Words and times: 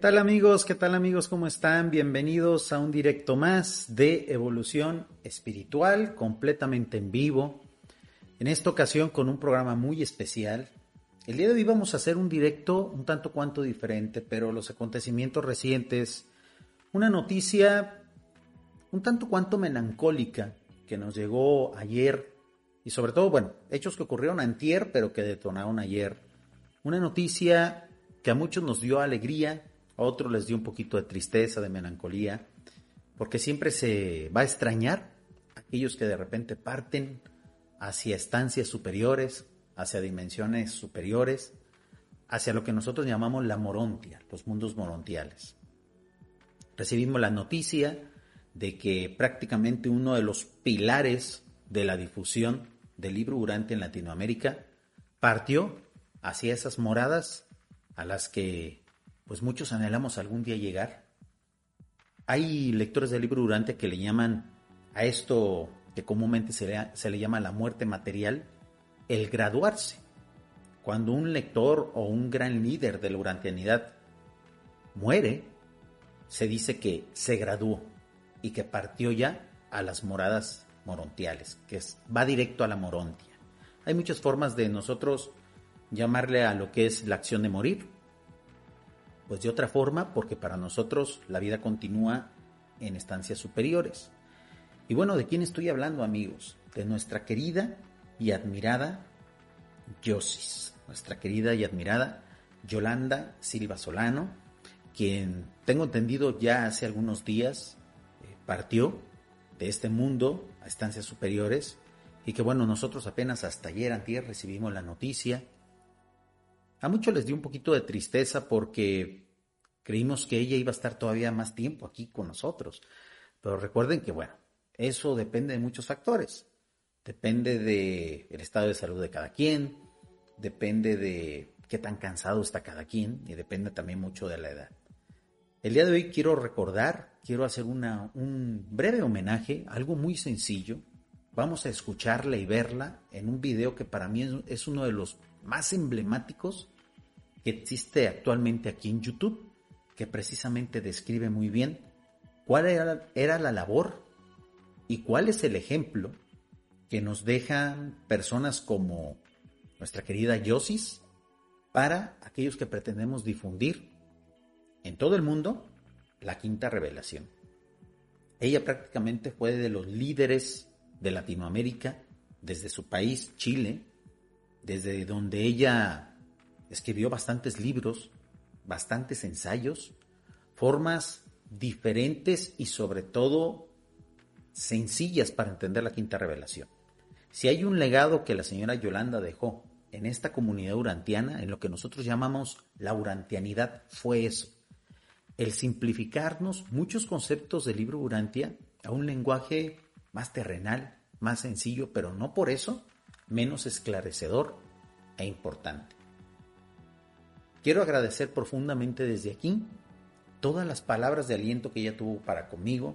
Tal 0.00 0.16
amigos? 0.16 0.64
¿Qué 0.64 0.74
tal 0.74 0.94
amigos? 0.94 1.28
¿Cómo 1.28 1.46
están? 1.46 1.90
Bienvenidos 1.90 2.72
a 2.72 2.78
un 2.78 2.90
directo 2.90 3.36
más 3.36 3.94
de 3.94 4.32
evolución 4.32 5.06
espiritual 5.24 6.14
completamente 6.14 6.96
en 6.96 7.10
vivo. 7.10 7.60
En 8.38 8.46
esta 8.46 8.70
ocasión 8.70 9.10
con 9.10 9.28
un 9.28 9.38
programa 9.38 9.74
muy 9.74 10.00
especial. 10.00 10.70
El 11.26 11.36
día 11.36 11.48
de 11.48 11.54
hoy 11.54 11.64
vamos 11.64 11.92
a 11.92 11.98
hacer 11.98 12.16
un 12.16 12.30
directo 12.30 12.86
un 12.86 13.04
tanto 13.04 13.30
cuanto 13.30 13.60
diferente, 13.60 14.22
pero 14.22 14.52
los 14.52 14.70
acontecimientos 14.70 15.44
recientes, 15.44 16.24
una 16.92 17.10
noticia 17.10 18.02
un 18.92 19.02
tanto 19.02 19.28
cuanto 19.28 19.58
melancólica 19.58 20.54
que 20.86 20.96
nos 20.96 21.14
llegó 21.14 21.76
ayer 21.76 22.34
y 22.86 22.90
sobre 22.90 23.12
todo, 23.12 23.28
bueno, 23.28 23.52
hechos 23.70 23.98
que 23.98 24.04
ocurrieron 24.04 24.40
antier, 24.40 24.92
pero 24.92 25.12
que 25.12 25.22
detonaron 25.22 25.78
ayer. 25.78 26.16
Una 26.84 26.98
noticia 26.98 27.90
que 28.22 28.30
a 28.30 28.34
muchos 28.34 28.64
nos 28.64 28.80
dio 28.80 29.00
alegría, 29.00 29.62
a 30.00 30.06
otros 30.06 30.32
les 30.32 30.46
dio 30.46 30.56
un 30.56 30.62
poquito 30.62 30.96
de 30.96 31.04
tristeza, 31.04 31.60
de 31.60 31.68
melancolía, 31.68 32.46
porque 33.16 33.38
siempre 33.38 33.70
se 33.70 34.30
va 34.34 34.40
a 34.40 34.44
extrañar 34.44 35.12
aquellos 35.54 35.96
que 35.96 36.06
de 36.06 36.16
repente 36.16 36.56
parten 36.56 37.20
hacia 37.78 38.16
estancias 38.16 38.68
superiores, 38.68 39.46
hacia 39.76 40.00
dimensiones 40.00 40.72
superiores, 40.72 41.52
hacia 42.28 42.52
lo 42.52 42.64
que 42.64 42.72
nosotros 42.72 43.06
llamamos 43.06 43.44
la 43.44 43.56
morontia, 43.56 44.20
los 44.30 44.46
mundos 44.46 44.76
morontiales. 44.76 45.56
Recibimos 46.76 47.20
la 47.20 47.30
noticia 47.30 48.10
de 48.54 48.78
que 48.78 49.14
prácticamente 49.16 49.88
uno 49.88 50.14
de 50.14 50.22
los 50.22 50.44
pilares 50.44 51.44
de 51.68 51.84
la 51.84 51.96
difusión 51.96 52.68
del 52.96 53.14
libro 53.14 53.36
Durante 53.36 53.74
en 53.74 53.80
Latinoamérica 53.80 54.66
partió 55.20 55.76
hacia 56.22 56.54
esas 56.54 56.78
moradas 56.78 57.46
a 57.96 58.04
las 58.04 58.28
que 58.28 58.79
pues 59.30 59.44
muchos 59.44 59.72
anhelamos 59.72 60.18
algún 60.18 60.42
día 60.42 60.56
llegar. 60.56 61.04
Hay 62.26 62.72
lectores 62.72 63.10
del 63.10 63.22
libro 63.22 63.40
Durante 63.40 63.76
que 63.76 63.86
le 63.86 63.96
llaman 63.96 64.50
a 64.92 65.04
esto 65.04 65.68
que 65.94 66.04
comúnmente 66.04 66.52
se 66.52 66.66
le, 66.66 66.90
se 66.94 67.10
le 67.10 67.20
llama 67.20 67.38
la 67.38 67.52
muerte 67.52 67.86
material, 67.86 68.42
el 69.06 69.30
graduarse. 69.30 69.98
Cuando 70.82 71.12
un 71.12 71.32
lector 71.32 71.92
o 71.94 72.06
un 72.06 72.28
gran 72.28 72.64
líder 72.64 73.00
de 73.00 73.10
la 73.10 73.18
urantianidad 73.18 73.92
muere, 74.96 75.44
se 76.26 76.48
dice 76.48 76.80
que 76.80 77.04
se 77.12 77.36
graduó 77.36 77.84
y 78.42 78.50
que 78.50 78.64
partió 78.64 79.12
ya 79.12 79.48
a 79.70 79.82
las 79.82 80.02
moradas 80.02 80.66
morontiales, 80.84 81.60
que 81.68 81.78
va 82.12 82.26
directo 82.26 82.64
a 82.64 82.68
la 82.68 82.74
morontia. 82.74 83.38
Hay 83.84 83.94
muchas 83.94 84.20
formas 84.20 84.56
de 84.56 84.68
nosotros 84.68 85.30
llamarle 85.92 86.42
a 86.42 86.52
lo 86.52 86.72
que 86.72 86.86
es 86.86 87.06
la 87.06 87.14
acción 87.14 87.42
de 87.42 87.48
morir 87.48 87.99
pues 89.30 89.42
de 89.42 89.48
otra 89.48 89.68
forma, 89.68 90.12
porque 90.12 90.34
para 90.34 90.56
nosotros 90.56 91.20
la 91.28 91.38
vida 91.38 91.60
continúa 91.60 92.32
en 92.80 92.96
estancias 92.96 93.38
superiores. 93.38 94.10
Y 94.88 94.94
bueno, 94.94 95.16
¿de 95.16 95.26
quién 95.26 95.40
estoy 95.40 95.68
hablando, 95.68 96.02
amigos? 96.02 96.56
De 96.74 96.84
nuestra 96.84 97.24
querida 97.24 97.76
y 98.18 98.32
admirada 98.32 99.06
Yosis, 100.02 100.74
nuestra 100.88 101.20
querida 101.20 101.54
y 101.54 101.62
admirada 101.62 102.24
Yolanda 102.66 103.36
Silva 103.38 103.78
Solano, 103.78 104.30
quien 104.96 105.44
tengo 105.64 105.84
entendido 105.84 106.36
ya 106.40 106.66
hace 106.66 106.84
algunos 106.84 107.24
días 107.24 107.78
eh, 108.24 108.34
partió 108.46 108.98
de 109.60 109.68
este 109.68 109.90
mundo 109.90 110.48
a 110.60 110.66
estancias 110.66 111.04
superiores 111.04 111.78
y 112.26 112.32
que 112.32 112.42
bueno, 112.42 112.66
nosotros 112.66 113.06
apenas 113.06 113.44
hasta 113.44 113.68
ayer, 113.68 113.92
antier, 113.92 114.26
recibimos 114.26 114.72
la 114.72 114.82
noticia 114.82 115.44
a 116.80 116.88
muchos 116.88 117.14
les 117.14 117.26
dio 117.26 117.34
un 117.34 117.42
poquito 117.42 117.72
de 117.72 117.82
tristeza 117.82 118.48
porque 118.48 119.28
creímos 119.82 120.26
que 120.26 120.38
ella 120.38 120.56
iba 120.56 120.70
a 120.70 120.72
estar 120.72 120.98
todavía 120.98 121.32
más 121.32 121.54
tiempo 121.54 121.86
aquí 121.86 122.08
con 122.08 122.28
nosotros. 122.28 122.82
Pero 123.40 123.56
recuerden 123.56 124.00
que, 124.00 124.12
bueno, 124.12 124.32
eso 124.74 125.16
depende 125.16 125.54
de 125.54 125.58
muchos 125.58 125.86
factores. 125.86 126.46
Depende 127.04 127.58
del 127.58 128.40
estado 128.40 128.68
de 128.68 128.74
salud 128.74 129.00
de 129.00 129.10
cada 129.10 129.32
quien, 129.32 129.76
depende 130.36 130.96
de 130.96 131.54
qué 131.68 131.78
tan 131.78 131.96
cansado 131.96 132.42
está 132.42 132.62
cada 132.62 132.84
quien 132.84 133.22
y 133.26 133.34
depende 133.34 133.70
también 133.70 134.00
mucho 134.00 134.28
de 134.28 134.38
la 134.38 134.50
edad. 134.50 134.70
El 135.62 135.74
día 135.74 135.84
de 135.84 135.92
hoy 135.92 136.10
quiero 136.10 136.36
recordar, 136.36 137.18
quiero 137.24 137.44
hacer 137.44 137.64
un 137.64 138.66
breve 138.70 139.02
homenaje, 139.02 139.64
algo 139.68 139.96
muy 139.96 140.16
sencillo. 140.16 140.80
Vamos 141.32 141.64
a 141.64 141.68
escucharla 141.68 142.36
y 142.36 142.46
verla 142.46 143.02
en 143.12 143.28
un 143.28 143.40
video 143.40 143.74
que 143.74 143.84
para 143.84 144.08
mí 144.08 144.42
es 144.46 144.66
uno 144.68 144.84
de 144.84 144.92
los 144.92 145.18
más 145.42 145.72
emblemáticos 145.72 146.68
que 147.44 147.50
existe 147.50 148.08
actualmente 148.08 148.68
aquí 148.68 148.90
en 148.90 149.00
YouTube, 149.00 149.50
que 149.96 150.06
precisamente 150.06 150.80
describe 150.80 151.30
muy 151.30 151.50
bien 151.50 151.78
cuál 152.46 152.66
era, 152.66 153.38
la 153.38 153.52
labor 153.52 154.04
y 154.88 155.02
cuál 155.02 155.28
es 155.28 155.44
el 155.44 155.56
ejemplo 155.56 156.12
que 156.88 157.00
nos 157.00 157.24
dejan 157.24 157.96
personas 158.08 158.60
como 158.60 159.16
nuestra 159.78 160.02
querida 160.02 160.36
Yosis 160.36 161.00
para 161.72 162.16
aquellos 162.22 162.56
que 162.56 162.66
pretendemos 162.66 163.24
difundir 163.24 163.90
en 164.82 164.96
todo 164.96 165.14
el 165.16 165.22
mundo 165.22 165.66
la 166.20 166.38
quinta 166.38 166.68
revelación. 166.68 167.28
Ella 168.40 168.64
prácticamente 168.64 169.30
fue 169.30 169.52
de 169.52 169.68
los 169.68 169.86
líderes 169.86 170.68
de 171.00 171.10
Latinoamérica 171.10 172.02
desde 172.40 172.68
su 172.68 172.88
país, 172.88 173.34
Chile, 173.36 173.82
desde 174.62 175.04
donde 175.04 175.42
ella 175.42 176.16
escribió 176.70 177.10
bastantes 177.10 177.60
libros, 177.60 178.10
bastantes 178.64 179.24
ensayos, 179.24 179.92
formas 180.54 181.24
diferentes 181.50 182.54
y 182.58 182.66
sobre 182.66 183.02
todo 183.02 183.68
sencillas 184.52 185.32
para 185.32 185.50
entender 185.50 185.82
la 185.82 185.92
quinta 185.92 186.18
revelación. 186.18 186.68
Si 187.32 187.48
hay 187.48 187.64
un 187.64 187.78
legado 187.78 188.24
que 188.24 188.34
la 188.34 188.42
señora 188.42 188.74
Yolanda 188.74 189.20
dejó 189.20 189.64
en 189.92 190.06
esta 190.06 190.32
comunidad 190.32 190.76
urantiana, 190.76 191.42
en 191.42 191.50
lo 191.50 191.58
que 191.58 191.68
nosotros 191.68 192.04
llamamos 192.04 192.58
la 192.76 192.94
urantianidad, 192.94 193.82
fue 193.88 194.26
eso. 194.26 194.48
El 195.36 195.52
simplificarnos 195.52 196.70
muchos 196.70 197.06
conceptos 197.06 197.64
del 197.64 197.78
libro 197.78 197.98
Urantia 197.98 198.56
a 198.84 198.90
un 198.90 199.06
lenguaje 199.06 199.78
más 200.12 200.32
terrenal, 200.32 200.98
más 201.18 201.40
sencillo, 201.40 201.92
pero 201.92 202.12
no 202.12 202.34
por 202.34 202.50
eso 202.50 202.84
menos 203.30 203.64
esclarecedor 203.64 204.56
e 205.16 205.24
importante. 205.24 205.96
Quiero 207.62 207.82
agradecer 207.82 208.32
profundamente 208.32 209.06
desde 209.06 209.32
aquí 209.32 209.62
todas 210.40 210.66
las 210.66 210.82
palabras 210.82 211.28
de 211.28 211.34
aliento 211.34 211.72
que 211.72 211.80
ella 211.80 211.96
tuvo 211.96 212.18
para 212.18 212.48
conmigo, 212.48 212.94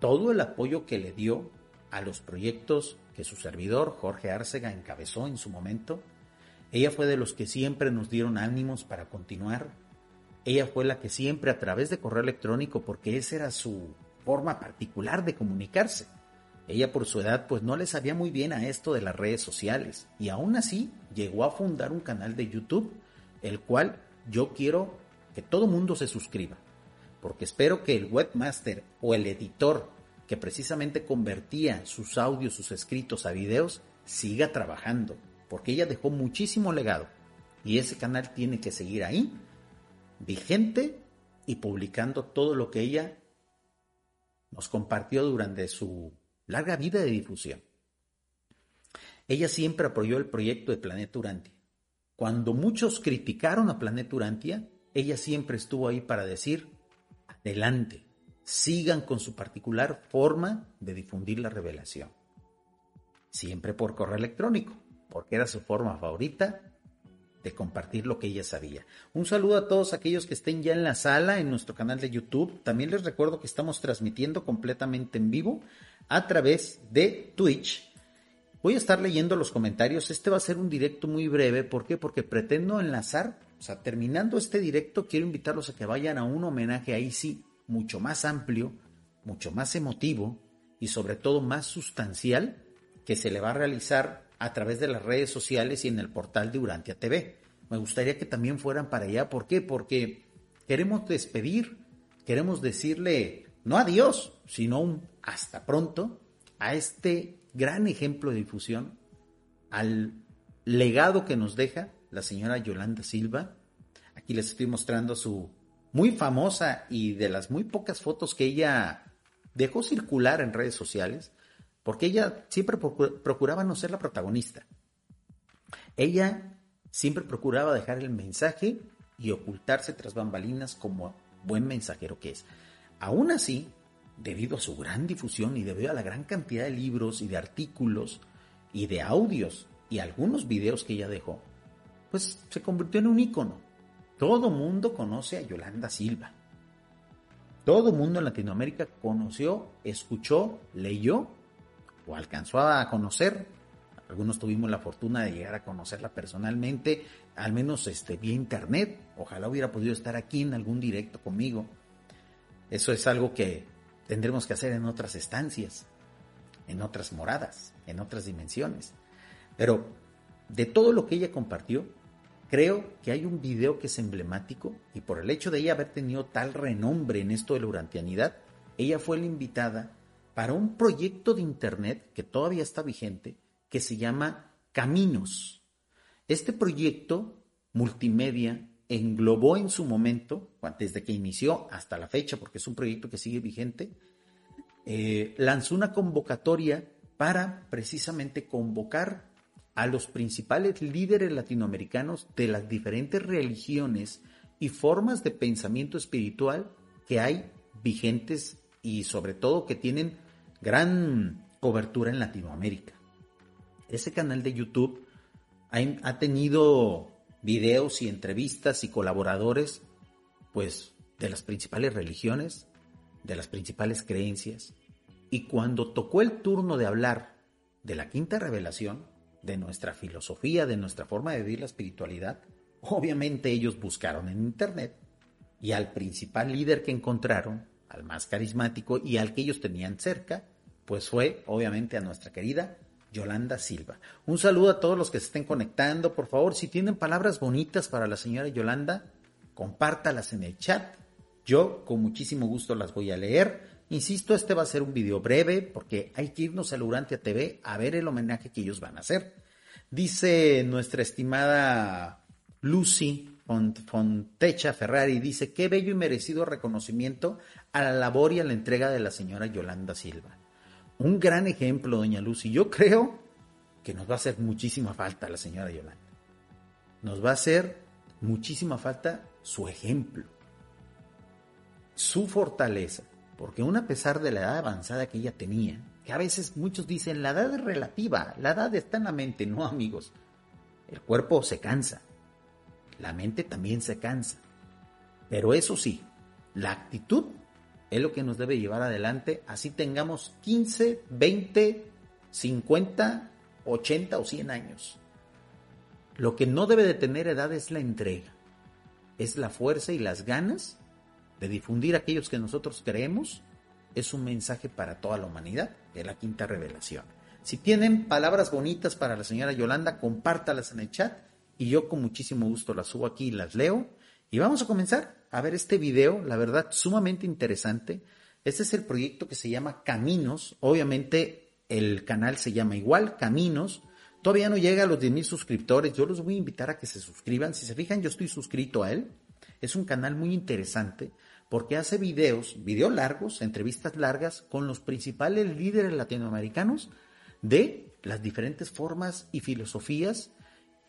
todo 0.00 0.32
el 0.32 0.40
apoyo 0.40 0.86
que 0.86 0.98
le 0.98 1.12
dio 1.12 1.50
a 1.90 2.00
los 2.00 2.20
proyectos 2.20 2.96
que 3.14 3.24
su 3.24 3.36
servidor 3.36 3.96
Jorge 4.00 4.30
Arcega 4.30 4.72
encabezó 4.72 5.26
en 5.26 5.36
su 5.36 5.50
momento. 5.50 6.00
Ella 6.70 6.90
fue 6.90 7.06
de 7.06 7.16
los 7.16 7.32
que 7.32 7.46
siempre 7.46 7.90
nos 7.90 8.10
dieron 8.10 8.38
ánimos 8.38 8.84
para 8.84 9.08
continuar. 9.08 9.70
Ella 10.44 10.66
fue 10.66 10.84
la 10.84 11.00
que 11.00 11.08
siempre 11.08 11.50
a 11.50 11.58
través 11.58 11.90
de 11.90 11.98
correo 11.98 12.22
electrónico, 12.22 12.82
porque 12.82 13.16
esa 13.16 13.36
era 13.36 13.50
su 13.50 13.94
forma 14.24 14.60
particular 14.60 15.24
de 15.24 15.34
comunicarse, 15.34 16.06
ella 16.68 16.92
por 16.92 17.06
su 17.06 17.20
edad 17.20 17.46
pues 17.46 17.62
no 17.62 17.76
le 17.76 17.86
sabía 17.86 18.14
muy 18.14 18.30
bien 18.30 18.52
a 18.52 18.68
esto 18.68 18.92
de 18.92 19.00
las 19.00 19.16
redes 19.16 19.40
sociales 19.40 20.06
y 20.18 20.28
aún 20.28 20.54
así 20.54 20.92
llegó 21.14 21.44
a 21.44 21.50
fundar 21.50 21.92
un 21.92 22.00
canal 22.00 22.36
de 22.36 22.48
YouTube, 22.48 22.92
el 23.42 23.60
cual 23.60 23.96
yo 24.30 24.52
quiero 24.52 24.94
que 25.34 25.40
todo 25.40 25.66
mundo 25.66 25.96
se 25.96 26.06
suscriba, 26.06 26.58
porque 27.22 27.46
espero 27.46 27.84
que 27.84 27.96
el 27.96 28.04
webmaster 28.12 28.84
o 29.00 29.14
el 29.14 29.26
editor 29.26 29.88
que 30.26 30.36
precisamente 30.36 31.06
convertía 31.06 31.86
sus 31.86 32.18
audios, 32.18 32.52
sus 32.52 32.70
escritos 32.70 33.24
a 33.24 33.32
videos, 33.32 33.80
siga 34.04 34.52
trabajando, 34.52 35.16
porque 35.48 35.72
ella 35.72 35.86
dejó 35.86 36.10
muchísimo 36.10 36.72
legado 36.72 37.08
y 37.64 37.78
ese 37.78 37.96
canal 37.96 38.34
tiene 38.34 38.60
que 38.60 38.72
seguir 38.72 39.04
ahí, 39.04 39.32
vigente 40.18 41.00
y 41.46 41.56
publicando 41.56 42.24
todo 42.24 42.54
lo 42.54 42.70
que 42.70 42.80
ella 42.80 43.16
nos 44.50 44.68
compartió 44.68 45.24
durante 45.24 45.66
su 45.68 46.17
larga 46.48 46.76
vida 46.76 46.98
de 47.00 47.10
difusión. 47.10 47.62
Ella 49.28 49.48
siempre 49.48 49.86
apoyó 49.86 50.16
el 50.16 50.26
proyecto 50.26 50.72
de 50.72 50.78
Planeta 50.78 51.18
Urantia. 51.18 51.54
Cuando 52.16 52.54
muchos 52.54 52.98
criticaron 52.98 53.70
a 53.70 53.78
Planeta 53.78 54.16
Urantia, 54.16 54.68
ella 54.94 55.16
siempre 55.16 55.58
estuvo 55.58 55.86
ahí 55.86 56.00
para 56.00 56.26
decir, 56.26 56.66
adelante, 57.28 58.04
sigan 58.42 59.02
con 59.02 59.20
su 59.20 59.36
particular 59.36 60.02
forma 60.08 60.74
de 60.80 60.94
difundir 60.94 61.38
la 61.38 61.50
revelación. 61.50 62.10
Siempre 63.30 63.74
por 63.74 63.94
correo 63.94 64.16
electrónico, 64.16 64.72
porque 65.10 65.36
era 65.36 65.46
su 65.46 65.60
forma 65.60 65.98
favorita 65.98 66.77
de 67.42 67.54
compartir 67.54 68.06
lo 68.06 68.18
que 68.18 68.26
ella 68.26 68.44
sabía. 68.44 68.86
Un 69.12 69.26
saludo 69.26 69.56
a 69.56 69.68
todos 69.68 69.92
aquellos 69.92 70.26
que 70.26 70.34
estén 70.34 70.62
ya 70.62 70.72
en 70.72 70.84
la 70.84 70.94
sala 70.94 71.38
en 71.38 71.50
nuestro 71.50 71.74
canal 71.74 72.00
de 72.00 72.10
YouTube. 72.10 72.62
También 72.62 72.90
les 72.90 73.04
recuerdo 73.04 73.40
que 73.40 73.46
estamos 73.46 73.80
transmitiendo 73.80 74.44
completamente 74.44 75.18
en 75.18 75.30
vivo 75.30 75.60
a 76.08 76.26
través 76.26 76.80
de 76.90 77.32
Twitch. 77.36 77.92
Voy 78.62 78.74
a 78.74 78.78
estar 78.78 79.00
leyendo 79.00 79.36
los 79.36 79.52
comentarios. 79.52 80.10
Este 80.10 80.30
va 80.30 80.38
a 80.38 80.40
ser 80.40 80.58
un 80.58 80.68
directo 80.68 81.06
muy 81.06 81.28
breve. 81.28 81.62
¿Por 81.62 81.86
qué? 81.86 81.96
Porque 81.96 82.24
pretendo 82.24 82.80
enlazar, 82.80 83.38
o 83.58 83.62
sea, 83.62 83.82
terminando 83.82 84.36
este 84.36 84.58
directo, 84.58 85.06
quiero 85.06 85.26
invitarlos 85.26 85.68
a 85.68 85.76
que 85.76 85.86
vayan 85.86 86.18
a 86.18 86.24
un 86.24 86.42
homenaje 86.42 86.92
ahí 86.92 87.12
sí, 87.12 87.44
mucho 87.68 88.00
más 88.00 88.24
amplio, 88.24 88.72
mucho 89.24 89.52
más 89.52 89.76
emotivo 89.76 90.38
y 90.80 90.88
sobre 90.88 91.14
todo 91.14 91.40
más 91.40 91.66
sustancial 91.66 92.64
que 93.04 93.14
se 93.14 93.30
le 93.30 93.40
va 93.40 93.50
a 93.50 93.54
realizar 93.54 94.27
a 94.38 94.52
través 94.52 94.80
de 94.80 94.88
las 94.88 95.02
redes 95.02 95.30
sociales 95.30 95.84
y 95.84 95.88
en 95.88 95.98
el 95.98 96.10
portal 96.10 96.52
de 96.52 96.58
Urantia 96.58 96.98
TV. 96.98 97.38
Me 97.70 97.76
gustaría 97.76 98.18
que 98.18 98.26
también 98.26 98.58
fueran 98.58 98.88
para 98.88 99.06
allá. 99.06 99.28
¿Por 99.28 99.46
qué? 99.46 99.60
Porque 99.60 100.24
queremos 100.66 101.06
despedir, 101.06 101.78
queremos 102.24 102.62
decirle 102.62 103.46
no 103.64 103.76
adiós, 103.76 104.32
sino 104.46 104.80
un 104.80 105.08
hasta 105.22 105.66
pronto 105.66 106.20
a 106.58 106.74
este 106.74 107.38
gran 107.52 107.86
ejemplo 107.86 108.30
de 108.30 108.38
difusión, 108.38 108.98
al 109.70 110.14
legado 110.64 111.24
que 111.24 111.36
nos 111.36 111.56
deja 111.56 111.92
la 112.10 112.22
señora 112.22 112.58
Yolanda 112.58 113.02
Silva. 113.02 113.56
Aquí 114.14 114.32
les 114.32 114.48
estoy 114.48 114.66
mostrando 114.66 115.14
su 115.16 115.50
muy 115.92 116.12
famosa 116.12 116.86
y 116.88 117.12
de 117.12 117.28
las 117.28 117.50
muy 117.50 117.64
pocas 117.64 118.00
fotos 118.00 118.34
que 118.34 118.44
ella 118.44 119.12
dejó 119.54 119.82
circular 119.82 120.40
en 120.40 120.52
redes 120.52 120.74
sociales, 120.74 121.32
porque 121.88 122.04
ella 122.04 122.44
siempre 122.50 122.76
procuraba 122.76 123.64
no 123.64 123.74
ser 123.74 123.90
la 123.90 123.98
protagonista. 123.98 124.66
Ella 125.96 126.58
siempre 126.90 127.24
procuraba 127.24 127.72
dejar 127.72 127.96
el 127.96 128.10
mensaje 128.10 128.82
y 129.16 129.30
ocultarse 129.30 129.94
tras 129.94 130.12
bambalinas 130.12 130.74
como 130.74 131.14
buen 131.44 131.66
mensajero 131.66 132.20
que 132.20 132.32
es. 132.32 132.44
Aún 133.00 133.30
así, 133.30 133.68
debido 134.18 134.58
a 134.58 134.60
su 134.60 134.76
gran 134.76 135.06
difusión 135.06 135.56
y 135.56 135.62
debido 135.62 135.90
a 135.90 135.94
la 135.94 136.02
gran 136.02 136.24
cantidad 136.24 136.64
de 136.64 136.72
libros 136.72 137.22
y 137.22 137.26
de 137.26 137.38
artículos 137.38 138.20
y 138.74 138.86
de 138.86 139.00
audios 139.00 139.66
y 139.88 140.00
algunos 140.00 140.46
videos 140.46 140.84
que 140.84 140.92
ella 140.92 141.08
dejó, 141.08 141.40
pues 142.10 142.38
se 142.50 142.60
convirtió 142.60 143.00
en 143.00 143.06
un 143.06 143.18
ícono. 143.18 143.54
Todo 144.18 144.50
mundo 144.50 144.92
conoce 144.92 145.38
a 145.38 145.40
Yolanda 145.40 145.88
Silva. 145.88 146.34
Todo 147.64 147.94
mundo 147.94 148.18
en 148.18 148.26
Latinoamérica 148.26 148.84
conoció, 149.00 149.70
escuchó, 149.84 150.58
leyó 150.74 151.28
o 152.08 152.16
alcanzó 152.16 152.58
a 152.58 152.88
conocer. 152.90 153.46
Algunos 154.08 154.38
tuvimos 154.38 154.70
la 154.70 154.78
fortuna 154.78 155.22
de 155.22 155.32
llegar 155.32 155.54
a 155.54 155.62
conocerla 155.62 156.08
personalmente, 156.08 157.04
al 157.36 157.52
menos 157.52 157.86
este, 157.86 158.16
vía 158.16 158.32
internet. 158.32 158.98
Ojalá 159.18 159.48
hubiera 159.48 159.70
podido 159.70 159.92
estar 159.92 160.16
aquí 160.16 160.42
en 160.42 160.54
algún 160.54 160.80
directo 160.80 161.20
conmigo. 161.20 161.66
Eso 162.70 162.92
es 162.92 163.06
algo 163.06 163.34
que 163.34 163.66
tendremos 164.06 164.46
que 164.46 164.54
hacer 164.54 164.72
en 164.72 164.86
otras 164.86 165.14
estancias, 165.14 165.86
en 166.66 166.80
otras 166.80 167.12
moradas, 167.12 167.74
en 167.86 168.00
otras 168.00 168.24
dimensiones. 168.24 168.94
Pero 169.58 169.86
de 170.48 170.64
todo 170.64 170.92
lo 170.92 171.06
que 171.06 171.16
ella 171.16 171.30
compartió, 171.30 171.84
creo 172.50 172.94
que 173.02 173.12
hay 173.12 173.26
un 173.26 173.42
video 173.42 173.78
que 173.78 173.88
es 173.88 173.98
emblemático 173.98 174.74
y 174.94 175.02
por 175.02 175.18
el 175.18 175.28
hecho 175.28 175.50
de 175.50 175.58
ella 175.58 175.72
haber 175.72 175.92
tenido 175.92 176.24
tal 176.24 176.54
renombre 176.54 177.20
en 177.20 177.30
esto 177.30 177.52
de 177.52 177.60
la 177.60 177.66
urantianidad, 177.66 178.36
ella 178.78 178.98
fue 178.98 179.18
la 179.18 179.26
invitada 179.26 179.92
para 180.38 180.52
un 180.52 180.76
proyecto 180.76 181.34
de 181.34 181.42
internet 181.42 182.12
que 182.14 182.22
todavía 182.22 182.62
está 182.62 182.82
vigente, 182.82 183.40
que 183.68 183.80
se 183.80 183.96
llama 183.96 184.54
Caminos. 184.70 185.64
Este 186.28 186.52
proyecto 186.52 187.42
multimedia 187.72 188.70
englobó 188.88 189.56
en 189.56 189.68
su 189.68 189.84
momento, 189.84 190.52
desde 190.78 191.02
que 191.02 191.10
inició 191.10 191.66
hasta 191.72 191.98
la 191.98 192.06
fecha, 192.06 192.36
porque 192.36 192.58
es 192.58 192.68
un 192.68 192.76
proyecto 192.76 193.10
que 193.10 193.18
sigue 193.18 193.40
vigente, 193.40 193.90
eh, 194.86 195.34
lanzó 195.38 195.74
una 195.74 195.92
convocatoria 195.92 196.88
para 197.16 197.66
precisamente 197.68 198.46
convocar 198.46 199.32
a 199.74 199.88
los 199.88 200.06
principales 200.06 200.80
líderes 200.80 201.32
latinoamericanos 201.32 202.28
de 202.36 202.46
las 202.46 202.68
diferentes 202.68 203.20
religiones 203.20 204.22
y 204.60 204.68
formas 204.68 205.24
de 205.24 205.32
pensamiento 205.32 205.98
espiritual 205.98 206.70
que 207.08 207.18
hay 207.18 207.50
vigentes 207.82 208.62
y 208.82 209.02
sobre 209.02 209.34
todo 209.34 209.66
que 209.66 209.74
tienen 209.74 210.27
gran 210.60 211.46
cobertura 211.60 212.10
en 212.10 212.18
Latinoamérica. 212.18 212.94
Ese 213.88 214.12
canal 214.12 214.42
de 214.42 214.52
YouTube 214.52 215.06
ha 215.70 216.18
tenido 216.18 217.10
videos 217.42 218.02
y 218.02 218.08
entrevistas 218.08 218.84
y 218.84 218.88
colaboradores, 218.88 219.82
pues, 220.52 220.94
de 221.18 221.30
las 221.30 221.42
principales 221.42 221.94
religiones, 221.94 222.68
de 223.24 223.36
las 223.36 223.48
principales 223.48 224.02
creencias. 224.02 224.74
Y 225.30 225.46
cuando 225.46 225.92
tocó 225.92 226.22
el 226.22 226.42
turno 226.42 226.76
de 226.76 226.86
hablar 226.86 227.36
de 227.82 227.94
la 227.94 228.08
quinta 228.08 228.38
revelación, 228.38 229.06
de 229.42 229.56
nuestra 229.56 229.94
filosofía, 229.94 230.66
de 230.66 230.76
nuestra 230.76 231.06
forma 231.06 231.32
de 231.32 231.42
vivir 231.42 231.60
la 231.60 231.66
espiritualidad, 231.66 232.40
obviamente 232.80 233.50
ellos 233.50 233.78
buscaron 233.78 234.28
en 234.28 234.40
Internet 234.40 234.96
y 235.60 235.72
al 235.72 235.92
principal 235.92 236.52
líder 236.52 236.82
que 236.82 236.90
encontraron, 236.90 237.66
al 237.88 238.04
más 238.04 238.26
carismático 238.26 238.98
y 239.02 239.16
al 239.16 239.34
que 239.34 239.42
ellos 239.42 239.60
tenían 239.60 239.98
cerca, 239.98 240.44
pues 240.84 241.08
fue 241.08 241.42
obviamente 241.46 241.96
a 241.96 242.00
nuestra 242.00 242.32
querida 242.32 242.78
Yolanda 243.12 243.58
Silva. 243.58 243.98
Un 244.26 244.38
saludo 244.38 244.70
a 244.70 244.80
todos 244.80 244.96
los 244.96 245.10
que 245.10 245.20
se 245.20 245.26
estén 245.26 245.44
conectando. 245.44 246.14
Por 246.14 246.26
favor, 246.26 246.54
si 246.54 246.68
tienen 246.68 246.96
palabras 246.96 247.40
bonitas 247.40 247.88
para 247.88 248.06
la 248.06 248.16
señora 248.16 248.48
Yolanda, 248.48 249.04
compártalas 249.54 250.32
en 250.32 250.44
el 250.44 250.56
chat. 250.58 250.94
Yo 251.44 251.84
con 251.84 252.02
muchísimo 252.02 252.46
gusto 252.46 252.74
las 252.74 252.92
voy 252.92 253.10
a 253.10 253.16
leer. 253.16 253.78
Insisto, 253.90 254.34
este 254.34 254.54
va 254.54 254.62
a 254.62 254.66
ser 254.66 254.82
un 254.82 254.92
video 254.92 255.20
breve 255.20 255.62
porque 255.62 256.12
hay 256.14 256.30
que 256.30 256.42
irnos 256.42 256.72
a 256.72 256.76
Lurantia 256.76 257.22
TV 257.22 257.60
a 257.62 257.78
ver 257.78 257.94
el 257.94 258.06
homenaje 258.06 258.50
que 258.50 258.60
ellos 258.60 258.80
van 258.80 258.98
a 258.98 259.00
hacer. 259.00 259.34
Dice 259.90 260.62
nuestra 260.66 261.00
estimada 261.00 262.26
Lucy 262.60 263.37
Fontecha 263.48 264.72
Ferrari, 264.72 265.18
dice, 265.18 265.52
qué 265.52 265.68
bello 265.68 265.90
y 265.90 265.94
merecido 265.94 266.44
reconocimiento 266.44 267.38
a 267.72 267.82
la 267.82 267.92
labor 267.92 268.32
y 268.32 268.40
a 268.40 268.44
la 268.44 268.52
entrega 268.52 268.90
de 268.90 269.00
la 269.00 269.10
señora 269.10 269.46
Yolanda 269.46 269.94
Silva 269.94 270.38
un 270.98 271.20
gran 271.20 271.46
ejemplo, 271.46 271.98
doña 271.98 272.20
Lucy. 272.20 272.50
Yo 272.50 272.70
creo 272.70 273.18
que 273.82 273.94
nos 273.94 274.08
va 274.08 274.14
a 274.14 274.16
hacer 274.16 274.38
muchísima 274.38 274.94
falta 274.94 275.28
la 275.28 275.36
señora 275.36 275.70
Yolanda. 275.70 275.96
Nos 277.02 277.24
va 277.24 277.30
a 277.30 277.34
hacer 277.34 277.82
muchísima 278.20 278.76
falta 278.78 279.24
su 279.42 279.68
ejemplo, 279.68 280.24
su 281.94 282.26
fortaleza, 282.26 283.04
porque 283.36 283.62
a 283.62 283.86
pesar 283.86 284.20
de 284.20 284.32
la 284.32 284.40
edad 284.40 284.58
avanzada 284.58 285.06
que 285.06 285.18
ella 285.18 285.32
tenía, 285.32 285.80
que 286.04 286.12
a 286.12 286.18
veces 286.18 286.56
muchos 286.56 286.86
dicen 286.86 287.22
la 287.22 287.30
edad 287.30 287.54
es 287.54 287.62
relativa, 287.62 288.34
la 288.38 288.50
edad 288.50 288.74
está 288.74 288.96
en 288.96 289.04
la 289.04 289.12
mente, 289.12 289.46
no 289.46 289.64
amigos. 289.64 290.12
El 290.88 291.00
cuerpo 291.00 291.42
se 291.42 291.60
cansa, 291.60 292.02
la 292.98 293.12
mente 293.12 293.44
también 293.44 293.80
se 293.80 293.98
cansa, 293.98 294.38
pero 295.28 295.54
eso 295.54 295.76
sí, 295.76 296.02
la 296.54 296.72
actitud 296.72 297.26
es 297.90 298.00
lo 298.00 298.12
que 298.12 298.22
nos 298.22 298.38
debe 298.38 298.58
llevar 298.58 298.82
adelante, 298.82 299.42
así 299.46 299.70
tengamos 299.70 300.34
15, 300.42 301.04
20, 301.10 301.90
50, 302.30 303.30
80 303.64 304.18
o 304.18 304.24
100 304.24 304.50
años. 304.50 304.98
Lo 306.16 306.36
que 306.36 306.46
no 306.46 306.66
debe 306.66 306.82
de 306.82 306.94
tener 306.94 307.28
edad 307.28 307.52
es 307.52 307.70
la 307.70 307.78
entrega, 307.78 308.32
es 309.18 309.36
la 309.36 309.50
fuerza 309.50 309.92
y 309.92 309.98
las 309.98 310.24
ganas 310.24 310.78
de 311.40 311.48
difundir 311.48 311.94
aquellos 311.96 312.28
que 312.28 312.38
nosotros 312.38 312.82
creemos 312.84 313.42
es 313.94 314.12
un 314.12 314.24
mensaje 314.24 314.68
para 314.68 315.00
toda 315.00 315.18
la 315.18 315.26
humanidad 315.26 315.70
de 315.94 316.04
la 316.04 316.14
quinta 316.14 316.46
revelación. 316.46 317.04
Si 317.42 317.56
tienen 317.56 318.06
palabras 318.06 318.50
bonitas 318.50 318.96
para 318.96 319.16
la 319.16 319.24
señora 319.24 319.52
Yolanda, 319.52 319.98
compártalas 320.00 320.72
en 320.72 320.80
el 320.80 320.90
chat 320.90 321.18
y 321.58 321.68
yo 321.68 321.88
con 321.88 322.00
muchísimo 322.00 322.46
gusto 322.46 322.72
las 322.72 322.86
subo 322.86 323.06
aquí 323.06 323.26
y 323.26 323.30
las 323.32 323.54
leo. 323.54 323.90
Y 324.30 324.38
vamos 324.38 324.62
a 324.62 324.66
comenzar 324.66 325.26
a 325.30 325.40
ver 325.40 325.54
este 325.54 325.76
video, 325.76 326.22
la 326.24 326.36
verdad, 326.36 326.68
sumamente 326.70 327.26
interesante. 327.26 328.02
Este 328.44 328.62
es 328.62 328.72
el 328.72 328.84
proyecto 328.84 329.26
que 329.28 329.34
se 329.34 329.50
llama 329.50 329.82
Caminos. 329.82 330.56
Obviamente 330.60 331.62
el 331.68 332.04
canal 332.04 332.36
se 332.36 332.52
llama 332.52 332.76
igual, 332.76 333.16
Caminos. 333.16 333.82
Todavía 334.22 334.48
no 334.48 334.56
llega 334.56 334.84
a 334.84 334.86
los 334.86 335.00
10.000 335.00 335.24
suscriptores. 335.24 335.92
Yo 335.92 336.06
los 336.06 336.22
voy 336.22 336.34
a 336.34 336.38
invitar 336.38 336.70
a 336.70 336.78
que 336.78 336.86
se 336.86 337.00
suscriban. 337.00 337.54
Si 337.54 337.66
se 337.66 337.74
fijan, 337.74 338.02
yo 338.02 338.08
estoy 338.08 338.28
suscrito 338.28 338.82
a 338.82 338.92
él. 338.92 339.10
Es 339.60 339.76
un 339.76 339.84
canal 339.84 340.14
muy 340.14 340.32
interesante 340.32 341.10
porque 341.48 341.76
hace 341.76 341.98
videos, 341.98 342.62
videos 342.64 342.92
largos, 342.92 343.42
entrevistas 343.42 343.96
largas 343.96 344.42
con 344.42 344.66
los 344.66 344.80
principales 344.80 345.56
líderes 345.56 345.92
latinoamericanos 345.92 346.90
de 347.42 347.96
las 348.02 348.22
diferentes 348.22 348.70
formas 348.70 349.28
y 349.32 349.40
filosofías 349.40 350.30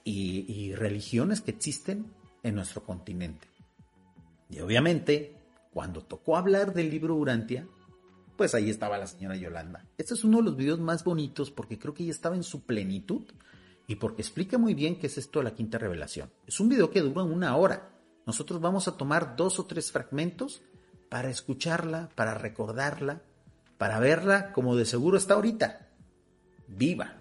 y, 0.09 0.73
religiones 0.75 1.41
que 1.41 1.51
existen 1.51 2.11
en 2.43 2.55
nuestro 2.55 2.83
continente. 2.83 3.47
Y 4.49 4.59
obviamente, 4.61 5.35
cuando 5.71 6.03
tocó 6.03 6.37
hablar 6.37 6.73
del 6.73 6.89
libro 6.89 7.15
Urantia, 7.15 7.67
pues 8.35 8.55
ahí 8.55 8.69
estaba 8.69 8.97
la 8.97 9.07
señora 9.07 9.35
Yolanda. 9.35 9.85
Este 9.97 10.13
es 10.13 10.23
uno 10.23 10.37
de 10.37 10.43
los 10.43 10.57
videos 10.57 10.79
más 10.79 11.03
bonitos 11.03 11.51
porque 11.51 11.77
creo 11.77 11.93
que 11.93 12.03
ella 12.03 12.11
estaba 12.11 12.35
en 12.35 12.43
su 12.43 12.63
plenitud 12.63 13.23
y 13.85 13.95
porque 13.95 14.21
explica 14.21 14.57
muy 14.57 14.73
bien 14.73 14.97
qué 14.97 15.07
es 15.07 15.17
esto 15.17 15.39
de 15.39 15.45
la 15.45 15.55
quinta 15.55 15.77
revelación. 15.77 16.31
Es 16.47 16.59
un 16.59 16.69
video 16.69 16.89
que 16.89 17.01
dura 17.01 17.23
una 17.23 17.55
hora. 17.55 17.89
Nosotros 18.25 18.61
vamos 18.61 18.87
a 18.87 18.97
tomar 18.97 19.35
dos 19.35 19.59
o 19.59 19.65
tres 19.65 19.91
fragmentos 19.91 20.61
para 21.09 21.29
escucharla, 21.29 22.09
para 22.15 22.33
recordarla, 22.33 23.21
para 23.77 23.99
verla 23.99 24.53
como 24.53 24.75
de 24.75 24.85
seguro 24.85 25.17
está 25.17 25.33
ahorita, 25.35 25.89
viva. 26.67 27.17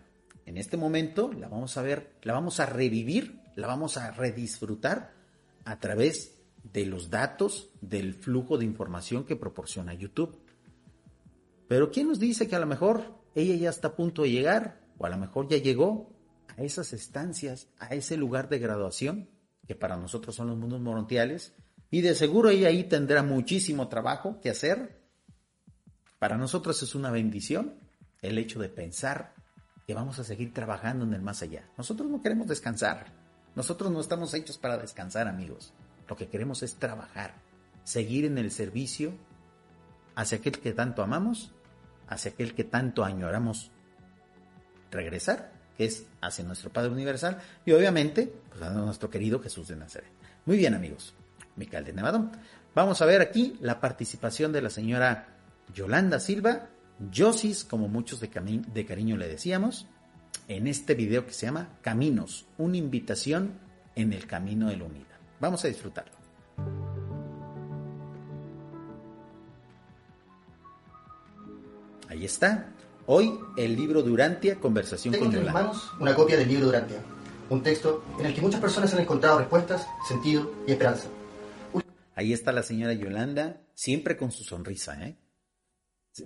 En 0.48 0.56
este 0.56 0.78
momento 0.78 1.30
la 1.30 1.46
vamos 1.46 1.76
a 1.76 1.82
ver, 1.82 2.14
la 2.22 2.32
vamos 2.32 2.58
a 2.58 2.64
revivir, 2.64 3.38
la 3.54 3.66
vamos 3.66 3.98
a 3.98 4.12
redisfrutar 4.12 5.12
a 5.66 5.78
través 5.78 6.38
de 6.62 6.86
los 6.86 7.10
datos 7.10 7.68
del 7.82 8.14
flujo 8.14 8.56
de 8.56 8.64
información 8.64 9.26
que 9.26 9.36
proporciona 9.36 9.92
YouTube. 9.92 10.40
Pero 11.68 11.90
¿quién 11.90 12.08
nos 12.08 12.18
dice 12.18 12.48
que 12.48 12.56
a 12.56 12.60
lo 12.60 12.66
mejor 12.66 13.14
ella 13.34 13.56
ya 13.56 13.68
está 13.68 13.88
a 13.88 13.94
punto 13.94 14.22
de 14.22 14.30
llegar 14.30 14.80
o 14.96 15.04
a 15.04 15.10
lo 15.10 15.18
mejor 15.18 15.48
ya 15.48 15.58
llegó 15.58 16.08
a 16.56 16.62
esas 16.62 16.94
estancias, 16.94 17.68
a 17.78 17.94
ese 17.94 18.16
lugar 18.16 18.48
de 18.48 18.58
graduación 18.58 19.28
que 19.66 19.74
para 19.74 19.98
nosotros 19.98 20.34
son 20.34 20.46
los 20.46 20.56
mundos 20.56 20.80
morontiales 20.80 21.52
y 21.90 22.00
de 22.00 22.14
seguro 22.14 22.48
ella 22.48 22.68
ahí 22.68 22.84
tendrá 22.84 23.22
muchísimo 23.22 23.88
trabajo 23.88 24.40
que 24.40 24.48
hacer. 24.48 24.98
Para 26.18 26.38
nosotros 26.38 26.82
es 26.82 26.94
una 26.94 27.10
bendición 27.10 27.74
el 28.22 28.38
hecho 28.38 28.58
de 28.60 28.70
pensar 28.70 29.37
que 29.88 29.94
vamos 29.94 30.18
a 30.18 30.24
seguir 30.24 30.52
trabajando 30.52 31.06
en 31.06 31.14
el 31.14 31.22
más 31.22 31.40
allá. 31.40 31.64
Nosotros 31.78 32.10
no 32.10 32.20
queremos 32.20 32.46
descansar. 32.46 33.06
Nosotros 33.54 33.90
no 33.90 34.02
estamos 34.02 34.34
hechos 34.34 34.58
para 34.58 34.76
descansar, 34.76 35.26
amigos. 35.26 35.72
Lo 36.06 36.14
que 36.14 36.28
queremos 36.28 36.62
es 36.62 36.74
trabajar, 36.74 37.32
seguir 37.84 38.26
en 38.26 38.36
el 38.36 38.50
servicio 38.50 39.14
hacia 40.14 40.36
aquel 40.36 40.60
que 40.60 40.74
tanto 40.74 41.02
amamos, 41.02 41.54
hacia 42.06 42.32
aquel 42.32 42.54
que 42.54 42.64
tanto 42.64 43.02
añoramos 43.02 43.70
regresar, 44.90 45.52
que 45.78 45.86
es 45.86 46.04
hacia 46.20 46.44
nuestro 46.44 46.70
Padre 46.70 46.90
Universal 46.90 47.38
y 47.64 47.72
obviamente 47.72 48.30
pues, 48.50 48.60
a 48.60 48.68
nuestro 48.68 49.08
querido 49.08 49.40
Jesús 49.40 49.68
de 49.68 49.76
Nazaret. 49.76 50.10
Muy 50.44 50.58
bien 50.58 50.74
amigos, 50.74 51.14
Mical 51.56 51.86
de 51.86 51.94
Nevadón. 51.94 52.32
Vamos 52.74 53.00
a 53.00 53.06
ver 53.06 53.22
aquí 53.22 53.56
la 53.62 53.80
participación 53.80 54.52
de 54.52 54.60
la 54.60 54.68
señora 54.68 55.28
Yolanda 55.72 56.20
Silva, 56.20 56.68
Yosis, 57.10 57.64
como 57.64 57.88
muchos 57.88 58.20
de, 58.20 58.28
de 58.28 58.86
cariño 58.86 59.16
le 59.16 59.28
decíamos, 59.28 59.86
en 60.48 60.66
este 60.66 60.94
video 60.94 61.26
que 61.26 61.32
se 61.32 61.46
llama 61.46 61.78
Caminos, 61.82 62.46
una 62.58 62.76
invitación 62.76 63.52
en 63.94 64.12
el 64.12 64.26
camino 64.26 64.68
de 64.68 64.76
la 64.76 64.84
unidad. 64.84 65.06
Vamos 65.40 65.64
a 65.64 65.68
disfrutarlo. 65.68 66.12
Ahí 72.08 72.24
está. 72.24 72.70
Hoy 73.06 73.38
el 73.56 73.76
libro 73.76 74.02
Durantia, 74.02 74.56
conversación 74.56 75.12
Tengo 75.12 75.26
con 75.26 75.34
entre 75.34 75.40
mis 75.44 75.52
Yolanda. 75.52 75.72
manos 75.72 75.90
una 76.00 76.14
copia 76.14 76.36
del 76.36 76.48
libro 76.48 76.66
Durantia, 76.66 76.98
un 77.48 77.62
texto 77.62 78.04
en 78.18 78.26
el 78.26 78.34
que 78.34 78.40
muchas 78.40 78.60
personas 78.60 78.92
han 78.94 79.00
encontrado 79.00 79.38
respuestas, 79.38 79.86
sentido 80.06 80.52
y 80.66 80.72
esperanza. 80.72 81.08
Ahí 82.14 82.32
está 82.32 82.50
la 82.50 82.62
señora 82.62 82.92
Yolanda, 82.94 83.60
siempre 83.74 84.16
con 84.16 84.32
su 84.32 84.42
sonrisa, 84.42 85.00
¿eh? 85.06 85.16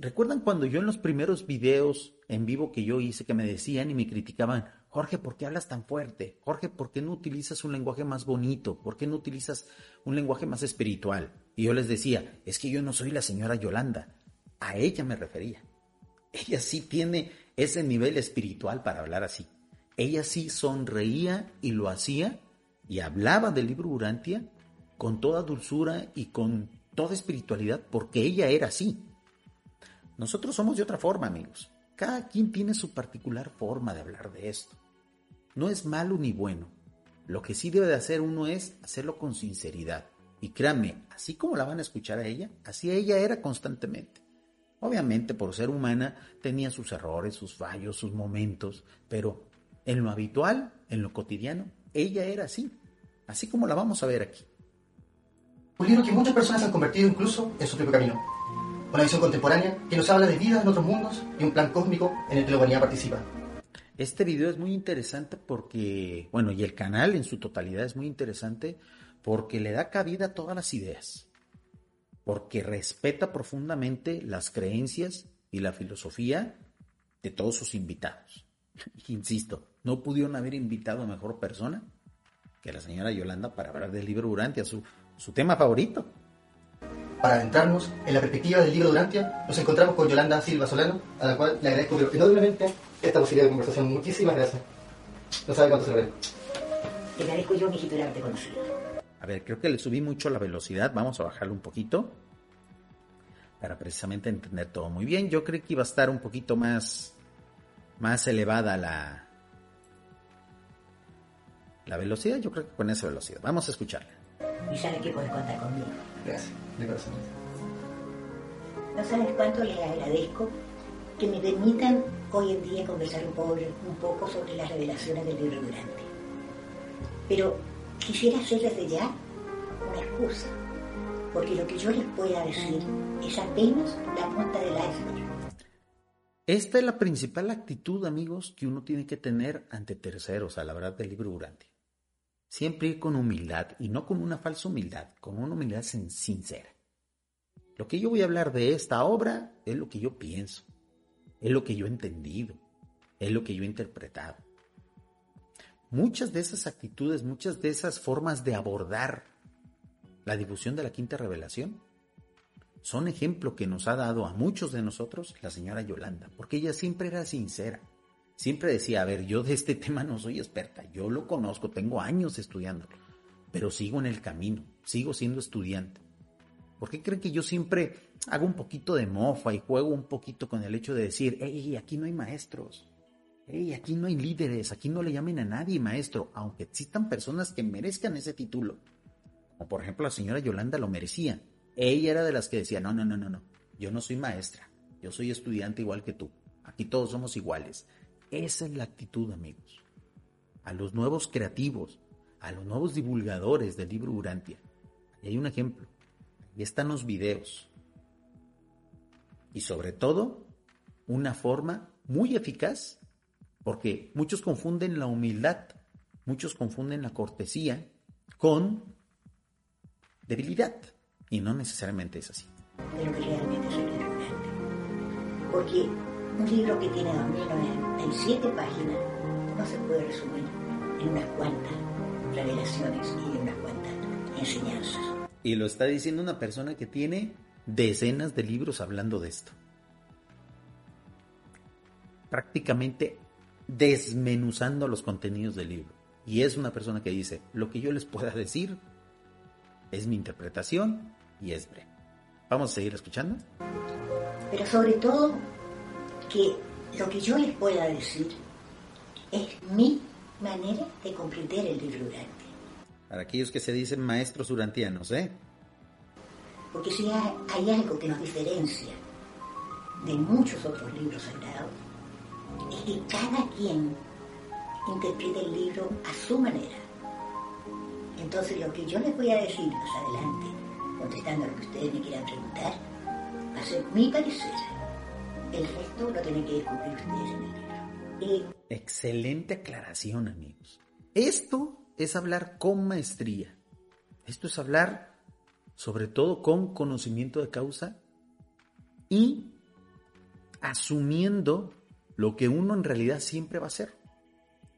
¿Recuerdan 0.00 0.40
cuando 0.40 0.66
yo 0.66 0.80
en 0.80 0.86
los 0.86 0.98
primeros 0.98 1.46
videos 1.46 2.14
en 2.28 2.46
vivo 2.46 2.72
que 2.72 2.84
yo 2.84 3.00
hice 3.00 3.24
que 3.24 3.34
me 3.34 3.46
decían 3.46 3.90
y 3.90 3.94
me 3.94 4.08
criticaban, 4.08 4.66
Jorge, 4.88 5.18
¿por 5.18 5.36
qué 5.36 5.46
hablas 5.46 5.68
tan 5.68 5.84
fuerte? 5.84 6.38
Jorge, 6.40 6.68
¿por 6.68 6.92
qué 6.92 7.00
no 7.02 7.12
utilizas 7.12 7.64
un 7.64 7.72
lenguaje 7.72 8.04
más 8.04 8.26
bonito? 8.26 8.80
¿Por 8.82 8.96
qué 8.96 9.06
no 9.06 9.16
utilizas 9.16 9.66
un 10.04 10.14
lenguaje 10.14 10.46
más 10.46 10.62
espiritual? 10.62 11.32
Y 11.56 11.64
yo 11.64 11.74
les 11.74 11.88
decía, 11.88 12.40
es 12.44 12.58
que 12.58 12.70
yo 12.70 12.82
no 12.82 12.92
soy 12.92 13.10
la 13.10 13.22
señora 13.22 13.54
Yolanda, 13.54 14.16
a 14.60 14.76
ella 14.76 15.04
me 15.04 15.16
refería. 15.16 15.62
Ella 16.32 16.60
sí 16.60 16.82
tiene 16.82 17.32
ese 17.56 17.82
nivel 17.82 18.16
espiritual 18.16 18.82
para 18.82 19.00
hablar 19.00 19.24
así. 19.24 19.46
Ella 19.96 20.24
sí 20.24 20.48
sonreía 20.48 21.52
y 21.60 21.72
lo 21.72 21.88
hacía 21.88 22.40
y 22.88 23.00
hablaba 23.00 23.50
del 23.50 23.66
libro 23.66 23.88
Urantia 23.88 24.50
con 24.96 25.20
toda 25.20 25.42
dulzura 25.42 26.12
y 26.14 26.26
con 26.26 26.70
toda 26.94 27.14
espiritualidad 27.14 27.80
porque 27.90 28.22
ella 28.22 28.48
era 28.48 28.68
así. 28.68 29.04
Nosotros 30.18 30.54
somos 30.54 30.76
de 30.76 30.82
otra 30.82 30.98
forma, 30.98 31.26
amigos. 31.26 31.70
Cada 31.96 32.28
quien 32.28 32.52
tiene 32.52 32.74
su 32.74 32.94
particular 32.94 33.50
forma 33.50 33.94
de 33.94 34.00
hablar 34.00 34.32
de 34.32 34.48
esto. 34.48 34.76
No 35.54 35.68
es 35.68 35.84
malo 35.84 36.16
ni 36.16 36.32
bueno. 36.32 36.68
Lo 37.26 37.42
que 37.42 37.54
sí 37.54 37.70
debe 37.70 37.86
de 37.86 37.94
hacer 37.94 38.20
uno 38.20 38.46
es 38.46 38.76
hacerlo 38.82 39.18
con 39.18 39.34
sinceridad. 39.34 40.06
Y 40.40 40.50
créanme, 40.50 41.04
así 41.10 41.34
como 41.34 41.56
la 41.56 41.64
van 41.64 41.78
a 41.78 41.82
escuchar 41.82 42.18
a 42.18 42.26
ella, 42.26 42.50
así 42.64 42.90
ella 42.90 43.18
era 43.18 43.40
constantemente. 43.40 44.20
Obviamente, 44.80 45.34
por 45.34 45.54
ser 45.54 45.70
humana, 45.70 46.16
tenía 46.42 46.70
sus 46.70 46.90
errores, 46.90 47.36
sus 47.36 47.54
fallos, 47.54 47.96
sus 47.96 48.12
momentos, 48.12 48.82
pero 49.08 49.44
en 49.84 50.02
lo 50.02 50.10
habitual, 50.10 50.72
en 50.88 51.02
lo 51.02 51.12
cotidiano, 51.12 51.66
ella 51.94 52.24
era 52.24 52.44
así. 52.44 52.76
Así 53.28 53.48
como 53.48 53.68
la 53.68 53.76
vamos 53.76 54.02
a 54.02 54.06
ver 54.06 54.22
aquí. 54.22 54.44
Un 55.78 56.02
que 56.02 56.12
muchas 56.12 56.34
personas 56.34 56.64
han 56.64 56.72
convertido 56.72 57.08
incluso 57.08 57.52
en 57.58 57.66
su 57.66 57.76
propio 57.76 57.92
camino. 57.92 58.31
Una 58.92 59.04
visión 59.04 59.22
contemporánea 59.22 59.78
que 59.88 59.96
nos 59.96 60.10
habla 60.10 60.26
de 60.26 60.36
vida 60.36 60.60
en 60.60 60.68
otros 60.68 60.84
mundos 60.84 61.22
y 61.38 61.44
un 61.44 61.52
plan 61.52 61.72
cósmico 61.72 62.12
en 62.28 62.36
el 62.36 62.44
que 62.44 62.50
la 62.50 62.58
humanidad 62.58 62.80
participa. 62.80 63.24
Este 63.96 64.22
video 64.22 64.50
es 64.50 64.58
muy 64.58 64.74
interesante 64.74 65.38
porque, 65.38 66.28
bueno, 66.30 66.52
y 66.52 66.62
el 66.62 66.74
canal 66.74 67.14
en 67.14 67.24
su 67.24 67.38
totalidad 67.38 67.86
es 67.86 67.96
muy 67.96 68.06
interesante 68.06 68.78
porque 69.22 69.60
le 69.60 69.72
da 69.72 69.88
cabida 69.88 70.26
a 70.26 70.34
todas 70.34 70.54
las 70.54 70.74
ideas, 70.74 71.26
porque 72.22 72.62
respeta 72.62 73.32
profundamente 73.32 74.20
las 74.20 74.50
creencias 74.50 75.26
y 75.50 75.60
la 75.60 75.72
filosofía 75.72 76.58
de 77.22 77.30
todos 77.30 77.56
sus 77.56 77.74
invitados. 77.74 78.44
Insisto, 79.08 79.68
no 79.84 80.02
pudieron 80.02 80.36
haber 80.36 80.52
invitado 80.52 81.02
a 81.02 81.06
mejor 81.06 81.40
persona 81.40 81.82
que 82.60 82.74
la 82.74 82.80
señora 82.80 83.10
Yolanda 83.10 83.54
para 83.54 83.70
hablar 83.70 83.90
del 83.90 84.04
libro 84.04 84.28
Urantia, 84.28 84.66
su, 84.66 84.82
su 85.16 85.32
tema 85.32 85.56
favorito. 85.56 86.12
Para 87.20 87.34
adentrarnos 87.34 87.90
en 88.04 88.14
la 88.14 88.20
perspectiva 88.20 88.60
del 88.60 88.72
libro 88.72 88.88
Durantia, 88.88 89.44
nos 89.46 89.56
encontramos 89.56 89.94
con 89.94 90.08
Yolanda 90.08 90.40
Silva 90.40 90.66
Solano, 90.66 91.00
a 91.20 91.26
la 91.28 91.36
cual 91.36 91.58
le 91.62 91.68
agradezco 91.68 91.96
pero 91.96 92.12
enormemente 92.12 92.74
esta 93.00 93.20
posibilidad 93.20 93.44
de 93.44 93.50
conversación. 93.50 93.92
Muchísimas 93.92 94.34
gracias. 94.34 94.62
No 95.46 95.54
sabe 95.54 95.68
cuánto 95.68 95.86
se 95.86 95.92
lo 95.92 95.98
agradezco. 95.98 96.20
Te 97.16 97.22
agradezco 97.22 97.54
yo, 97.54 97.70
mijito, 97.70 97.94
el 97.94 98.02
haberte 98.02 98.20
conocido. 98.20 98.56
A 99.20 99.26
ver, 99.26 99.44
creo 99.44 99.60
que 99.60 99.68
le 99.68 99.78
subí 99.78 100.00
mucho 100.00 100.30
la 100.30 100.40
velocidad, 100.40 100.92
vamos 100.92 101.20
a 101.20 101.24
bajarlo 101.24 101.52
un 101.52 101.60
poquito 101.60 102.10
para 103.60 103.78
precisamente 103.78 104.28
entender 104.28 104.66
todo 104.66 104.90
muy 104.90 105.04
bien. 105.04 105.30
Yo 105.30 105.44
creí 105.44 105.60
que 105.60 105.74
iba 105.74 105.82
a 105.82 105.84
estar 105.84 106.10
un 106.10 106.18
poquito 106.18 106.56
más, 106.56 107.14
más 108.00 108.26
elevada 108.26 108.76
la, 108.76 109.28
la 111.86 111.96
velocidad. 111.96 112.38
Yo 112.38 112.50
creo 112.50 112.66
que 112.68 112.74
con 112.74 112.90
esa 112.90 113.06
velocidad. 113.06 113.38
Vamos 113.40 113.68
a 113.68 113.70
escucharla. 113.70 114.21
Y 114.72 114.78
sabes 114.78 115.00
que 115.00 115.10
puedes 115.10 115.30
contar 115.30 115.58
conmigo. 115.58 115.86
Gracias, 116.24 116.52
de 116.78 116.86
corazón. 116.86 117.14
No 118.96 119.04
sabes 119.04 119.28
cuánto 119.36 119.64
les 119.64 119.78
agradezco 119.78 120.48
que 121.18 121.26
me 121.26 121.40
permitan 121.40 122.04
hoy 122.32 122.52
en 122.52 122.62
día 122.62 122.86
conversar 122.86 123.24
un 123.26 123.32
poco, 123.32 123.52
un 123.54 123.96
poco 123.96 124.28
sobre 124.28 124.56
las 124.56 124.68
revelaciones 124.68 125.24
del 125.24 125.36
libro 125.36 125.60
Durante. 125.60 126.02
Pero 127.28 127.56
quisiera 127.98 128.38
hacer 128.38 128.60
desde 128.60 128.88
ya 128.88 129.10
una 129.90 130.00
excusa, 130.00 130.48
porque 131.32 131.54
lo 131.54 131.66
que 131.66 131.78
yo 131.78 131.90
les 131.90 132.04
pueda 132.16 132.44
decir 132.44 132.80
es 133.22 133.38
apenas 133.38 133.96
la 134.18 134.28
punta 134.28 134.58
del 134.60 134.74
iceberg. 134.74 135.32
Esta 136.46 136.78
es 136.78 136.84
la 136.84 136.98
principal 136.98 137.50
actitud, 137.50 138.04
amigos, 138.04 138.52
que 138.56 138.66
uno 138.66 138.82
tiene 138.82 139.06
que 139.06 139.16
tener 139.16 139.64
ante 139.70 139.94
terceros 139.94 140.58
a 140.58 140.64
la 140.64 140.74
verdad 140.74 140.94
del 140.96 141.08
libro 141.10 141.30
Durante. 141.30 141.71
Siempre 142.52 142.88
ir 142.88 142.98
con 143.00 143.16
humildad 143.16 143.68
y 143.78 143.88
no 143.88 144.04
con 144.04 144.22
una 144.22 144.36
falsa 144.36 144.68
humildad, 144.68 145.08
con 145.22 145.38
una 145.38 145.54
humildad 145.54 145.80
sin- 145.80 146.10
sincera. 146.10 146.68
Lo 147.78 147.88
que 147.88 147.98
yo 147.98 148.10
voy 148.10 148.20
a 148.20 148.24
hablar 148.26 148.52
de 148.52 148.74
esta 148.74 149.02
obra 149.04 149.54
es 149.64 149.74
lo 149.74 149.88
que 149.88 150.00
yo 150.00 150.18
pienso, 150.18 150.62
es 151.40 151.50
lo 151.50 151.64
que 151.64 151.74
yo 151.76 151.86
he 151.86 151.88
entendido, 151.88 152.54
es 153.18 153.30
lo 153.32 153.42
que 153.42 153.54
yo 153.54 153.62
he 153.62 153.66
interpretado. 153.66 154.36
Muchas 155.90 156.34
de 156.34 156.40
esas 156.40 156.66
actitudes, 156.66 157.22
muchas 157.22 157.62
de 157.62 157.70
esas 157.70 157.98
formas 157.98 158.44
de 158.44 158.54
abordar 158.54 159.24
la 160.26 160.36
difusión 160.36 160.76
de 160.76 160.82
la 160.82 160.92
quinta 160.92 161.16
revelación 161.16 161.80
son 162.82 163.08
ejemplo 163.08 163.56
que 163.56 163.66
nos 163.66 163.88
ha 163.88 163.96
dado 163.96 164.26
a 164.26 164.34
muchos 164.34 164.72
de 164.72 164.82
nosotros 164.82 165.34
la 165.40 165.50
señora 165.50 165.80
Yolanda, 165.80 166.28
porque 166.36 166.58
ella 166.58 166.74
siempre 166.74 167.08
era 167.08 167.24
sincera. 167.24 167.80
Siempre 168.42 168.72
decía, 168.72 169.02
a 169.02 169.04
ver, 169.04 169.24
yo 169.24 169.44
de 169.44 169.52
este 169.52 169.74
tema 169.76 170.02
no 170.02 170.18
soy 170.18 170.38
experta, 170.38 170.82
yo 170.92 171.08
lo 171.08 171.28
conozco, 171.28 171.70
tengo 171.70 172.00
años 172.00 172.40
estudiándolo, 172.40 172.96
pero 173.52 173.70
sigo 173.70 174.00
en 174.00 174.06
el 174.06 174.20
camino, 174.20 174.64
sigo 174.82 175.14
siendo 175.14 175.38
estudiante. 175.38 176.00
¿Por 176.80 176.90
qué 176.90 177.04
creen 177.04 177.20
que 177.20 177.30
yo 177.30 177.44
siempre 177.44 178.10
hago 178.26 178.44
un 178.44 178.54
poquito 178.54 178.96
de 178.96 179.06
mofa 179.06 179.54
y 179.54 179.60
juego 179.60 179.90
un 179.90 180.08
poquito 180.08 180.48
con 180.48 180.64
el 180.64 180.74
hecho 180.74 180.92
de 180.92 181.04
decir, 181.04 181.38
hey, 181.40 181.76
aquí 181.76 181.96
no 181.96 182.06
hay 182.06 182.12
maestros? 182.12 182.88
Hey, 183.46 183.74
aquí 183.74 183.94
no 183.94 184.08
hay 184.08 184.16
líderes, 184.16 184.72
aquí 184.72 184.88
no 184.88 185.04
le 185.04 185.12
llamen 185.12 185.38
a 185.38 185.44
nadie 185.44 185.78
maestro, 185.78 186.32
aunque 186.34 186.64
existan 186.64 187.08
personas 187.08 187.52
que 187.52 187.62
merezcan 187.62 188.16
ese 188.16 188.32
título. 188.32 188.80
Como 189.56 189.68
por 189.68 189.82
ejemplo 189.82 190.02
la 190.02 190.10
señora 190.10 190.40
Yolanda 190.40 190.78
lo 190.78 190.88
merecía. 190.88 191.40
Ella 191.76 192.10
era 192.10 192.24
de 192.24 192.32
las 192.32 192.48
que 192.48 192.56
decía, 192.56 192.80
no, 192.80 192.92
no, 192.92 193.04
no, 193.04 193.16
no, 193.16 193.28
no, 193.28 193.44
yo 193.78 193.92
no 193.92 194.00
soy 194.00 194.16
maestra, 194.16 194.68
yo 195.00 195.12
soy 195.12 195.30
estudiante 195.30 195.82
igual 195.82 196.02
que 196.02 196.12
tú. 196.12 196.28
Aquí 196.64 196.86
todos 196.86 197.12
somos 197.12 197.36
iguales. 197.36 197.86
Esa 198.32 198.64
es 198.64 198.74
la 198.74 198.84
actitud, 198.84 199.30
amigos. 199.30 199.84
A 200.64 200.72
los 200.72 200.94
nuevos 200.94 201.28
creativos, 201.28 201.98
a 202.40 202.50
los 202.50 202.64
nuevos 202.64 202.94
divulgadores 202.94 203.76
del 203.76 203.90
libro 203.90 204.10
Urantia. 204.10 204.56
Y 205.22 205.28
hay 205.28 205.36
un 205.36 205.46
ejemplo. 205.46 205.86
Y 206.56 206.62
están 206.62 206.88
los 206.88 207.04
videos. 207.04 207.68
Y 209.52 209.60
sobre 209.60 209.92
todo, 209.92 210.46
una 211.06 211.34
forma 211.34 211.90
muy 212.08 212.34
eficaz, 212.34 212.98
porque 213.62 214.10
muchos 214.14 214.40
confunden 214.40 214.98
la 214.98 215.04
humildad, 215.04 215.68
muchos 216.24 216.54
confunden 216.54 217.02
la 217.02 217.10
cortesía 217.10 217.86
con 218.38 218.82
debilidad. 220.22 220.74
Y 221.28 221.40
no 221.40 221.52
necesariamente 221.52 222.20
es 222.20 222.30
así. 222.30 222.46
Pero 222.96 223.12
realmente 223.12 223.68
es 223.68 223.76
grande. 223.76 224.24
Porque 225.52 226.11
un 226.38 226.46
libro 226.46 226.78
que 226.78 226.88
tiene 226.88 227.12
2097 227.12 228.48
páginas 228.48 228.96
no 229.56 229.66
se 229.66 229.76
puede 229.78 230.04
resumir 230.04 230.44
en 231.00 231.08
unas 231.08 231.28
cuantas 231.30 231.72
revelaciones 232.34 233.16
y 233.18 233.36
en 233.36 233.42
unas 233.42 233.54
cuantas 233.56 233.92
enseñanzas. 234.38 235.02
Y 235.42 235.54
lo 235.56 235.66
está 235.66 235.84
diciendo 235.84 236.22
una 236.22 236.38
persona 236.38 236.76
que 236.76 236.86
tiene 236.86 237.34
decenas 237.66 238.34
de 238.34 238.42
libros 238.44 238.80
hablando 238.80 239.18
de 239.18 239.28
esto. 239.28 239.52
Prácticamente 242.30 243.18
desmenuzando 243.68 244.88
los 244.88 245.02
contenidos 245.02 245.54
del 245.54 245.68
libro. 245.68 245.92
Y 246.24 246.42
es 246.42 246.56
una 246.56 246.72
persona 246.72 247.02
que 247.02 247.10
dice, 247.10 247.42
lo 247.52 247.68
que 247.70 247.80
yo 247.80 247.92
les 247.92 248.04
pueda 248.04 248.30
decir 248.30 248.78
es 249.90 250.06
mi 250.06 250.16
interpretación 250.16 251.12
y 251.40 251.52
es 251.52 251.68
breve. 251.68 251.88
Vamos 252.48 252.70
a 252.70 252.74
seguir 252.74 252.94
escuchando. 252.94 253.36
Pero 254.50 254.66
sobre 254.66 254.92
todo 254.92 255.34
que 256.32 256.56
lo 256.98 257.08
que 257.08 257.20
yo 257.20 257.38
les 257.38 257.54
pueda 257.56 257.86
decir 257.86 258.28
es 259.30 259.48
mi 259.70 260.00
manera 260.40 260.86
de 261.04 261.14
comprender 261.14 261.66
el 261.66 261.78
libro 261.78 262.04
Durante. 262.04 262.44
Para 263.08 263.22
aquellos 263.22 263.50
que 263.50 263.60
se 263.60 263.72
dicen 263.72 264.00
maestros 264.00 264.50
urantianos, 264.50 265.10
¿eh? 265.12 265.30
Porque 266.72 266.90
si 266.90 267.10
hay, 267.10 267.70
algo 267.70 267.98
que 267.98 268.08
nos 268.08 268.20
diferencia 268.20 268.92
de 270.06 270.14
muchos 270.14 270.64
otros 270.64 270.92
libros 270.94 271.22
sagrados, 271.22 271.70
es 272.72 272.82
que 272.84 273.02
cada 273.08 273.46
quien 273.56 273.94
interpreta 274.88 275.40
el 275.40 275.52
libro 275.52 275.90
a 276.08 276.26
su 276.26 276.38
manera. 276.38 276.76
Entonces 278.18 278.58
lo 278.58 278.72
que 278.72 278.86
yo 278.86 278.98
les 278.98 279.14
voy 279.16 279.30
a 279.30 279.42
decir 279.42 279.66
más 279.66 279.90
adelante, 279.96 280.46
contestando 280.98 281.44
a 281.44 281.48
lo 281.48 281.56
que 281.56 281.66
ustedes 281.66 281.94
me 281.94 282.00
quieran 282.00 282.24
preguntar, 282.24 282.74
va 283.54 283.60
a 283.60 283.66
ser 283.66 283.84
mi 283.92 284.10
parecer. 284.10 284.71
El 285.52 285.66
resto 285.68 286.10
lo 286.10 286.22
tienen 286.22 286.44
que 286.46 286.54
descubrir 286.54 286.94
ustedes. 288.20 288.44
Excelente 288.70 289.54
aclaración, 289.54 290.28
amigos. 290.28 290.80
Esto 291.14 291.78
es 291.98 292.16
hablar 292.16 292.56
con 292.58 292.88
maestría. 292.88 293.54
Esto 294.26 294.46
es 294.46 294.58
hablar 294.58 295.12
sobre 295.74 296.06
todo 296.06 296.42
con 296.42 296.72
conocimiento 296.74 297.40
de 297.40 297.50
causa 297.50 297.98
y 299.08 299.52
asumiendo 300.62 301.74
lo 302.16 302.36
que 302.36 302.48
uno 302.48 302.72
en 302.74 302.84
realidad 302.84 303.20
siempre 303.20 303.58
va 303.58 303.66
a 303.66 303.70
ser, 303.70 303.94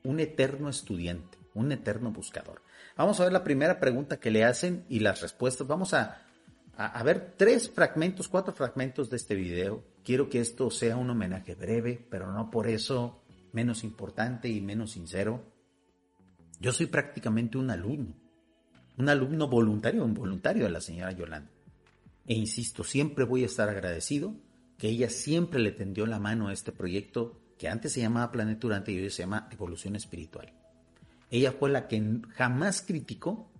un 0.02 0.18
eterno 0.18 0.68
estudiante, 0.68 1.38
un 1.54 1.70
eterno 1.70 2.10
buscador. 2.10 2.62
Vamos 2.96 3.20
a 3.20 3.24
ver 3.24 3.32
la 3.32 3.44
primera 3.44 3.78
pregunta 3.78 4.18
que 4.18 4.30
le 4.30 4.44
hacen 4.44 4.84
y 4.88 5.00
las 5.00 5.20
respuestas. 5.20 5.66
Vamos 5.66 5.94
a, 5.94 6.22
ver 7.04 7.34
tres 7.36 7.70
fragmentos, 7.70 8.28
cuatro 8.28 8.52
fragmentos 8.52 9.08
de 9.10 9.16
este 9.16 9.34
video. 9.34 9.93
Quiero 10.04 10.28
que 10.28 10.40
esto 10.40 10.70
sea 10.70 10.96
un 10.96 11.08
homenaje 11.08 11.54
breve, 11.54 12.06
pero 12.10 12.30
no 12.30 12.50
por 12.50 12.68
eso 12.68 13.22
menos 13.52 13.84
importante 13.84 14.48
y 14.48 14.60
menos 14.60 14.92
sincero. 14.92 15.42
Yo 16.60 16.72
soy 16.72 16.86
prácticamente 16.86 17.56
un 17.56 17.70
alumno, 17.70 18.14
un 18.98 19.08
alumno 19.08 19.48
voluntario 19.48 20.04
o 20.04 20.06
involuntario 20.06 20.64
de 20.64 20.70
la 20.70 20.80
señora 20.82 21.12
Yolanda. 21.12 21.50
E 22.26 22.34
insisto, 22.34 22.84
siempre 22.84 23.24
voy 23.24 23.44
a 23.44 23.46
estar 23.46 23.68
agradecido 23.68 24.34
que 24.76 24.88
ella 24.88 25.08
siempre 25.08 25.60
le 25.60 25.72
tendió 25.72 26.06
la 26.06 26.18
mano 26.18 26.48
a 26.48 26.52
este 26.52 26.72
proyecto 26.72 27.40
que 27.58 27.68
antes 27.68 27.92
se 27.92 28.00
llamaba 28.00 28.30
Planeturante 28.30 28.92
y 28.92 28.98
hoy 28.98 29.10
se 29.10 29.22
llama 29.22 29.48
Evolución 29.52 29.96
Espiritual. 29.96 30.52
Ella 31.30 31.52
fue 31.52 31.70
la 31.70 31.88
que 31.88 32.20
jamás 32.30 32.82
criticó 32.82 33.50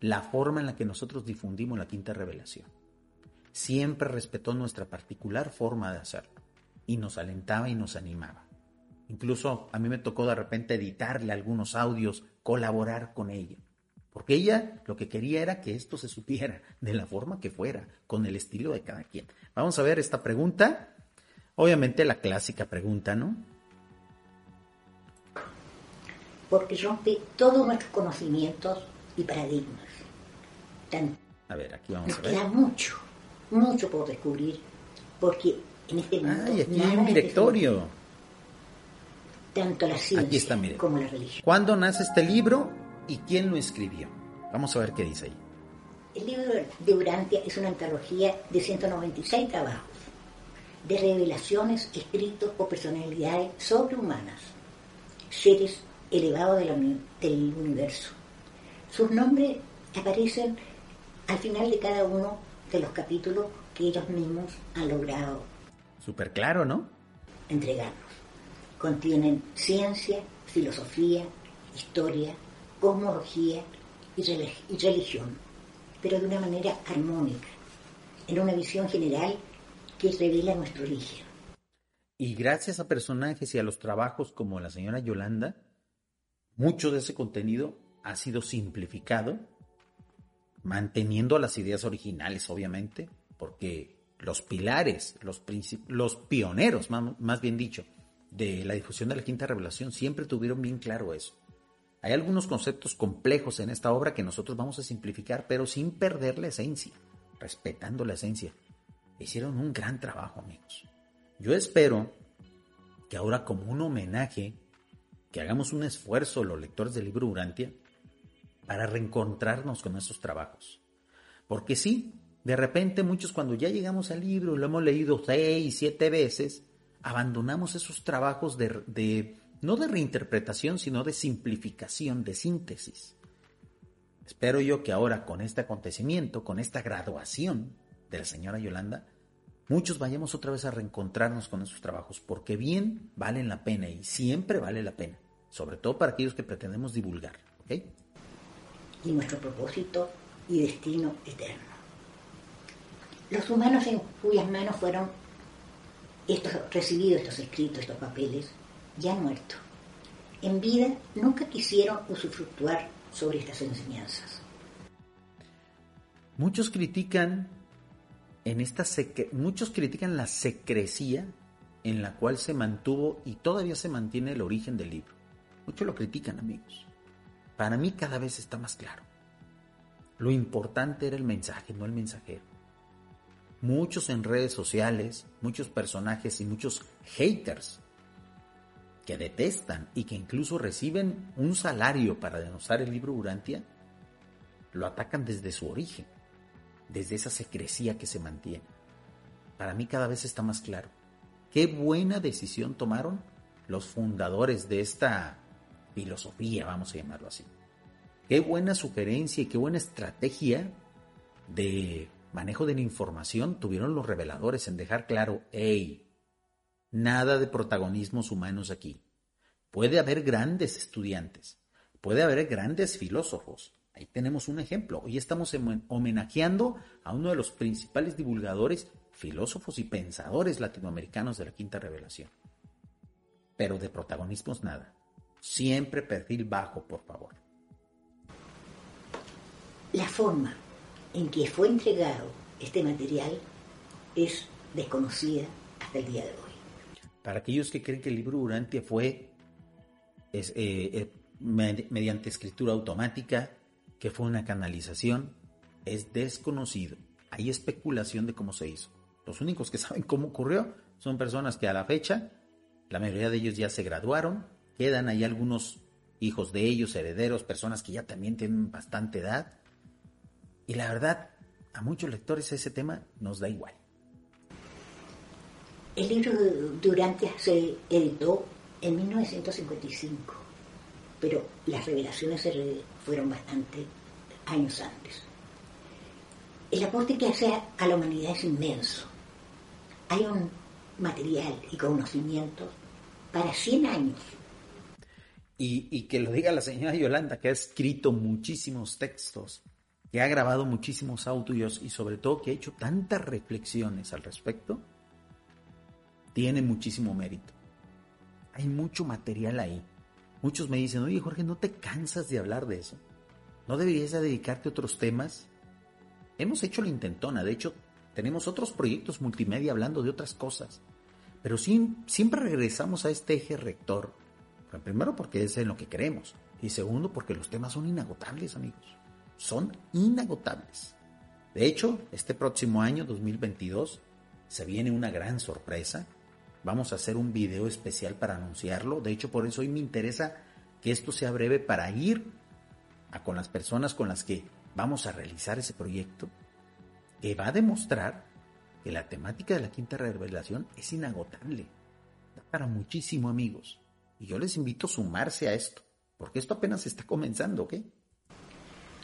la 0.00 0.20
forma 0.20 0.60
en 0.60 0.66
la 0.66 0.76
que 0.76 0.84
nosotros 0.84 1.24
difundimos 1.24 1.78
la 1.78 1.86
quinta 1.86 2.12
revelación. 2.12 2.66
Siempre 3.54 4.08
respetó 4.08 4.52
nuestra 4.52 4.86
particular 4.86 5.48
forma 5.48 5.92
de 5.92 6.00
hacerlo 6.00 6.42
y 6.88 6.96
nos 6.96 7.18
alentaba 7.18 7.68
y 7.68 7.76
nos 7.76 7.94
animaba. 7.94 8.46
Incluso 9.08 9.68
a 9.70 9.78
mí 9.78 9.88
me 9.88 9.98
tocó 9.98 10.26
de 10.26 10.34
repente 10.34 10.74
editarle 10.74 11.32
algunos 11.32 11.76
audios, 11.76 12.24
colaborar 12.42 13.14
con 13.14 13.30
ella. 13.30 13.54
Porque 14.12 14.34
ella 14.34 14.82
lo 14.86 14.96
que 14.96 15.08
quería 15.08 15.40
era 15.40 15.60
que 15.60 15.76
esto 15.76 15.96
se 15.96 16.08
supiera 16.08 16.62
de 16.80 16.94
la 16.94 17.06
forma 17.06 17.38
que 17.38 17.48
fuera, 17.48 17.86
con 18.08 18.26
el 18.26 18.34
estilo 18.34 18.72
de 18.72 18.82
cada 18.82 19.04
quien. 19.04 19.28
Vamos 19.54 19.78
a 19.78 19.84
ver 19.84 20.00
esta 20.00 20.20
pregunta. 20.20 20.92
Obviamente 21.54 22.04
la 22.04 22.16
clásica 22.16 22.64
pregunta, 22.64 23.14
¿no? 23.14 23.36
Porque 26.50 26.74
rompe 26.76 27.18
todos 27.36 27.64
nuestros 27.64 27.92
conocimientos 27.92 28.80
y 29.16 29.22
paradigmas. 29.22 29.86
a 31.48 31.54
ver, 31.54 31.72
aquí 31.72 31.92
vamos 31.92 32.08
nos 32.08 32.18
a 32.18 32.22
ver. 32.22 32.32
queda 32.32 32.48
mucho, 32.48 32.96
mucho 33.54 33.90
por 33.90 34.06
descubrir, 34.06 34.60
porque 35.20 35.56
en 35.88 35.98
este 35.98 36.20
mundo. 36.20 36.42
Ay, 36.46 36.60
aquí 36.62 36.80
hay 36.80 36.96
un 36.96 37.06
directorio. 37.06 37.82
Tanto 39.52 39.86
la 39.86 39.96
ciencia 39.96 40.26
aquí 40.26 40.36
está, 40.36 40.56
mire. 40.56 40.76
como 40.76 40.98
la 40.98 41.06
religión. 41.06 41.42
¿Cuándo 41.44 41.76
nace 41.76 42.02
este 42.02 42.24
libro 42.24 42.70
y 43.06 43.18
quién 43.18 43.50
lo 43.50 43.56
escribió? 43.56 44.08
Vamos 44.52 44.74
a 44.74 44.80
ver 44.80 44.92
qué 44.92 45.04
dice 45.04 45.26
ahí. 45.26 45.32
El 46.14 46.26
libro 46.26 46.52
de 46.78 46.94
Urantia 46.94 47.40
es 47.44 47.56
una 47.56 47.68
antología 47.68 48.36
de 48.50 48.60
196 48.60 49.48
trabajos, 49.48 49.98
de 50.88 50.98
revelaciones 50.98 51.88
escritos 51.94 52.50
por 52.50 52.68
personalidades 52.68 53.50
sobrehumanas, 53.58 54.40
seres 55.30 55.80
elevados 56.10 56.60
del 57.20 57.54
universo. 57.56 58.10
Sus 58.90 59.10
nombres 59.10 59.56
aparecen 59.96 60.56
al 61.26 61.38
final 61.38 61.70
de 61.70 61.78
cada 61.78 62.04
uno 62.04 62.38
de 62.74 62.80
los 62.80 62.90
capítulos 62.90 63.46
que 63.72 63.84
ellos 63.84 64.08
mismos 64.08 64.52
han 64.74 64.88
logrado. 64.88 65.42
Súper 66.04 66.32
claro, 66.32 66.64
¿no? 66.64 66.88
Entregarnos. 67.48 67.94
Contienen 68.78 69.42
ciencia, 69.54 70.18
filosofía, 70.46 71.24
historia, 71.74 72.34
cosmología 72.80 73.62
y, 74.16 74.22
y 74.22 74.78
religión, 74.78 75.38
pero 76.02 76.18
de 76.18 76.26
una 76.26 76.40
manera 76.40 76.76
armónica, 76.86 77.48
en 78.26 78.40
una 78.40 78.54
visión 78.54 78.88
general 78.88 79.36
que 79.96 80.10
revela 80.10 80.56
nuestro 80.56 80.82
origen. 80.82 81.24
Y 82.18 82.34
gracias 82.34 82.80
a 82.80 82.88
personajes 82.88 83.54
y 83.54 83.58
a 83.58 83.62
los 83.62 83.78
trabajos 83.78 84.32
como 84.32 84.58
la 84.58 84.70
señora 84.70 84.98
Yolanda, 84.98 85.62
mucho 86.56 86.90
de 86.90 86.98
ese 86.98 87.14
contenido 87.14 87.78
ha 88.02 88.16
sido 88.16 88.42
simplificado, 88.42 89.38
manteniendo 90.64 91.38
las 91.38 91.56
ideas 91.58 91.84
originales, 91.84 92.50
obviamente, 92.50 93.08
porque 93.36 93.94
los 94.18 94.42
pilares, 94.42 95.16
los, 95.22 95.42
los 95.86 96.16
pioneros, 96.16 96.90
más, 96.90 97.20
más 97.20 97.40
bien 97.40 97.56
dicho, 97.56 97.84
de 98.30 98.64
la 98.64 98.74
difusión 98.74 99.08
de 99.10 99.16
la 99.16 99.22
quinta 99.24 99.46
revelación 99.46 99.92
siempre 99.92 100.24
tuvieron 100.24 100.60
bien 100.60 100.78
claro 100.78 101.14
eso. 101.14 101.38
Hay 102.02 102.12
algunos 102.12 102.46
conceptos 102.46 102.94
complejos 102.94 103.60
en 103.60 103.70
esta 103.70 103.92
obra 103.92 104.12
que 104.12 104.22
nosotros 104.22 104.56
vamos 104.56 104.78
a 104.78 104.82
simplificar, 104.82 105.46
pero 105.46 105.66
sin 105.66 105.92
perder 105.92 106.38
la 106.38 106.48
esencia, 106.48 106.92
respetando 107.38 108.04
la 108.04 108.14
esencia. 108.14 108.52
Hicieron 109.18 109.58
un 109.58 109.72
gran 109.72 110.00
trabajo, 110.00 110.40
amigos. 110.40 110.84
Yo 111.38 111.54
espero 111.54 112.12
que 113.08 113.16
ahora 113.16 113.44
como 113.44 113.70
un 113.70 113.80
homenaje, 113.80 114.54
que 115.30 115.40
hagamos 115.40 115.72
un 115.72 115.84
esfuerzo 115.84 116.44
los 116.44 116.60
lectores 116.60 116.94
del 116.94 117.04
libro 117.04 117.26
Urantia 117.26 117.72
para 118.66 118.86
reencontrarnos 118.86 119.82
con 119.82 119.96
esos 119.96 120.20
trabajos. 120.20 120.80
Porque 121.46 121.76
sí, 121.76 122.14
de 122.44 122.56
repente 122.56 123.02
muchos 123.02 123.32
cuando 123.32 123.54
ya 123.54 123.68
llegamos 123.68 124.10
al 124.10 124.20
libro, 124.20 124.56
lo 124.56 124.66
hemos 124.66 124.82
leído 124.82 125.22
seis, 125.24 125.78
siete 125.78 126.10
veces, 126.10 126.64
abandonamos 127.02 127.74
esos 127.74 128.04
trabajos 128.04 128.56
de, 128.56 128.82
de 128.86 129.38
no 129.60 129.76
de 129.76 129.88
reinterpretación, 129.88 130.78
sino 130.78 131.04
de 131.04 131.12
simplificación, 131.12 132.24
de 132.24 132.34
síntesis. 132.34 133.16
Espero 134.26 134.60
yo 134.60 134.82
que 134.82 134.92
ahora 134.92 135.24
con 135.24 135.40
este 135.40 135.62
acontecimiento, 135.62 136.44
con 136.44 136.58
esta 136.58 136.82
graduación, 136.82 137.76
de 138.10 138.18
la 138.18 138.24
señora 138.24 138.58
Yolanda, 138.58 139.06
muchos 139.68 139.98
vayamos 139.98 140.34
otra 140.34 140.52
vez 140.52 140.64
a 140.64 140.70
reencontrarnos 140.70 141.48
con 141.48 141.62
esos 141.62 141.80
trabajos, 141.80 142.20
porque 142.20 142.56
bien 142.56 143.10
valen 143.16 143.48
la 143.48 143.64
pena 143.64 143.88
y 143.88 144.04
siempre 144.04 144.58
vale 144.58 144.82
la 144.82 144.96
pena, 144.96 145.18
sobre 145.50 145.76
todo 145.76 145.98
para 145.98 146.12
aquellos 146.12 146.34
que 146.34 146.42
pretendemos 146.42 146.92
divulgar. 146.92 147.36
¿ok? 147.64 147.82
Y 149.04 149.12
nuestro 149.12 149.38
propósito 149.38 150.10
y 150.48 150.62
destino 150.62 151.14
eterno. 151.26 151.62
Los 153.30 153.48
humanos 153.50 153.86
en 153.86 154.00
cuyas 154.22 154.50
manos 154.50 154.76
fueron 154.76 155.10
estos, 156.28 156.52
recibidos 156.70 157.22
estos 157.22 157.38
escritos, 157.38 157.78
estos 157.80 157.96
papeles, 157.96 158.50
ya 158.98 159.12
han 159.12 159.22
muerto. 159.22 159.56
En 160.42 160.60
vida 160.60 160.88
nunca 161.14 161.48
quisieron 161.48 162.00
usufructuar 162.08 162.88
sobre 163.12 163.38
estas 163.38 163.62
enseñanzas. 163.62 164.42
Muchos 166.36 166.70
critican 166.70 167.48
en 168.44 168.60
esta 168.60 168.84
muchos 169.32 169.70
critican 169.70 170.16
la 170.16 170.26
secrecía 170.26 171.26
en 171.82 172.02
la 172.02 172.14
cual 172.14 172.38
se 172.38 172.54
mantuvo 172.54 173.22
y 173.24 173.36
todavía 173.36 173.74
se 173.74 173.88
mantiene 173.88 174.32
el 174.32 174.42
origen 174.42 174.76
del 174.76 174.90
libro. 174.90 175.14
Muchos 175.66 175.86
lo 175.86 175.94
critican, 175.94 176.38
amigos. 176.38 176.83
Para 177.56 177.76
mí 177.76 177.92
cada 177.92 178.18
vez 178.18 178.38
está 178.38 178.58
más 178.58 178.76
claro. 178.76 179.02
Lo 180.18 180.30
importante 180.30 181.06
era 181.06 181.16
el 181.16 181.24
mensaje, 181.24 181.72
no 181.72 181.84
el 181.84 181.92
mensajero. 181.92 182.42
Muchos 183.60 184.10
en 184.10 184.24
redes 184.24 184.52
sociales, 184.52 185.26
muchos 185.40 185.68
personajes 185.68 186.40
y 186.40 186.44
muchos 186.44 186.82
haters 187.04 187.80
que 189.06 189.16
detestan 189.16 189.88
y 189.94 190.04
que 190.04 190.14
incluso 190.14 190.58
reciben 190.58 191.32
un 191.36 191.54
salario 191.54 192.18
para 192.20 192.40
denostar 192.40 192.82
el 192.82 192.90
libro 192.90 193.12
Urantia, 193.12 193.62
lo 194.72 194.86
atacan 194.86 195.24
desde 195.24 195.52
su 195.52 195.68
origen 195.68 196.06
desde 196.88 197.16
esa 197.16 197.30
secrecía 197.30 197.98
que 197.98 198.06
se 198.06 198.18
mantiene. 198.18 198.64
Para 199.58 199.74
mí 199.74 199.86
cada 199.86 200.06
vez 200.06 200.24
está 200.24 200.42
más 200.42 200.60
claro. 200.60 200.88
Qué 201.50 201.66
buena 201.66 202.20
decisión 202.20 202.74
tomaron 202.74 203.20
los 203.68 203.86
fundadores 203.86 204.68
de 204.68 204.80
esta 204.80 205.38
filosofía, 205.94 206.66
vamos 206.66 206.92
a 206.92 206.98
llamarlo 206.98 207.28
así. 207.28 207.44
Qué 208.28 208.40
buena 208.40 208.74
sugerencia 208.74 209.42
y 209.42 209.46
qué 209.46 209.58
buena 209.58 209.78
estrategia 209.78 210.70
de 211.48 212.08
manejo 212.32 212.66
de 212.66 212.74
la 212.74 212.80
información 212.80 213.60
tuvieron 213.60 213.94
los 213.94 214.06
reveladores 214.06 214.66
en 214.68 214.76
dejar 214.76 215.06
claro, 215.06 215.42
hey, 215.52 216.06
nada 216.90 217.38
de 217.38 217.46
protagonismos 217.46 218.30
humanos 218.30 218.70
aquí. 218.70 219.02
Puede 219.70 219.98
haber 219.98 220.22
grandes 220.22 220.76
estudiantes, 220.76 221.58
puede 222.00 222.22
haber 222.22 222.46
grandes 222.46 222.98
filósofos, 222.98 223.74
Ahí 223.94 224.06
tenemos 224.06 224.48
un 224.48 224.58
ejemplo. 224.58 225.00
Hoy 225.04 225.16
estamos 225.16 225.56
homenajeando 225.88 226.76
a 227.04 227.12
uno 227.12 227.30
de 227.30 227.36
los 227.36 227.52
principales 227.52 228.16
divulgadores, 228.16 228.88
filósofos 229.12 229.78
y 229.78 229.84
pensadores 229.84 230.58
latinoamericanos 230.58 231.38
de 231.38 231.44
la 231.44 231.52
Quinta 231.52 231.78
Revelación. 231.78 232.28
Pero 233.56 233.78
de 233.78 233.88
protagonismos 233.88 234.64
nada. 234.64 234.92
Siempre 235.44 236.00
perfil 236.00 236.46
bajo, 236.46 236.82
por 236.86 237.04
favor. 237.04 237.34
La 239.92 240.08
forma 240.08 240.56
en 241.12 241.28
que 241.28 241.46
fue 241.46 241.68
entregado 241.68 242.30
este 242.58 242.82
material 242.82 243.38
es 244.16 244.48
desconocida 244.72 245.44
hasta 245.80 245.98
el 245.98 246.06
día 246.06 246.24
de 246.24 246.30
hoy. 246.30 246.52
Para 247.22 247.40
aquellos 247.40 247.70
que 247.70 247.82
creen 247.82 248.00
que 248.00 248.08
el 248.08 248.16
libro 248.16 248.38
Urantia 248.38 248.80
fue 248.80 249.28
eh, 250.32 250.52
eh, 250.54 251.12
mediante 251.38 252.30
escritura 252.30 252.72
automática, 252.72 253.50
que 253.98 254.10
fue 254.10 254.24
una 254.24 254.46
canalización, 254.46 255.34
es 255.84 256.10
desconocido. 256.14 256.96
Hay 257.30 257.50
especulación 257.50 258.24
de 258.24 258.34
cómo 258.34 258.54
se 258.54 258.68
hizo. 258.68 258.88
Los 259.26 259.42
únicos 259.42 259.70
que 259.70 259.76
saben 259.76 260.04
cómo 260.04 260.28
ocurrió 260.28 260.74
son 260.98 261.18
personas 261.18 261.58
que 261.58 261.68
a 261.68 261.74
la 261.74 261.84
fecha, 261.84 262.32
la 262.88 262.98
mayoría 262.98 263.28
de 263.28 263.36
ellos 263.36 263.58
ya 263.58 263.68
se 263.68 263.82
graduaron, 263.82 264.53
quedan 264.76 265.08
ahí 265.08 265.24
algunos 265.24 265.80
hijos 266.20 266.52
de 266.52 266.62
ellos, 266.62 266.94
herederos, 266.94 267.42
personas 267.42 267.82
que 267.82 267.92
ya 267.92 268.04
también 268.04 268.36
tienen 268.36 268.70
bastante 268.70 269.20
edad. 269.20 269.54
Y 270.66 270.74
la 270.74 270.88
verdad, 270.88 271.30
a 271.72 271.82
muchos 271.82 272.10
lectores 272.10 272.52
ese 272.52 272.70
tema 272.70 273.02
nos 273.20 273.38
da 273.38 273.48
igual. 273.48 273.74
El 275.96 276.08
libro 276.08 276.32
Durante 276.80 277.30
se 277.38 277.76
editó 277.88 278.46
en 278.80 278.96
1955 278.96 280.44
pero 281.24 281.42
las 281.64 281.86
revelaciones 281.86 282.42
se 282.42 282.82
fueron 283.02 283.30
bastante 283.30 283.86
años 284.44 284.78
antes. 284.82 285.22
El 286.70 286.84
aporte 286.84 287.16
que 287.16 287.28
hace 287.28 287.50
a 287.78 287.86
la 287.86 287.94
humanidad 287.94 288.32
es 288.32 288.44
inmenso. 288.44 289.06
Hay 290.10 290.20
un 290.26 290.50
material 290.98 291.58
y 291.72 291.78
conocimiento 291.78 292.68
para 293.32 293.54
100 293.54 293.86
años. 293.86 294.18
Y, 295.56 296.02
que 296.02 296.20
lo 296.20 296.32
diga 296.32 296.50
la 296.50 296.60
señora 296.60 296.94
Yolanda, 296.94 297.38
que 297.38 297.48
ha 297.48 297.52
escrito 297.52 298.10
muchísimos 298.10 298.98
textos, 298.98 299.62
que 300.10 300.20
ha 300.20 300.26
grabado 300.26 300.66
muchísimos 300.66 301.28
audios 301.28 301.80
y 301.82 301.90
sobre 301.90 302.18
todo 302.18 302.42
que 302.42 302.50
ha 302.50 302.54
hecho 302.54 302.72
tantas 302.72 303.24
reflexiones 303.24 304.12
al 304.12 304.22
respecto, 304.22 304.80
tiene 306.32 306.60
muchísimo 306.60 307.14
mérito. 307.14 307.52
Hay 308.54 308.66
mucho 308.66 309.04
material 309.04 309.60
ahí. 309.60 309.82
Muchos 310.42 310.68
me 310.68 310.76
dicen, 310.76 311.02
oye 311.02 311.20
Jorge, 311.20 311.44
¿no 311.44 311.56
te 311.56 311.72
cansas 311.72 312.28
de 312.28 312.38
hablar 312.38 312.66
de 312.66 312.80
eso? 312.80 312.96
¿No 313.68 313.76
deberías 313.76 314.12
dedicarte 314.12 314.68
a 314.68 314.72
otros 314.72 314.98
temas? 314.98 315.46
Hemos 316.36 316.62
hecho 316.64 316.82
la 316.82 316.88
intentona, 316.88 317.44
de 317.44 317.52
hecho, 317.52 317.74
tenemos 318.14 318.46
otros 318.46 318.72
proyectos 318.72 319.20
multimedia 319.20 319.72
hablando 319.72 320.02
de 320.02 320.10
otras 320.10 320.34
cosas, 320.34 320.80
pero 321.42 321.56
siempre 321.58 322.40
regresamos 322.40 323.04
a 323.04 323.10
este 323.10 323.34
eje 323.34 323.56
rector. 323.56 324.14
Primero 324.80 325.14
porque 325.16 325.44
es 325.44 325.56
en 325.58 325.68
lo 325.68 325.76
que 325.76 325.86
queremos 325.86 326.34
y 326.62 326.70
segundo 326.70 327.12
porque 327.12 327.34
los 327.34 327.50
temas 327.50 327.72
son 327.72 327.86
inagotables, 327.86 328.56
amigos. 328.56 328.96
Son 329.36 329.76
inagotables. 329.92 330.94
De 331.54 331.66
hecho, 331.66 332.00
este 332.12 332.34
próximo 332.34 332.82
año, 332.82 333.04
2022, 333.04 334.00
se 334.48 334.64
viene 334.64 334.90
una 334.90 335.10
gran 335.10 335.40
sorpresa 335.40 336.06
Vamos 336.64 336.92
a 336.92 336.96
hacer 336.96 337.18
un 337.18 337.32
video 337.32 337.66
especial 337.66 338.14
para 338.14 338.36
anunciarlo. 338.36 339.02
De 339.02 339.12
hecho, 339.12 339.30
por 339.30 339.46
eso 339.46 339.60
hoy 339.60 339.68
me 339.68 339.80
interesa 339.80 340.34
que 340.80 340.90
esto 340.90 341.12
sea 341.12 341.30
breve 341.30 341.58
para 341.58 341.90
ir 341.90 342.32
a 343.10 343.22
con 343.22 343.36
las 343.36 343.48
personas 343.48 343.92
con 343.92 344.08
las 344.08 344.24
que 344.24 344.44
vamos 344.74 345.06
a 345.06 345.12
realizar 345.12 345.58
ese 345.58 345.74
proyecto, 345.74 346.28
que 347.20 347.34
va 347.34 347.48
a 347.48 347.52
demostrar 347.52 348.24
que 348.82 348.92
la 348.92 349.08
temática 349.08 349.54
de 349.54 349.60
la 349.60 349.70
quinta 349.70 349.98
revelación 349.98 350.66
es 350.74 350.90
inagotable. 350.94 351.66
Da 352.34 352.42
para 352.50 352.66
muchísimo, 352.66 353.28
amigos. 353.28 353.78
Y 354.24 354.26
yo 354.26 354.38
les 354.38 354.56
invito 354.56 354.86
a 354.86 354.88
sumarse 354.88 355.48
a 355.48 355.52
esto, 355.52 355.82
porque 356.16 356.38
esto 356.38 356.54
apenas 356.54 356.86
está 356.86 357.04
comenzando, 357.04 357.64
¿ok? 357.64 357.74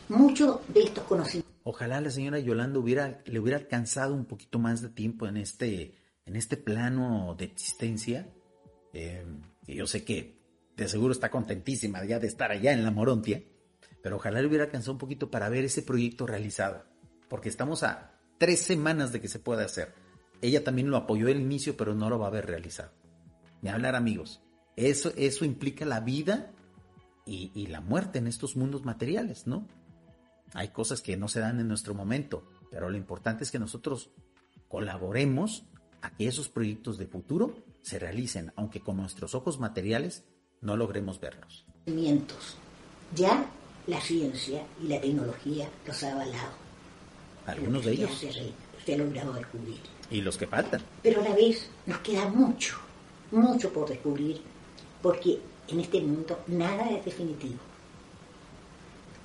Mucho 0.08 0.62
de 0.68 0.80
estos 0.80 1.04
conocimientos. 1.04 1.54
Ojalá 1.62 2.00
la 2.00 2.10
señora 2.10 2.38
Yolanda 2.38 2.78
hubiera, 2.78 3.20
le 3.26 3.38
hubiera 3.38 3.58
alcanzado 3.58 4.14
un 4.14 4.24
poquito 4.24 4.58
más 4.58 4.80
de 4.80 4.88
tiempo 4.88 5.26
en 5.26 5.36
este 5.36 5.94
en 6.24 6.36
este 6.36 6.56
plano 6.56 7.34
de 7.36 7.44
existencia, 7.44 8.32
eh, 8.94 9.26
yo 9.66 9.86
sé 9.86 10.04
que 10.04 10.40
de 10.74 10.88
seguro 10.88 11.12
está 11.12 11.30
contentísima 11.30 12.02
ya 12.06 12.18
de 12.18 12.26
estar 12.26 12.50
allá 12.50 12.72
en 12.72 12.82
la 12.82 12.90
Morontia, 12.90 13.42
pero 14.02 14.16
ojalá 14.16 14.40
le 14.40 14.46
hubiera 14.46 14.64
alcanzado 14.64 14.92
un 14.92 14.98
poquito 14.98 15.30
para 15.30 15.50
ver 15.50 15.66
ese 15.66 15.82
proyecto 15.82 16.26
realizado, 16.26 16.86
porque 17.28 17.50
estamos 17.50 17.82
a 17.82 18.18
tres 18.38 18.60
semanas 18.60 19.12
de 19.12 19.20
que 19.20 19.28
se 19.28 19.38
pueda 19.38 19.66
hacer. 19.66 19.92
Ella 20.40 20.64
también 20.64 20.88
lo 20.88 20.96
apoyó 20.96 21.26
al 21.26 21.38
inicio, 21.38 21.76
pero 21.76 21.94
no 21.94 22.08
lo 22.08 22.18
va 22.18 22.24
a 22.24 22.30
haber 22.30 22.46
realizado. 22.46 22.92
Ni 23.60 23.68
hablar 23.68 23.94
amigos. 23.94 24.40
Eso, 24.80 25.12
eso 25.16 25.44
implica 25.44 25.84
la 25.84 26.00
vida 26.00 26.52
y, 27.26 27.50
y 27.54 27.66
la 27.66 27.80
muerte 27.80 28.18
en 28.18 28.26
estos 28.26 28.56
mundos 28.56 28.84
materiales, 28.84 29.46
¿no? 29.46 29.66
Hay 30.54 30.68
cosas 30.68 31.00
que 31.00 31.16
no 31.16 31.28
se 31.28 31.40
dan 31.40 31.60
en 31.60 31.68
nuestro 31.68 31.94
momento, 31.94 32.48
pero 32.70 32.90
lo 32.90 32.96
importante 32.96 33.44
es 33.44 33.50
que 33.50 33.58
nosotros 33.58 34.10
colaboremos 34.68 35.64
a 36.02 36.10
que 36.10 36.26
esos 36.26 36.48
proyectos 36.48 36.98
de 36.98 37.06
futuro 37.06 37.54
se 37.82 37.98
realicen, 37.98 38.52
aunque 38.56 38.80
con 38.80 38.96
nuestros 38.96 39.34
ojos 39.34 39.58
materiales 39.58 40.24
no 40.60 40.76
logremos 40.76 41.20
verlos. 41.20 41.66
Ya 43.14 43.46
la 43.86 44.00
ciencia 44.00 44.64
y 44.82 44.88
la 44.88 45.00
tecnología 45.00 45.68
los 45.86 46.02
ha 46.02 46.12
avalado. 46.12 46.52
Algunos 47.46 47.84
de 47.84 47.92
ellos. 47.92 48.10
Se, 48.84 48.94
ha 48.94 48.96
logrado 48.96 49.32
descubrir. 49.32 49.80
Y 50.10 50.20
los 50.20 50.36
que 50.36 50.46
faltan. 50.46 50.82
Pero 51.02 51.20
a 51.20 51.24
la 51.24 51.34
vez 51.34 51.68
nos 51.86 51.98
queda 51.98 52.28
mucho, 52.28 52.76
mucho 53.30 53.72
por 53.72 53.88
descubrir, 53.88 54.40
porque 55.02 55.40
en 55.68 55.80
este 55.80 56.00
mundo 56.00 56.42
nada 56.48 56.90
es 56.90 57.04
definitivo. 57.04 57.58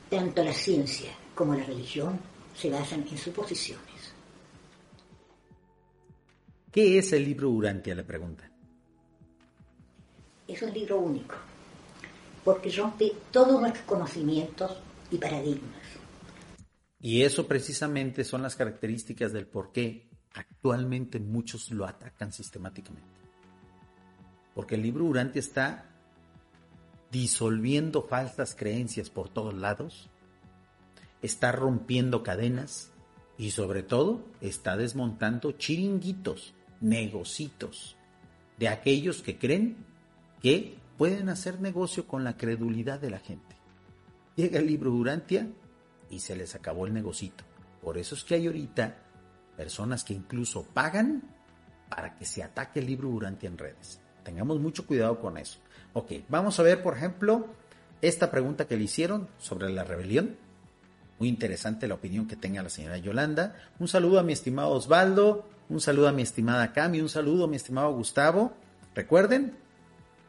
Tanto 0.09 0.43
la 0.43 0.53
ciencia 0.53 1.11
como 1.33 1.55
la 1.55 1.63
religión 1.63 2.19
se 2.55 2.69
basan 2.69 3.05
en 3.09 3.17
suposiciones. 3.17 4.13
¿Qué 6.71 6.97
es 6.97 7.13
el 7.13 7.23
libro 7.23 7.49
Urantia? 7.49 7.95
Le 7.95 8.03
pregunta. 8.03 8.49
Es 10.47 10.61
un 10.61 10.73
libro 10.73 10.99
único, 10.99 11.35
porque 12.43 12.69
rompe 12.71 13.11
todos 13.31 13.59
nuestros 13.59 13.85
conocimientos 13.85 14.77
y 15.09 15.17
paradigmas. 15.17 15.81
Y 16.99 17.23
eso 17.23 17.47
precisamente 17.47 18.23
son 18.23 18.41
las 18.41 18.55
características 18.55 19.31
del 19.31 19.47
por 19.47 19.71
qué 19.71 20.09
actualmente 20.33 21.19
muchos 21.19 21.71
lo 21.71 21.85
atacan 21.85 22.31
sistemáticamente. 22.31 23.14
Porque 24.55 24.75
el 24.75 24.81
libro 24.81 25.05
Urantia 25.05 25.39
está 25.39 25.85
disolviendo 27.11 28.01
falsas 28.01 28.55
creencias 28.55 29.11
por 29.11 29.29
todos 29.29 29.53
lados, 29.53 30.09
está 31.21 31.51
rompiendo 31.51 32.23
cadenas 32.23 32.91
y 33.37 33.51
sobre 33.51 33.83
todo 33.83 34.25
está 34.41 34.77
desmontando 34.77 35.51
chiringuitos, 35.51 36.55
negocitos 36.81 37.95
de 38.57 38.69
aquellos 38.69 39.21
que 39.21 39.37
creen 39.37 39.77
que 40.41 40.77
pueden 40.97 41.29
hacer 41.29 41.59
negocio 41.59 42.07
con 42.07 42.23
la 42.23 42.37
credulidad 42.37 42.99
de 42.99 43.09
la 43.09 43.19
gente. 43.19 43.55
Llega 44.35 44.59
el 44.59 44.67
libro 44.67 44.91
Durantia 44.91 45.47
y 46.09 46.19
se 46.19 46.35
les 46.35 46.55
acabó 46.55 46.85
el 46.85 46.93
negocito. 46.93 47.43
Por 47.81 47.97
eso 47.97 48.15
es 48.15 48.23
que 48.23 48.35
hay 48.35 48.47
ahorita 48.47 48.97
personas 49.57 50.03
que 50.03 50.13
incluso 50.13 50.63
pagan 50.63 51.23
para 51.89 52.15
que 52.15 52.25
se 52.25 52.43
ataque 52.43 52.79
el 52.79 52.87
libro 52.87 53.09
Durantia 53.09 53.47
en 53.47 53.57
redes. 53.57 54.01
Tengamos 54.25 54.59
mucho 54.59 54.87
cuidado 54.87 55.19
con 55.21 55.37
eso. 55.37 55.59
Ok, 55.93 56.11
vamos 56.27 56.59
a 56.59 56.63
ver, 56.63 56.81
por 56.81 56.97
ejemplo, 56.97 57.45
esta 58.01 58.31
pregunta 58.31 58.67
que 58.67 58.75
le 58.75 58.83
hicieron 58.83 59.29
sobre 59.37 59.69
la 59.69 59.83
rebelión. 59.83 60.35
Muy 61.19 61.29
interesante 61.29 61.87
la 61.87 61.93
opinión 61.93 62.27
que 62.27 62.35
tenga 62.35 62.63
la 62.63 62.69
señora 62.69 62.97
Yolanda. 62.97 63.55
Un 63.79 63.87
saludo 63.87 64.19
a 64.19 64.23
mi 64.23 64.33
estimado 64.33 64.71
Osvaldo, 64.71 65.47
un 65.69 65.79
saludo 65.79 66.07
a 66.07 66.11
mi 66.11 66.23
estimada 66.23 66.73
Cami, 66.73 67.01
un 67.01 67.07
saludo 67.07 67.45
a 67.45 67.47
mi 67.47 67.55
estimado 67.55 67.93
Gustavo. 67.93 68.53
Recuerden, 68.95 69.57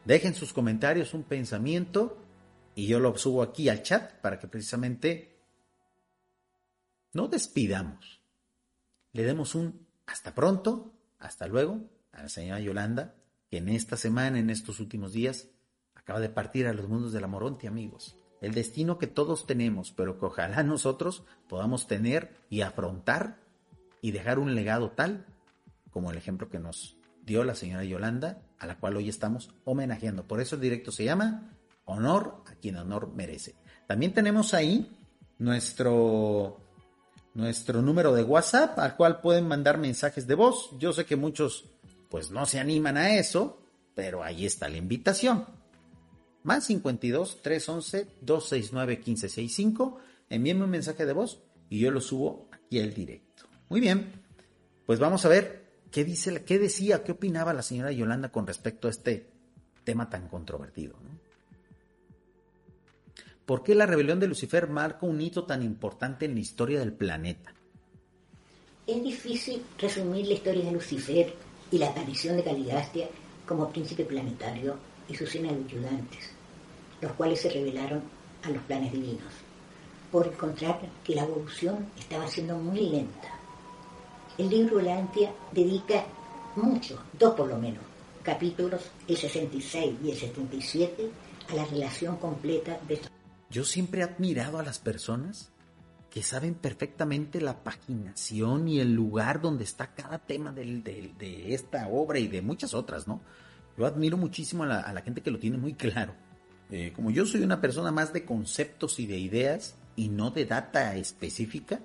dejen 0.05 0.35
sus 0.35 0.53
comentarios, 0.53 1.15
un 1.15 1.23
pensamiento 1.23 2.17
y 2.75 2.85
yo 2.85 2.99
lo 2.99 3.17
subo 3.17 3.41
aquí 3.41 3.67
al 3.67 3.81
chat 3.81 4.13
para 4.21 4.39
que 4.39 4.47
precisamente 4.47 5.39
no 7.13 7.27
despidamos. 7.27 8.21
Le 9.11 9.23
demos 9.23 9.55
un 9.55 9.87
hasta 10.05 10.35
pronto, 10.35 10.93
hasta 11.17 11.47
luego 11.47 11.81
a 12.11 12.21
la 12.21 12.29
señora 12.29 12.59
Yolanda, 12.59 13.15
que 13.49 13.57
en 13.57 13.69
esta 13.69 13.97
semana, 13.97 14.39
en 14.39 14.49
estos 14.49 14.79
últimos 14.79 15.13
días, 15.13 15.49
acaba 15.95 16.19
de 16.19 16.29
partir 16.29 16.67
a 16.67 16.73
los 16.73 16.87
mundos 16.87 17.13
del 17.13 17.23
Amoronte, 17.23 17.67
amigos 17.67 18.17
el 18.41 18.53
destino 18.53 18.97
que 18.97 19.07
todos 19.07 19.45
tenemos, 19.45 19.91
pero 19.91 20.19
que 20.19 20.25
ojalá 20.25 20.63
nosotros 20.63 21.23
podamos 21.47 21.87
tener 21.87 22.35
y 22.49 22.61
afrontar 22.61 23.39
y 24.01 24.11
dejar 24.11 24.39
un 24.39 24.55
legado 24.55 24.91
tal 24.91 25.25
como 25.91 26.11
el 26.11 26.17
ejemplo 26.17 26.49
que 26.49 26.59
nos 26.59 26.97
dio 27.23 27.43
la 27.43 27.55
señora 27.55 27.83
Yolanda, 27.83 28.41
a 28.59 28.67
la 28.67 28.79
cual 28.79 28.95
hoy 28.95 29.09
estamos 29.09 29.53
homenajeando. 29.65 30.27
Por 30.27 30.39
eso 30.39 30.55
el 30.55 30.61
directo 30.61 30.91
se 30.91 31.03
llama 31.03 31.57
Honor 31.85 32.43
a 32.45 32.55
quien 32.55 32.77
honor 32.77 33.13
merece. 33.15 33.55
También 33.87 34.13
tenemos 34.13 34.53
ahí 34.53 34.95
nuestro, 35.39 36.61
nuestro 37.33 37.81
número 37.81 38.13
de 38.13 38.23
WhatsApp 38.23 38.77
al 38.79 38.95
cual 38.95 39.21
pueden 39.21 39.47
mandar 39.47 39.77
mensajes 39.77 40.27
de 40.27 40.35
voz. 40.35 40.69
Yo 40.77 40.93
sé 40.93 41.05
que 41.05 41.15
muchos 41.15 41.65
pues 42.09 42.31
no 42.31 42.45
se 42.45 42.59
animan 42.59 42.97
a 42.97 43.17
eso, 43.17 43.61
pero 43.95 44.23
ahí 44.23 44.45
está 44.45 44.69
la 44.69 44.77
invitación 44.77 45.45
más 46.47 46.63
52 46.63 47.41
311 47.41 48.07
269 48.21 48.95
1565. 48.95 49.99
Envíenme 50.29 50.63
un 50.63 50.69
mensaje 50.69 51.05
de 51.05 51.11
voz 51.11 51.43
y 51.69 51.79
yo 51.79 51.91
lo 51.91 51.99
subo 51.99 52.47
aquí 52.51 52.79
al 52.79 52.93
directo. 52.93 53.43
Muy 53.67 53.81
bien, 53.81 54.13
pues 54.85 54.97
vamos 54.97 55.25
a 55.25 55.29
ver 55.29 55.65
qué 55.91 56.05
dice, 56.05 56.45
qué 56.45 56.57
decía, 56.57 57.03
qué 57.03 57.11
opinaba 57.11 57.53
la 57.53 57.61
señora 57.61 57.91
Yolanda 57.91 58.31
con 58.31 58.47
respecto 58.47 58.87
a 58.87 58.91
este 58.91 59.29
tema 59.83 60.09
tan 60.09 60.29
controvertido. 60.29 60.95
¿Por 63.45 63.61
qué 63.61 63.75
la 63.75 63.85
rebelión 63.85 64.21
de 64.21 64.27
Lucifer 64.27 64.69
marca 64.69 65.05
un 65.05 65.19
hito 65.19 65.43
tan 65.43 65.61
importante 65.63 66.25
en 66.25 66.33
la 66.33 66.39
historia 66.39 66.79
del 66.79 66.93
planeta? 66.93 67.53
Es 68.85 69.03
difícil 69.03 69.61
resumir 69.77 70.27
la 70.27 70.33
historia 70.35 70.63
de 70.63 70.71
Lucifer 70.71 71.33
y 71.71 71.77
la 71.77 71.87
aparición 71.87 72.37
de 72.37 72.43
Caligastria 72.43 73.07
como 73.47 73.69
príncipe 73.69 74.05
planetario 74.05 74.75
y 75.07 75.15
sus 75.15 75.29
cien 75.29 75.45
ayudantes 75.45 76.37
los 77.01 77.11
cuales 77.13 77.41
se 77.41 77.49
revelaron 77.49 78.01
a 78.43 78.49
los 78.49 78.63
planes 78.63 78.91
divinos, 78.91 79.33
por 80.11 80.27
encontrar 80.27 80.79
que 81.03 81.15
la 81.15 81.23
evolución 81.23 81.87
estaba 81.97 82.27
siendo 82.27 82.57
muy 82.57 82.89
lenta. 82.89 83.29
El 84.37 84.49
libro 84.49 84.81
Lantia 84.81 85.31
dedica 85.51 86.05
mucho, 86.55 87.01
dos 87.17 87.33
por 87.35 87.47
lo 87.47 87.57
menos, 87.57 87.83
capítulos, 88.23 88.81
el 89.07 89.17
66 89.17 89.95
y 90.03 90.11
el 90.11 90.17
77, 90.17 91.09
a 91.49 91.55
la 91.55 91.65
relación 91.65 92.17
completa 92.17 92.79
de 92.87 92.95
estos. 92.95 93.11
Yo 93.49 93.63
siempre 93.63 94.01
he 94.01 94.03
admirado 94.03 94.59
a 94.59 94.63
las 94.63 94.79
personas 94.79 95.49
que 96.17 96.23
saben 96.23 96.55
perfectamente 96.55 97.39
la 97.39 97.63
paginación 97.63 98.67
y 98.67 98.79
el 98.79 98.91
lugar 98.91 99.39
donde 99.39 99.63
está 99.63 99.93
cada 99.93 100.17
tema 100.17 100.51
de, 100.51 101.53
esta 101.53 101.89
obra 101.89 102.17
y 102.17 102.27
de 102.27 102.41
muchas 102.41 102.73
otras, 102.73 103.07
¿no? 103.07 103.21
Yo 103.77 103.85
admiro 103.85 104.17
muchísimo 104.17 104.63
a 104.63 104.91
la 104.91 105.01
gente 105.03 105.21
que 105.21 105.29
lo 105.29 105.37
tiene 105.37 105.59
muy 105.59 105.75
claro. 105.75 106.15
Eh, 106.71 106.91
como 106.95 107.11
yo 107.11 107.27
soy 107.27 107.43
una 107.43 107.61
persona 107.61 107.91
más 107.91 108.13
de 108.13 108.25
conceptos 108.25 108.99
y 108.99 109.05
de 109.05 109.19
ideas 109.19 109.75
y 109.95 110.09
no 110.09 110.31
de 110.31 110.45
data 110.45 110.95
específica, 110.95 111.81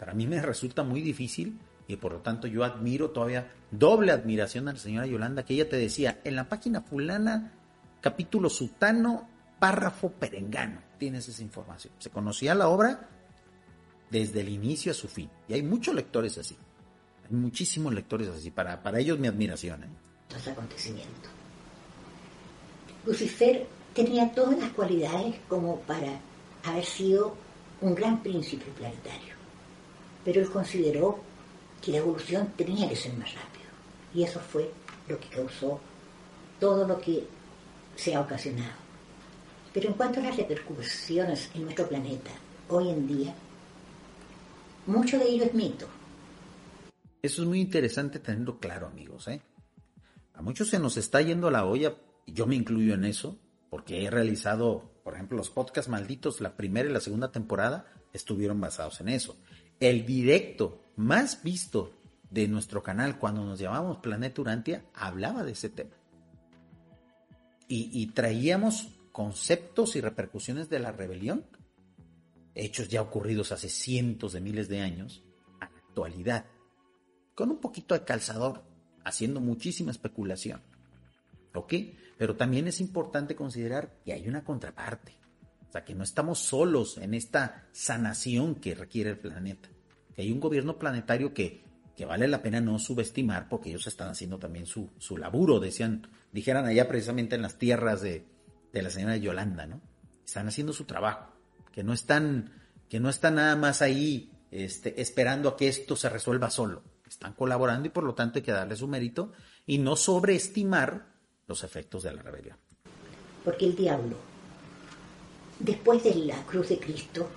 para 0.00 0.14
mí 0.14 0.26
me 0.26 0.42
resulta 0.42 0.82
muy 0.82 1.00
difícil 1.00 1.60
y 1.86 1.94
por 1.94 2.10
lo 2.10 2.18
tanto 2.22 2.48
yo 2.48 2.64
admiro 2.64 3.10
todavía 3.10 3.52
doble 3.70 4.10
admiración 4.10 4.66
a 4.66 4.72
la 4.72 4.80
señora 4.80 5.06
Yolanda 5.06 5.44
que 5.44 5.54
ella 5.54 5.68
te 5.68 5.76
decía 5.76 6.18
en 6.24 6.34
la 6.34 6.48
página 6.48 6.80
fulana, 6.80 7.52
capítulo 8.00 8.50
sutano, 8.50 9.28
párrafo 9.60 10.10
perengano, 10.10 10.80
tienes 10.98 11.28
esa 11.28 11.44
información. 11.44 11.94
Se 12.00 12.10
conocía 12.10 12.56
la 12.56 12.66
obra 12.66 13.10
desde 14.10 14.40
el 14.40 14.48
inicio 14.48 14.92
a 14.92 14.94
su 14.94 15.08
fin 15.08 15.28
y 15.48 15.54
hay 15.54 15.62
muchos 15.62 15.94
lectores 15.94 16.38
así, 16.38 16.56
hay 17.24 17.36
muchísimos 17.36 17.92
lectores 17.92 18.28
así, 18.28 18.50
para, 18.50 18.82
para 18.82 19.00
ellos 19.00 19.18
mi 19.18 19.28
admiración. 19.28 19.84
¿eh? 19.84 19.88
acontecimientos. 20.50 21.30
Lucifer 23.04 23.66
tenía 23.94 24.30
todas 24.32 24.58
las 24.58 24.70
cualidades 24.72 25.36
como 25.48 25.80
para 25.80 26.20
haber 26.64 26.84
sido 26.84 27.34
un 27.80 27.94
gran 27.94 28.22
príncipe 28.22 28.66
planetario. 28.76 29.34
Pero 30.24 30.40
él 30.40 30.50
consideró 30.50 31.20
que 31.80 31.92
la 31.92 31.98
evolución 31.98 32.52
tenía 32.56 32.88
que 32.88 32.96
ser 32.96 33.14
más 33.14 33.32
rápido. 33.32 33.66
Y 34.14 34.24
eso 34.24 34.40
fue 34.40 34.70
lo 35.08 35.18
que 35.20 35.28
causó 35.28 35.80
todo 36.58 36.86
lo 36.86 37.00
que 37.00 37.26
se 37.94 38.14
ha 38.14 38.20
ocasionado. 38.20 38.74
Pero 39.72 39.88
en 39.88 39.94
cuanto 39.94 40.20
a 40.20 40.24
las 40.24 40.36
repercusiones 40.36 41.50
en 41.54 41.64
nuestro 41.64 41.88
planeta 41.88 42.30
hoy 42.68 42.90
en 42.90 43.06
día, 43.06 43.34
mucho 44.86 45.18
de 45.18 45.24
ello 45.24 45.44
es 45.44 45.54
mito. 45.54 45.86
Eso 47.22 47.42
es 47.42 47.48
muy 47.48 47.60
interesante 47.60 48.18
tenerlo 48.18 48.58
claro, 48.58 48.86
amigos. 48.86 49.28
¿eh? 49.28 49.42
A 50.34 50.42
muchos 50.42 50.68
se 50.68 50.78
nos 50.78 50.96
está 50.96 51.20
yendo 51.22 51.50
la 51.50 51.64
olla, 51.64 51.96
y 52.24 52.32
yo 52.32 52.46
me 52.46 52.54
incluyo 52.54 52.94
en 52.94 53.04
eso, 53.04 53.38
porque 53.70 54.04
he 54.04 54.10
realizado, 54.10 55.00
por 55.02 55.14
ejemplo, 55.14 55.36
los 55.36 55.50
podcasts 55.50 55.90
malditos, 55.90 56.40
la 56.40 56.56
primera 56.56 56.88
y 56.88 56.92
la 56.92 57.00
segunda 57.00 57.32
temporada 57.32 57.86
estuvieron 58.12 58.60
basados 58.60 59.00
en 59.00 59.08
eso. 59.08 59.36
El 59.80 60.06
directo 60.06 60.82
más 60.96 61.42
visto 61.42 61.92
de 62.30 62.48
nuestro 62.48 62.82
canal 62.82 63.18
cuando 63.18 63.44
nos 63.44 63.58
llamamos 63.58 63.98
Planeta 63.98 64.40
Urantia 64.40 64.84
hablaba 64.94 65.44
de 65.44 65.52
ese 65.52 65.68
tema. 65.68 65.96
Y, 67.68 68.06
traíamos 68.12 68.90
conceptos 69.10 69.96
y 69.96 70.00
repercusiones 70.00 70.70
de 70.70 70.78
la 70.78 70.92
rebelión, 70.92 71.44
hechos 72.56 72.88
ya 72.88 73.02
ocurridos 73.02 73.52
hace 73.52 73.68
cientos 73.68 74.32
de 74.32 74.40
miles 74.40 74.68
de 74.68 74.80
años, 74.80 75.22
a 75.60 75.66
la 75.70 75.78
actualidad, 75.78 76.46
con 77.34 77.50
un 77.50 77.60
poquito 77.60 77.94
de 77.94 78.04
calzador, 78.04 78.64
haciendo 79.04 79.40
muchísima 79.40 79.92
especulación. 79.92 80.62
¿Ok? 81.54 81.74
Pero 82.18 82.36
también 82.36 82.66
es 82.66 82.80
importante 82.80 83.36
considerar 83.36 84.00
que 84.04 84.12
hay 84.12 84.26
una 84.26 84.42
contraparte. 84.42 85.12
O 85.68 85.72
sea, 85.72 85.84
que 85.84 85.94
no 85.94 86.02
estamos 86.02 86.38
solos 86.38 86.96
en 86.98 87.14
esta 87.14 87.68
sanación 87.72 88.56
que 88.56 88.74
requiere 88.74 89.10
el 89.10 89.18
planeta. 89.18 89.68
Que 90.14 90.22
hay 90.22 90.32
un 90.32 90.40
gobierno 90.40 90.78
planetario 90.78 91.34
que, 91.34 91.62
que 91.94 92.06
vale 92.06 92.26
la 92.26 92.42
pena 92.42 92.60
no 92.60 92.78
subestimar 92.78 93.48
porque 93.48 93.68
ellos 93.68 93.86
están 93.86 94.08
haciendo 94.08 94.38
también 94.38 94.66
su, 94.66 94.90
su 94.98 95.18
laburo, 95.18 95.60
decían, 95.60 96.08
dijeran 96.32 96.64
allá 96.64 96.88
precisamente 96.88 97.36
en 97.36 97.42
las 97.42 97.58
tierras 97.58 98.00
de, 98.00 98.24
de 98.72 98.82
la 98.82 98.90
señora 98.90 99.16
Yolanda, 99.16 99.66
¿no? 99.66 99.82
Están 100.24 100.48
haciendo 100.48 100.72
su 100.72 100.84
trabajo, 100.84 101.35
que 101.76 101.84
no 101.84 101.92
están, 101.92 102.50
que 102.88 103.00
no 103.00 103.10
están 103.10 103.34
nada 103.34 103.54
más 103.54 103.82
ahí 103.82 104.32
este, 104.50 104.98
esperando 104.98 105.50
a 105.50 105.56
que 105.58 105.68
esto 105.68 105.94
se 105.94 106.08
resuelva 106.08 106.48
solo. 106.48 106.82
Están 107.06 107.34
colaborando 107.34 107.86
y 107.86 107.90
por 107.90 108.02
lo 108.02 108.14
tanto 108.14 108.38
hay 108.38 108.42
que 108.42 108.50
darle 108.50 108.76
su 108.76 108.88
mérito 108.88 109.32
y 109.66 109.76
no 109.76 109.94
sobreestimar 109.94 111.06
los 111.46 111.64
efectos 111.64 112.02
de 112.04 112.14
la 112.14 112.22
rebelión. 112.22 112.56
Porque 113.44 113.66
el 113.66 113.76
diablo, 113.76 114.16
después 115.58 116.02
de 116.02 116.14
la 116.14 116.42
cruz 116.46 116.70
de 116.70 116.78
Cristo, 116.78 117.28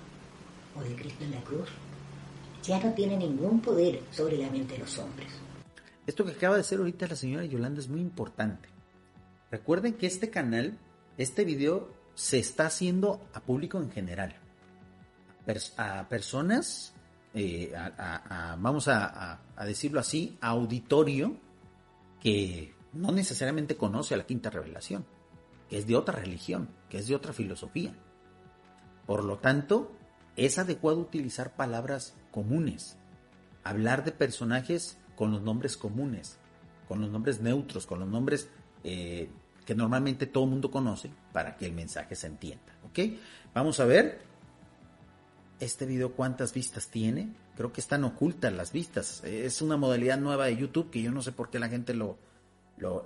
o 0.74 0.82
de 0.82 0.96
Cristo 0.96 1.22
en 1.22 1.32
la 1.32 1.42
cruz, 1.42 1.68
ya 2.62 2.82
no 2.82 2.94
tiene 2.94 3.18
ningún 3.18 3.60
poder 3.60 4.00
sobre 4.10 4.38
la 4.38 4.48
mente 4.48 4.72
de 4.72 4.78
los 4.78 4.98
hombres. 4.98 5.28
Esto 6.06 6.24
que 6.24 6.32
acaba 6.32 6.54
de 6.54 6.62
hacer 6.62 6.78
ahorita 6.78 7.06
la 7.06 7.16
señora 7.16 7.44
Yolanda 7.44 7.78
es 7.78 7.88
muy 7.88 8.00
importante. 8.00 8.70
Recuerden 9.50 9.92
que 9.92 10.06
este 10.06 10.30
canal, 10.30 10.78
este 11.18 11.44
video, 11.44 11.99
se 12.14 12.38
está 12.38 12.66
haciendo 12.66 13.26
a 13.32 13.40
público 13.40 13.78
en 13.78 13.90
general. 13.90 14.36
a 15.76 16.08
personas, 16.08 16.94
eh, 17.34 17.72
vamos 18.58 18.88
a, 18.88 19.40
decirlo 19.64 20.00
así, 20.00 20.38
auditorio 20.40 21.36
que 22.20 22.74
no 22.92 23.12
necesariamente 23.12 23.76
conoce 23.76 24.14
a 24.14 24.18
la 24.18 24.26
quinta 24.26 24.50
revelación, 24.50 25.06
que 25.68 25.78
es 25.78 25.86
de 25.86 25.96
otra 25.96 26.16
religión, 26.16 26.68
que 26.88 26.98
es 26.98 27.08
de 27.08 27.14
otra 27.14 27.32
filosofía. 27.32 27.94
Por 29.06 29.24
lo 29.24 29.38
tanto, 29.38 29.92
es 30.36 30.58
adecuado 30.58 31.00
utilizar 31.00 31.56
palabras 31.56 32.14
comunes, 32.30 32.96
hablar 33.64 34.04
de 34.04 34.12
personajes 34.12 34.98
con 35.16 35.32
los 35.32 35.42
nombres 35.42 35.76
comunes, 35.76 36.38
con 36.88 37.00
los 37.00 37.10
nombres 37.10 37.40
neutros, 37.40 37.86
con 37.86 38.00
los 38.00 38.08
nombres 38.08 38.48
eh, 38.84 39.30
que 39.70 39.76
normalmente 39.76 40.26
todo 40.26 40.42
el 40.42 40.50
mundo 40.50 40.68
conoce 40.68 41.12
para 41.32 41.56
que 41.56 41.64
el 41.64 41.72
mensaje 41.72 42.16
se 42.16 42.26
entienda. 42.26 42.76
¿Ok? 42.86 42.98
Vamos 43.54 43.78
a 43.78 43.84
ver 43.84 44.20
este 45.60 45.86
video 45.86 46.16
cuántas 46.16 46.52
vistas 46.52 46.88
tiene. 46.88 47.32
Creo 47.56 47.72
que 47.72 47.80
están 47.80 48.02
ocultas 48.02 48.52
las 48.52 48.72
vistas. 48.72 49.22
Es 49.22 49.62
una 49.62 49.76
modalidad 49.76 50.18
nueva 50.18 50.46
de 50.46 50.56
YouTube 50.56 50.90
que 50.90 51.00
yo 51.00 51.12
no 51.12 51.22
sé 51.22 51.30
por 51.30 51.50
qué 51.50 51.60
la 51.60 51.68
gente 51.68 51.94
lo, 51.94 52.18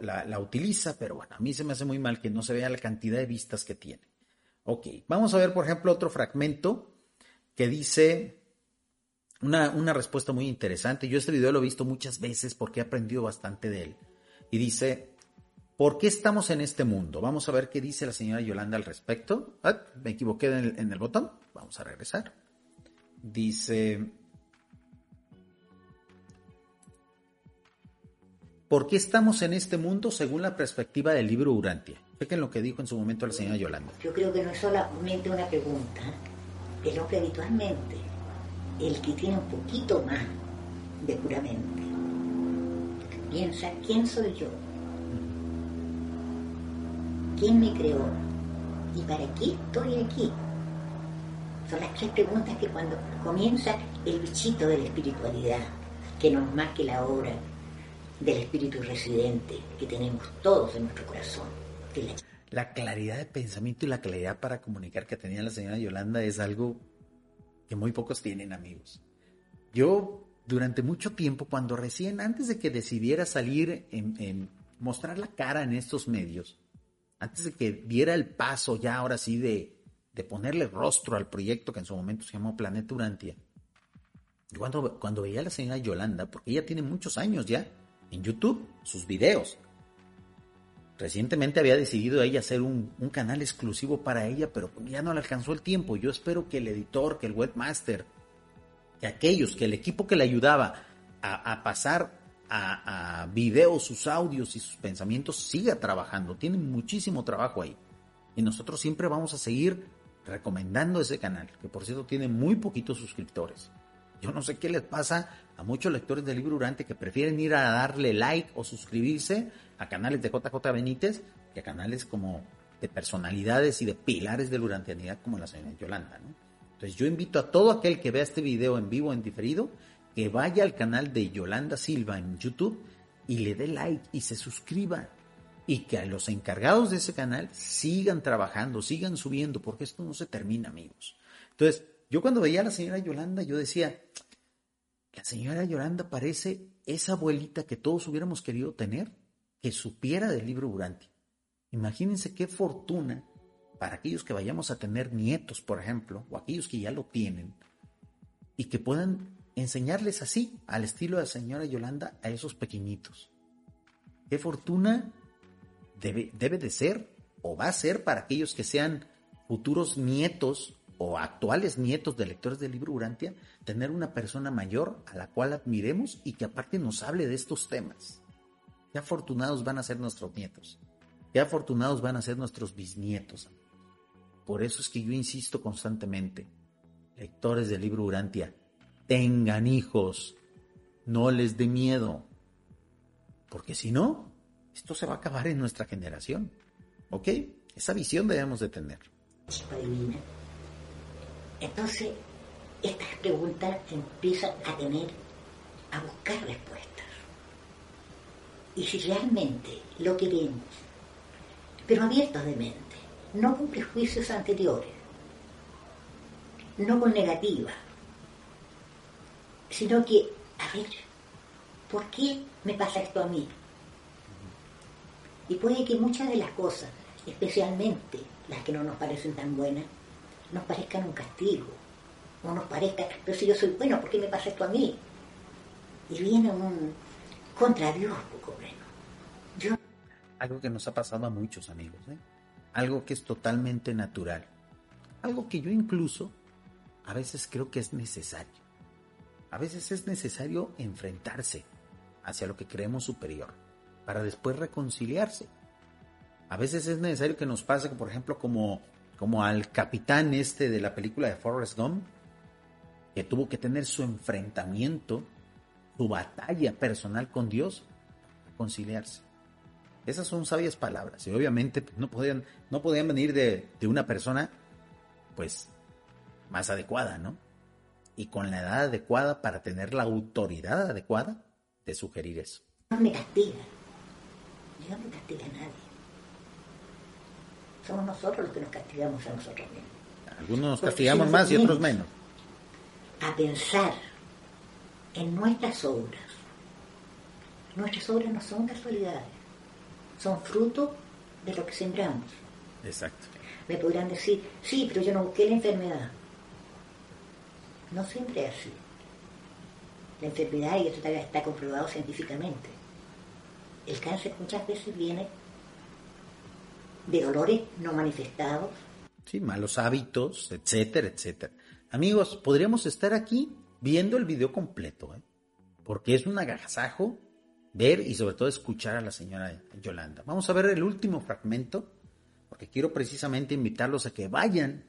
la, 0.00 0.38
utiliza, 0.38 0.96
pero 0.98 1.16
bueno, 1.16 1.36
a 1.36 1.38
mí 1.38 1.52
se 1.52 1.64
me 1.64 1.74
hace 1.74 1.84
muy 1.84 1.98
mal 1.98 2.22
que 2.22 2.30
no 2.30 2.42
se 2.42 2.54
vea 2.54 2.70
la 2.70 2.78
cantidad 2.78 3.18
de 3.18 3.26
vistas 3.26 3.62
que 3.62 3.74
tiene. 3.74 4.08
Ok, 4.62 4.86
vamos 5.06 5.34
a 5.34 5.36
ver, 5.36 5.52
por 5.52 5.66
ejemplo, 5.66 5.92
otro 5.92 6.08
fragmento 6.08 6.94
que 7.54 7.68
dice 7.68 8.40
una, 9.42 9.68
una 9.68 9.92
respuesta 9.92 10.32
muy 10.32 10.48
interesante. 10.48 11.08
Yo 11.10 11.18
este 11.18 11.30
video 11.30 11.52
lo 11.52 11.58
he 11.58 11.62
visto 11.62 11.84
muchas 11.84 12.20
veces 12.20 12.54
porque 12.54 12.80
he 12.80 12.84
aprendido 12.84 13.20
bastante 13.20 13.68
de 13.68 13.82
él. 13.82 13.96
Y 14.50 14.56
dice, 14.56 15.13
¿Por 15.76 15.98
qué 15.98 16.06
estamos 16.06 16.50
en 16.50 16.60
este 16.60 16.84
mundo? 16.84 17.20
Vamos 17.20 17.48
a 17.48 17.52
ver 17.52 17.68
qué 17.68 17.80
dice 17.80 18.06
la 18.06 18.12
señora 18.12 18.40
Yolanda 18.40 18.76
al 18.76 18.84
respecto. 18.84 19.58
Me 20.02 20.10
equivoqué 20.10 20.46
en 20.46 20.92
el, 20.92 20.98
botón. 20.98 21.32
Vamos 21.52 21.78
a 21.80 21.84
regresar. 21.84 22.32
Dice... 23.20 24.10
¿Por 28.68 28.86
qué 28.86 28.96
estamos 28.96 29.42
en 29.42 29.52
este 29.52 29.76
mundo 29.76 30.10
según 30.10 30.42
la 30.42 30.56
perspectiva 30.56 31.12
del 31.12 31.26
libro 31.26 31.52
Urantia? 31.52 32.00
Chequen 32.18 32.40
lo 32.40 32.50
que 32.50 32.62
dijo 32.62 32.80
en 32.80 32.86
su 32.86 32.96
momento 32.96 33.26
la 33.26 33.32
señora 33.32 33.56
Yolanda. 33.56 33.92
Yo 34.02 34.12
creo 34.12 34.32
que 34.32 34.42
no 34.42 34.50
es 34.50 34.58
solamente 34.58 35.30
una 35.30 35.46
pregunta. 35.48 36.00
El 36.84 36.98
hombre 36.98 37.18
habitualmente, 37.18 37.96
el 38.80 39.00
que 39.00 39.12
tiene 39.12 39.38
un 39.38 39.48
poquito 39.48 40.02
más 40.02 40.20
de 41.06 41.14
puramente, 41.16 41.82
piensa, 43.30 43.70
¿quién 43.86 44.06
soy 44.06 44.34
yo? 44.34 44.48
¿Quién 47.38 47.58
me 47.58 47.72
creó? 47.74 48.06
¿Y 48.96 49.00
para 49.02 49.26
qué 49.34 49.52
estoy 49.52 50.04
aquí? 50.04 50.30
Son 51.68 51.80
las 51.80 51.94
tres 51.94 52.10
preguntas 52.12 52.56
que 52.58 52.68
cuando 52.68 52.96
comienza 53.24 53.76
el 54.06 54.20
bichito 54.20 54.68
de 54.68 54.78
la 54.78 54.84
espiritualidad, 54.84 55.58
que 56.20 56.30
no 56.30 56.44
es 56.44 56.54
más 56.54 56.72
que 56.74 56.84
la 56.84 57.04
obra 57.04 57.32
del 58.20 58.38
espíritu 58.38 58.80
residente 58.82 59.58
que 59.78 59.86
tenemos 59.86 60.22
todos 60.42 60.76
en 60.76 60.84
nuestro 60.84 61.06
corazón. 61.06 61.48
la... 62.50 62.72
claridad 62.72 63.16
de 63.16 63.26
pensamiento 63.26 63.84
y 63.84 63.88
la 63.88 64.00
claridad 64.00 64.38
para 64.38 64.60
comunicar 64.60 65.06
que 65.06 65.16
tenía 65.16 65.42
la 65.42 65.50
señora 65.50 65.76
Yolanda 65.76 66.22
es 66.22 66.38
algo 66.38 66.76
que 67.68 67.74
muy 67.74 67.90
pocos 67.90 68.22
tienen, 68.22 68.52
amigos. 68.52 69.02
Yo, 69.72 70.24
durante 70.46 70.82
mucho 70.82 71.14
tiempo, 71.14 71.46
cuando 71.46 71.74
recién, 71.74 72.20
antes 72.20 72.46
de 72.46 72.58
que 72.60 72.70
decidiera 72.70 73.26
salir 73.26 73.86
en 73.90 74.48
mostrar 74.78 75.18
la 75.18 75.26
cara 75.26 75.64
en 75.64 75.72
estos 75.72 76.06
medios, 76.06 76.60
antes 77.24 77.44
de 77.44 77.52
que 77.52 77.72
diera 77.72 78.14
el 78.14 78.26
paso 78.26 78.76
ya 78.76 78.96
ahora 78.96 79.18
sí 79.18 79.38
de, 79.38 79.72
ponerle 80.28 80.68
rostro 80.68 81.16
al 81.16 81.28
proyecto 81.28 81.72
que 81.72 81.80
en 81.80 81.86
su 81.86 81.96
momento 81.96 82.24
se 82.24 82.34
llamó 82.34 82.56
Planeta 82.56 82.94
Urantia, 82.94 83.34
cuando, 84.56 85.00
cuando 85.00 85.22
veía 85.22 85.40
a 85.40 85.44
la 85.44 85.50
señora 85.50 85.78
Yolanda, 85.78 86.30
porque 86.30 86.52
ella 86.52 86.64
tiene 86.64 86.82
muchos 86.82 87.18
años 87.18 87.46
ya 87.46 87.66
en 88.10 88.22
YouTube, 88.22 88.68
sus 88.84 89.06
videos, 89.06 89.58
Recientemente 90.96 91.58
había 91.58 91.76
decidido 91.76 92.22
ella 92.22 92.38
hacer 92.38 92.62
un, 92.62 92.92
canal 93.10 93.42
exclusivo 93.42 94.04
para 94.04 94.28
ella, 94.28 94.52
pero 94.52 94.70
ya 94.84 95.02
no 95.02 95.12
le 95.12 95.18
alcanzó 95.18 95.52
el 95.52 95.60
tiempo. 95.60 95.96
Yo 95.96 96.08
espero 96.08 96.48
que 96.48 96.58
el 96.58 96.68
editor, 96.68 97.18
que 97.18 97.26
el 97.26 97.32
webmaster, 97.32 98.04
que 99.00 99.08
aquellos, 99.08 99.56
que 99.56 99.64
el 99.64 99.72
equipo 99.72 100.06
que 100.06 100.14
le 100.14 100.22
ayudaba 100.22 100.84
a 101.20 101.62
pasar 101.64 102.23
a, 102.48 103.28
videos, 103.32 103.84
sus 103.84 104.06
audios 104.06 104.54
y 104.56 104.60
sus 104.60 104.76
pensamientos, 104.76 105.36
siga 105.36 105.76
trabajando. 105.76 106.36
Tiene 106.36 106.58
muchísimo 106.58 107.24
trabajo 107.24 107.62
ahí. 107.62 107.76
Y 108.36 108.42
nosotros 108.42 108.80
siempre 108.80 109.08
vamos 109.08 109.34
a 109.34 109.38
seguir 109.38 109.86
recomendando 110.26 111.00
ese 111.00 111.18
canal, 111.18 111.50
que 111.60 111.68
por 111.68 111.84
cierto 111.84 112.04
tiene 112.04 112.28
muy 112.28 112.56
poquitos 112.56 112.98
suscriptores. 112.98 113.70
Yo 114.22 114.32
no 114.32 114.42
sé 114.42 114.56
qué 114.56 114.68
les 114.68 114.82
pasa 114.82 115.28
a 115.56 115.62
muchos 115.62 115.92
lectores 115.92 116.24
del 116.24 116.38
libro 116.38 116.52
Durante 116.52 116.84
que 116.84 116.94
prefieren 116.94 117.38
ir 117.38 117.54
a 117.54 117.70
darle 117.70 118.14
like 118.14 118.50
o 118.54 118.64
suscribirse 118.64 119.50
a 119.78 119.88
canales 119.88 120.22
de 120.22 120.30
JJ 120.30 120.72
Benítez 120.72 121.22
que 121.52 121.60
a 121.60 121.62
canales 121.62 122.04
como 122.04 122.42
de 122.80 122.88
personalidades 122.88 123.80
y 123.82 123.84
de 123.84 123.94
pilares 123.94 124.50
de 124.50 124.58
la 124.58 124.64
urantianidad 124.64 125.18
como 125.22 125.38
la 125.38 125.46
señora 125.46 125.76
Yolanda. 125.78 126.20
Entonces 126.72 126.96
yo 126.96 127.06
invito 127.06 127.38
a 127.38 127.50
todo 127.50 127.70
aquel 127.70 128.00
que 128.00 128.10
vea 128.10 128.22
este 128.22 128.40
video 128.40 128.76
en 128.78 128.90
vivo, 128.90 129.12
en 129.12 129.22
diferido, 129.22 129.70
que 130.14 130.28
vaya 130.28 130.62
al 130.62 130.74
canal 130.74 131.12
de 131.12 131.30
Yolanda 131.30 131.76
Silva 131.76 132.18
en 132.18 132.38
YouTube 132.38 132.82
y 133.26 133.38
le 133.38 133.54
dé 133.54 133.66
like 133.68 134.08
y 134.12 134.20
se 134.20 134.36
suscriba. 134.36 135.08
Y 135.66 135.80
que 135.86 135.98
a 135.98 136.04
los 136.04 136.28
encargados 136.28 136.90
de 136.90 136.98
ese 136.98 137.14
canal 137.14 137.48
sigan 137.52 138.22
trabajando, 138.22 138.82
sigan 138.82 139.16
subiendo, 139.16 139.62
porque 139.62 139.84
esto 139.84 140.04
no 140.04 140.12
se 140.12 140.26
termina, 140.26 140.68
amigos. 140.68 141.16
Entonces, 141.52 141.84
yo 142.10 142.20
cuando 142.20 142.42
veía 142.42 142.60
a 142.60 142.64
la 142.64 142.70
señora 142.70 142.98
Yolanda, 142.98 143.42
yo 143.42 143.56
decía, 143.56 143.98
la 145.14 145.24
señora 145.24 145.64
Yolanda 145.64 146.10
parece 146.10 146.68
esa 146.84 147.12
abuelita 147.12 147.62
que 147.62 147.76
todos 147.76 148.06
hubiéramos 148.08 148.42
querido 148.42 148.74
tener, 148.74 149.10
que 149.62 149.72
supiera 149.72 150.30
del 150.30 150.44
libro 150.44 150.68
Uranti. 150.68 151.08
Imagínense 151.70 152.34
qué 152.34 152.46
fortuna 152.46 153.24
para 153.78 153.96
aquellos 153.96 154.22
que 154.22 154.32
vayamos 154.32 154.70
a 154.70 154.78
tener 154.78 155.12
nietos, 155.12 155.60
por 155.62 155.80
ejemplo, 155.80 156.26
o 156.30 156.36
aquellos 156.36 156.68
que 156.68 156.78
ya 156.78 156.90
lo 156.90 157.04
tienen, 157.04 157.54
y 158.56 158.64
que 158.64 158.78
puedan 158.78 159.33
enseñarles 159.56 160.22
así, 160.22 160.58
al 160.66 160.84
estilo 160.84 161.16
de 161.16 161.24
la 161.24 161.28
señora 161.28 161.64
Yolanda, 161.64 162.18
a 162.22 162.30
esos 162.30 162.54
pequeñitos. 162.54 163.30
¿Qué 164.28 164.38
fortuna 164.38 165.12
debe, 166.00 166.30
debe 166.34 166.58
de 166.58 166.70
ser 166.70 167.14
o 167.42 167.56
va 167.56 167.68
a 167.68 167.72
ser 167.72 168.04
para 168.04 168.22
aquellos 168.22 168.54
que 168.54 168.64
sean 168.64 169.06
futuros 169.46 169.98
nietos 169.98 170.74
o 170.98 171.18
actuales 171.18 171.78
nietos 171.78 172.16
de 172.16 172.26
lectores 172.26 172.58
del 172.58 172.72
libro 172.72 172.92
Urantia, 172.92 173.34
tener 173.64 173.90
una 173.90 174.14
persona 174.14 174.50
mayor 174.50 175.02
a 175.06 175.16
la 175.16 175.30
cual 175.30 175.52
admiremos 175.52 176.20
y 176.24 176.34
que 176.34 176.46
aparte 176.46 176.78
nos 176.78 177.02
hable 177.02 177.26
de 177.26 177.34
estos 177.34 177.68
temas? 177.68 178.22
Qué 178.92 178.98
afortunados 178.98 179.64
van 179.64 179.78
a 179.78 179.82
ser 179.82 179.98
nuestros 179.98 180.34
nietos. 180.36 180.78
Qué 181.32 181.40
afortunados 181.40 182.00
van 182.00 182.16
a 182.16 182.22
ser 182.22 182.38
nuestros 182.38 182.74
bisnietos. 182.76 183.50
Por 184.46 184.62
eso 184.62 184.80
es 184.80 184.88
que 184.88 185.02
yo 185.02 185.12
insisto 185.12 185.60
constantemente, 185.60 186.46
lectores 187.16 187.68
del 187.68 187.80
libro 187.80 188.04
Urantia, 188.04 188.54
tengan 189.06 189.66
hijos, 189.66 190.36
no 191.06 191.30
les 191.30 191.56
dé 191.56 191.66
miedo, 191.66 192.24
porque 193.48 193.74
si 193.74 193.92
no, 193.92 194.32
esto 194.74 194.94
se 194.94 195.06
va 195.06 195.14
a 195.14 195.16
acabar 195.16 195.46
en 195.46 195.58
nuestra 195.58 195.86
generación. 195.86 196.50
¿Ok? 197.10 197.28
Esa 197.76 197.92
visión 197.92 198.26
debemos 198.26 198.60
de 198.60 198.68
tener. 198.68 198.98
Entonces, 201.60 202.10
estas 202.82 203.08
preguntas 203.20 203.78
empiezan 203.90 204.50
a 204.64 204.76
tener, 204.76 205.08
a 205.92 206.00
buscar 206.00 206.36
respuestas. 206.46 207.04
Y 208.76 208.84
si 208.84 208.98
realmente 208.98 209.80
lo 209.98 210.16
queremos, 210.16 210.60
pero 211.86 212.02
abiertos 212.02 212.44
de 212.44 212.56
mente, 212.56 212.96
no 213.34 213.56
con 213.56 213.68
prejuicios 213.68 214.30
anteriores, 214.30 214.90
no 216.78 216.98
con 216.98 217.12
negativas, 217.12 217.74
sino 219.74 220.04
que, 220.04 220.28
a 220.58 220.76
ver, 220.76 220.86
¿por 221.90 222.04
qué 222.10 222.44
me 222.62 222.74
pasa 222.74 223.02
esto 223.02 223.20
a 223.20 223.26
mí? 223.26 223.48
Y 225.48 225.56
puede 225.56 225.84
que 225.84 225.96
muchas 225.96 226.28
de 226.28 226.36
las 226.36 226.50
cosas, 226.52 226.88
especialmente 227.26 228.20
las 228.48 228.62
que 228.62 228.70
no 228.70 228.84
nos 228.84 228.96
parecen 228.96 229.34
tan 229.34 229.56
buenas, 229.56 229.84
nos 230.52 230.62
parezcan 230.62 231.04
un 231.04 231.12
castigo, 231.12 231.66
o 232.44 232.52
nos 232.52 232.64
parezca, 232.64 233.04
pero 233.24 233.36
si 233.36 233.46
yo 233.46 233.54
soy 233.54 233.70
bueno, 233.70 234.00
¿por 234.00 234.10
qué 234.10 234.18
me 234.18 234.28
pasa 234.28 234.50
esto 234.50 234.64
a 234.64 234.68
mí? 234.68 234.96
Y 236.08 236.22
viene 236.22 236.50
un 236.50 236.92
contra 237.58 237.92
Dios, 237.92 238.16
poco 238.30 238.56
menos. 238.60 239.78
Algo 240.38 240.60
que 240.60 240.70
nos 240.70 240.86
ha 240.86 240.94
pasado 240.94 241.26
a 241.26 241.30
muchos 241.30 241.68
amigos, 241.68 242.00
¿eh? 242.08 242.16
algo 242.74 243.04
que 243.04 243.14
es 243.14 243.24
totalmente 243.24 243.92
natural, 243.92 244.44
algo 245.22 245.48
que 245.48 245.60
yo 245.60 245.70
incluso 245.70 246.30
a 247.06 247.14
veces 247.14 247.48
creo 247.50 247.70
que 247.70 247.80
es 247.80 247.92
necesario. 247.92 248.63
A 249.54 249.58
veces 249.58 249.92
es 249.92 250.08
necesario 250.08 250.72
enfrentarse 250.78 251.64
hacia 252.24 252.48
lo 252.48 252.56
que 252.56 252.66
creemos 252.66 253.04
superior 253.04 253.54
para 254.04 254.20
después 254.20 254.58
reconciliarse. 254.58 255.46
A 256.48 256.56
veces 256.56 256.88
es 256.88 256.98
necesario 256.98 257.36
que 257.36 257.46
nos 257.46 257.62
pase, 257.62 257.88
por 257.90 258.08
ejemplo, 258.08 258.36
como, 258.36 258.80
como 259.16 259.44
al 259.44 259.70
capitán 259.70 260.34
este 260.34 260.70
de 260.70 260.80
la 260.80 260.96
película 260.96 261.28
de 261.28 261.36
Forrest 261.36 261.78
Gump, 261.78 262.02
que 263.14 263.22
tuvo 263.22 263.48
que 263.48 263.56
tener 263.56 263.86
su 263.86 264.02
enfrentamiento, 264.02 265.22
su 265.96 266.08
batalla 266.08 266.72
personal 266.72 267.30
con 267.30 267.48
Dios, 267.48 267.84
conciliarse. 268.56 269.22
Esas 270.04 270.26
son 270.26 270.46
sabias 270.46 270.74
palabras 270.74 271.28
y 271.28 271.30
obviamente 271.30 271.80
pues, 271.80 271.96
no 271.96 272.10
podían, 272.10 272.42
no 272.72 272.82
podían 272.82 273.06
venir 273.06 273.32
de, 273.32 273.68
de 273.78 273.86
una 273.86 274.04
persona 274.04 274.50
pues 275.36 275.68
más 276.50 276.70
adecuada, 276.70 277.18
¿no? 277.18 277.43
Y 278.16 278.26
con 278.26 278.50
la 278.50 278.60
edad 278.60 278.80
adecuada 278.84 279.42
para 279.42 279.62
tener 279.62 279.94
la 279.94 280.04
autoridad 280.04 280.90
adecuada 280.90 281.44
de 281.84 281.94
sugerir 281.94 282.38
eso. 282.38 282.62
No 282.90 283.00
me 283.00 283.12
castiga. 283.12 283.58
Dios 284.86 284.98
no 284.98 285.10
castiga 285.10 285.44
a 285.44 285.48
nadie. 285.48 285.84
Somos 287.86 288.04
nosotros 288.06 288.46
los 288.46 288.54
que 288.54 288.60
nos 288.60 288.70
castigamos 288.70 289.26
a 289.26 289.30
nosotros 289.30 289.68
mismos. 289.70 290.38
Algunos 290.38 290.60
nos 290.60 290.80
Porque 290.80 290.92
castigamos 290.92 291.26
si 291.26 291.32
más 291.32 291.50
y 291.50 291.56
otros 291.56 291.80
menos. 291.80 292.06
A 293.20 293.36
pensar 293.36 293.92
en 295.14 295.34
nuestras 295.34 295.84
obras. 295.84 296.20
Nuestras 297.76 298.08
obras 298.10 298.32
no 298.32 298.40
son 298.40 298.66
casualidades, 298.66 299.24
son 300.20 300.40
fruto 300.42 300.94
de 301.44 301.54
lo 301.54 301.66
que 301.66 301.72
sembramos. 301.72 302.30
Exacto. 302.84 303.26
Me 303.66 303.76
podrán 303.76 304.08
decir, 304.08 304.42
sí, 304.62 304.88
pero 304.88 305.04
yo 305.04 305.12
no 305.12 305.24
busqué 305.24 305.48
la 305.48 305.56
enfermedad. 305.56 306.10
No 307.94 308.04
siempre 308.04 308.46
es 308.46 308.50
así. 308.50 308.70
La 310.20 310.28
enfermedad, 310.28 310.78
y 310.78 310.88
esto 310.88 310.98
todavía 310.98 311.22
está 311.22 311.42
comprobado 311.42 311.88
científicamente, 311.88 312.68
el 313.86 314.00
cáncer 314.00 314.34
muchas 314.38 314.66
veces 314.66 314.96
viene 314.96 315.28
de 317.06 317.22
dolores 317.22 317.60
no 317.80 317.92
manifestados, 317.92 318.70
Sí, 319.24 319.40
malos 319.40 319.78
hábitos, 319.78 320.52
etcétera, 320.52 321.08
etcétera. 321.08 321.52
Amigos, 321.90 322.36
podríamos 322.36 322.84
estar 322.86 323.14
aquí 323.14 323.56
viendo 323.80 324.16
el 324.16 324.24
video 324.24 324.52
completo, 324.52 325.14
¿eh? 325.14 325.22
porque 325.82 326.14
es 326.14 326.26
un 326.26 326.38
agasajo 326.38 327.18
ver 327.72 328.00
y 328.00 328.14
sobre 328.14 328.34
todo 328.34 328.48
escuchar 328.48 328.96
a 328.96 329.00
la 329.00 329.10
señora 329.10 329.62
Yolanda. 329.80 330.22
Vamos 330.26 330.48
a 330.50 330.52
ver 330.52 330.66
el 330.66 330.82
último 330.82 331.20
fragmento, 331.20 331.90
porque 332.48 332.68
quiero 332.68 332.92
precisamente 332.92 333.54
invitarlos 333.54 334.06
a 334.06 334.12
que 334.12 334.28
vayan 334.28 334.84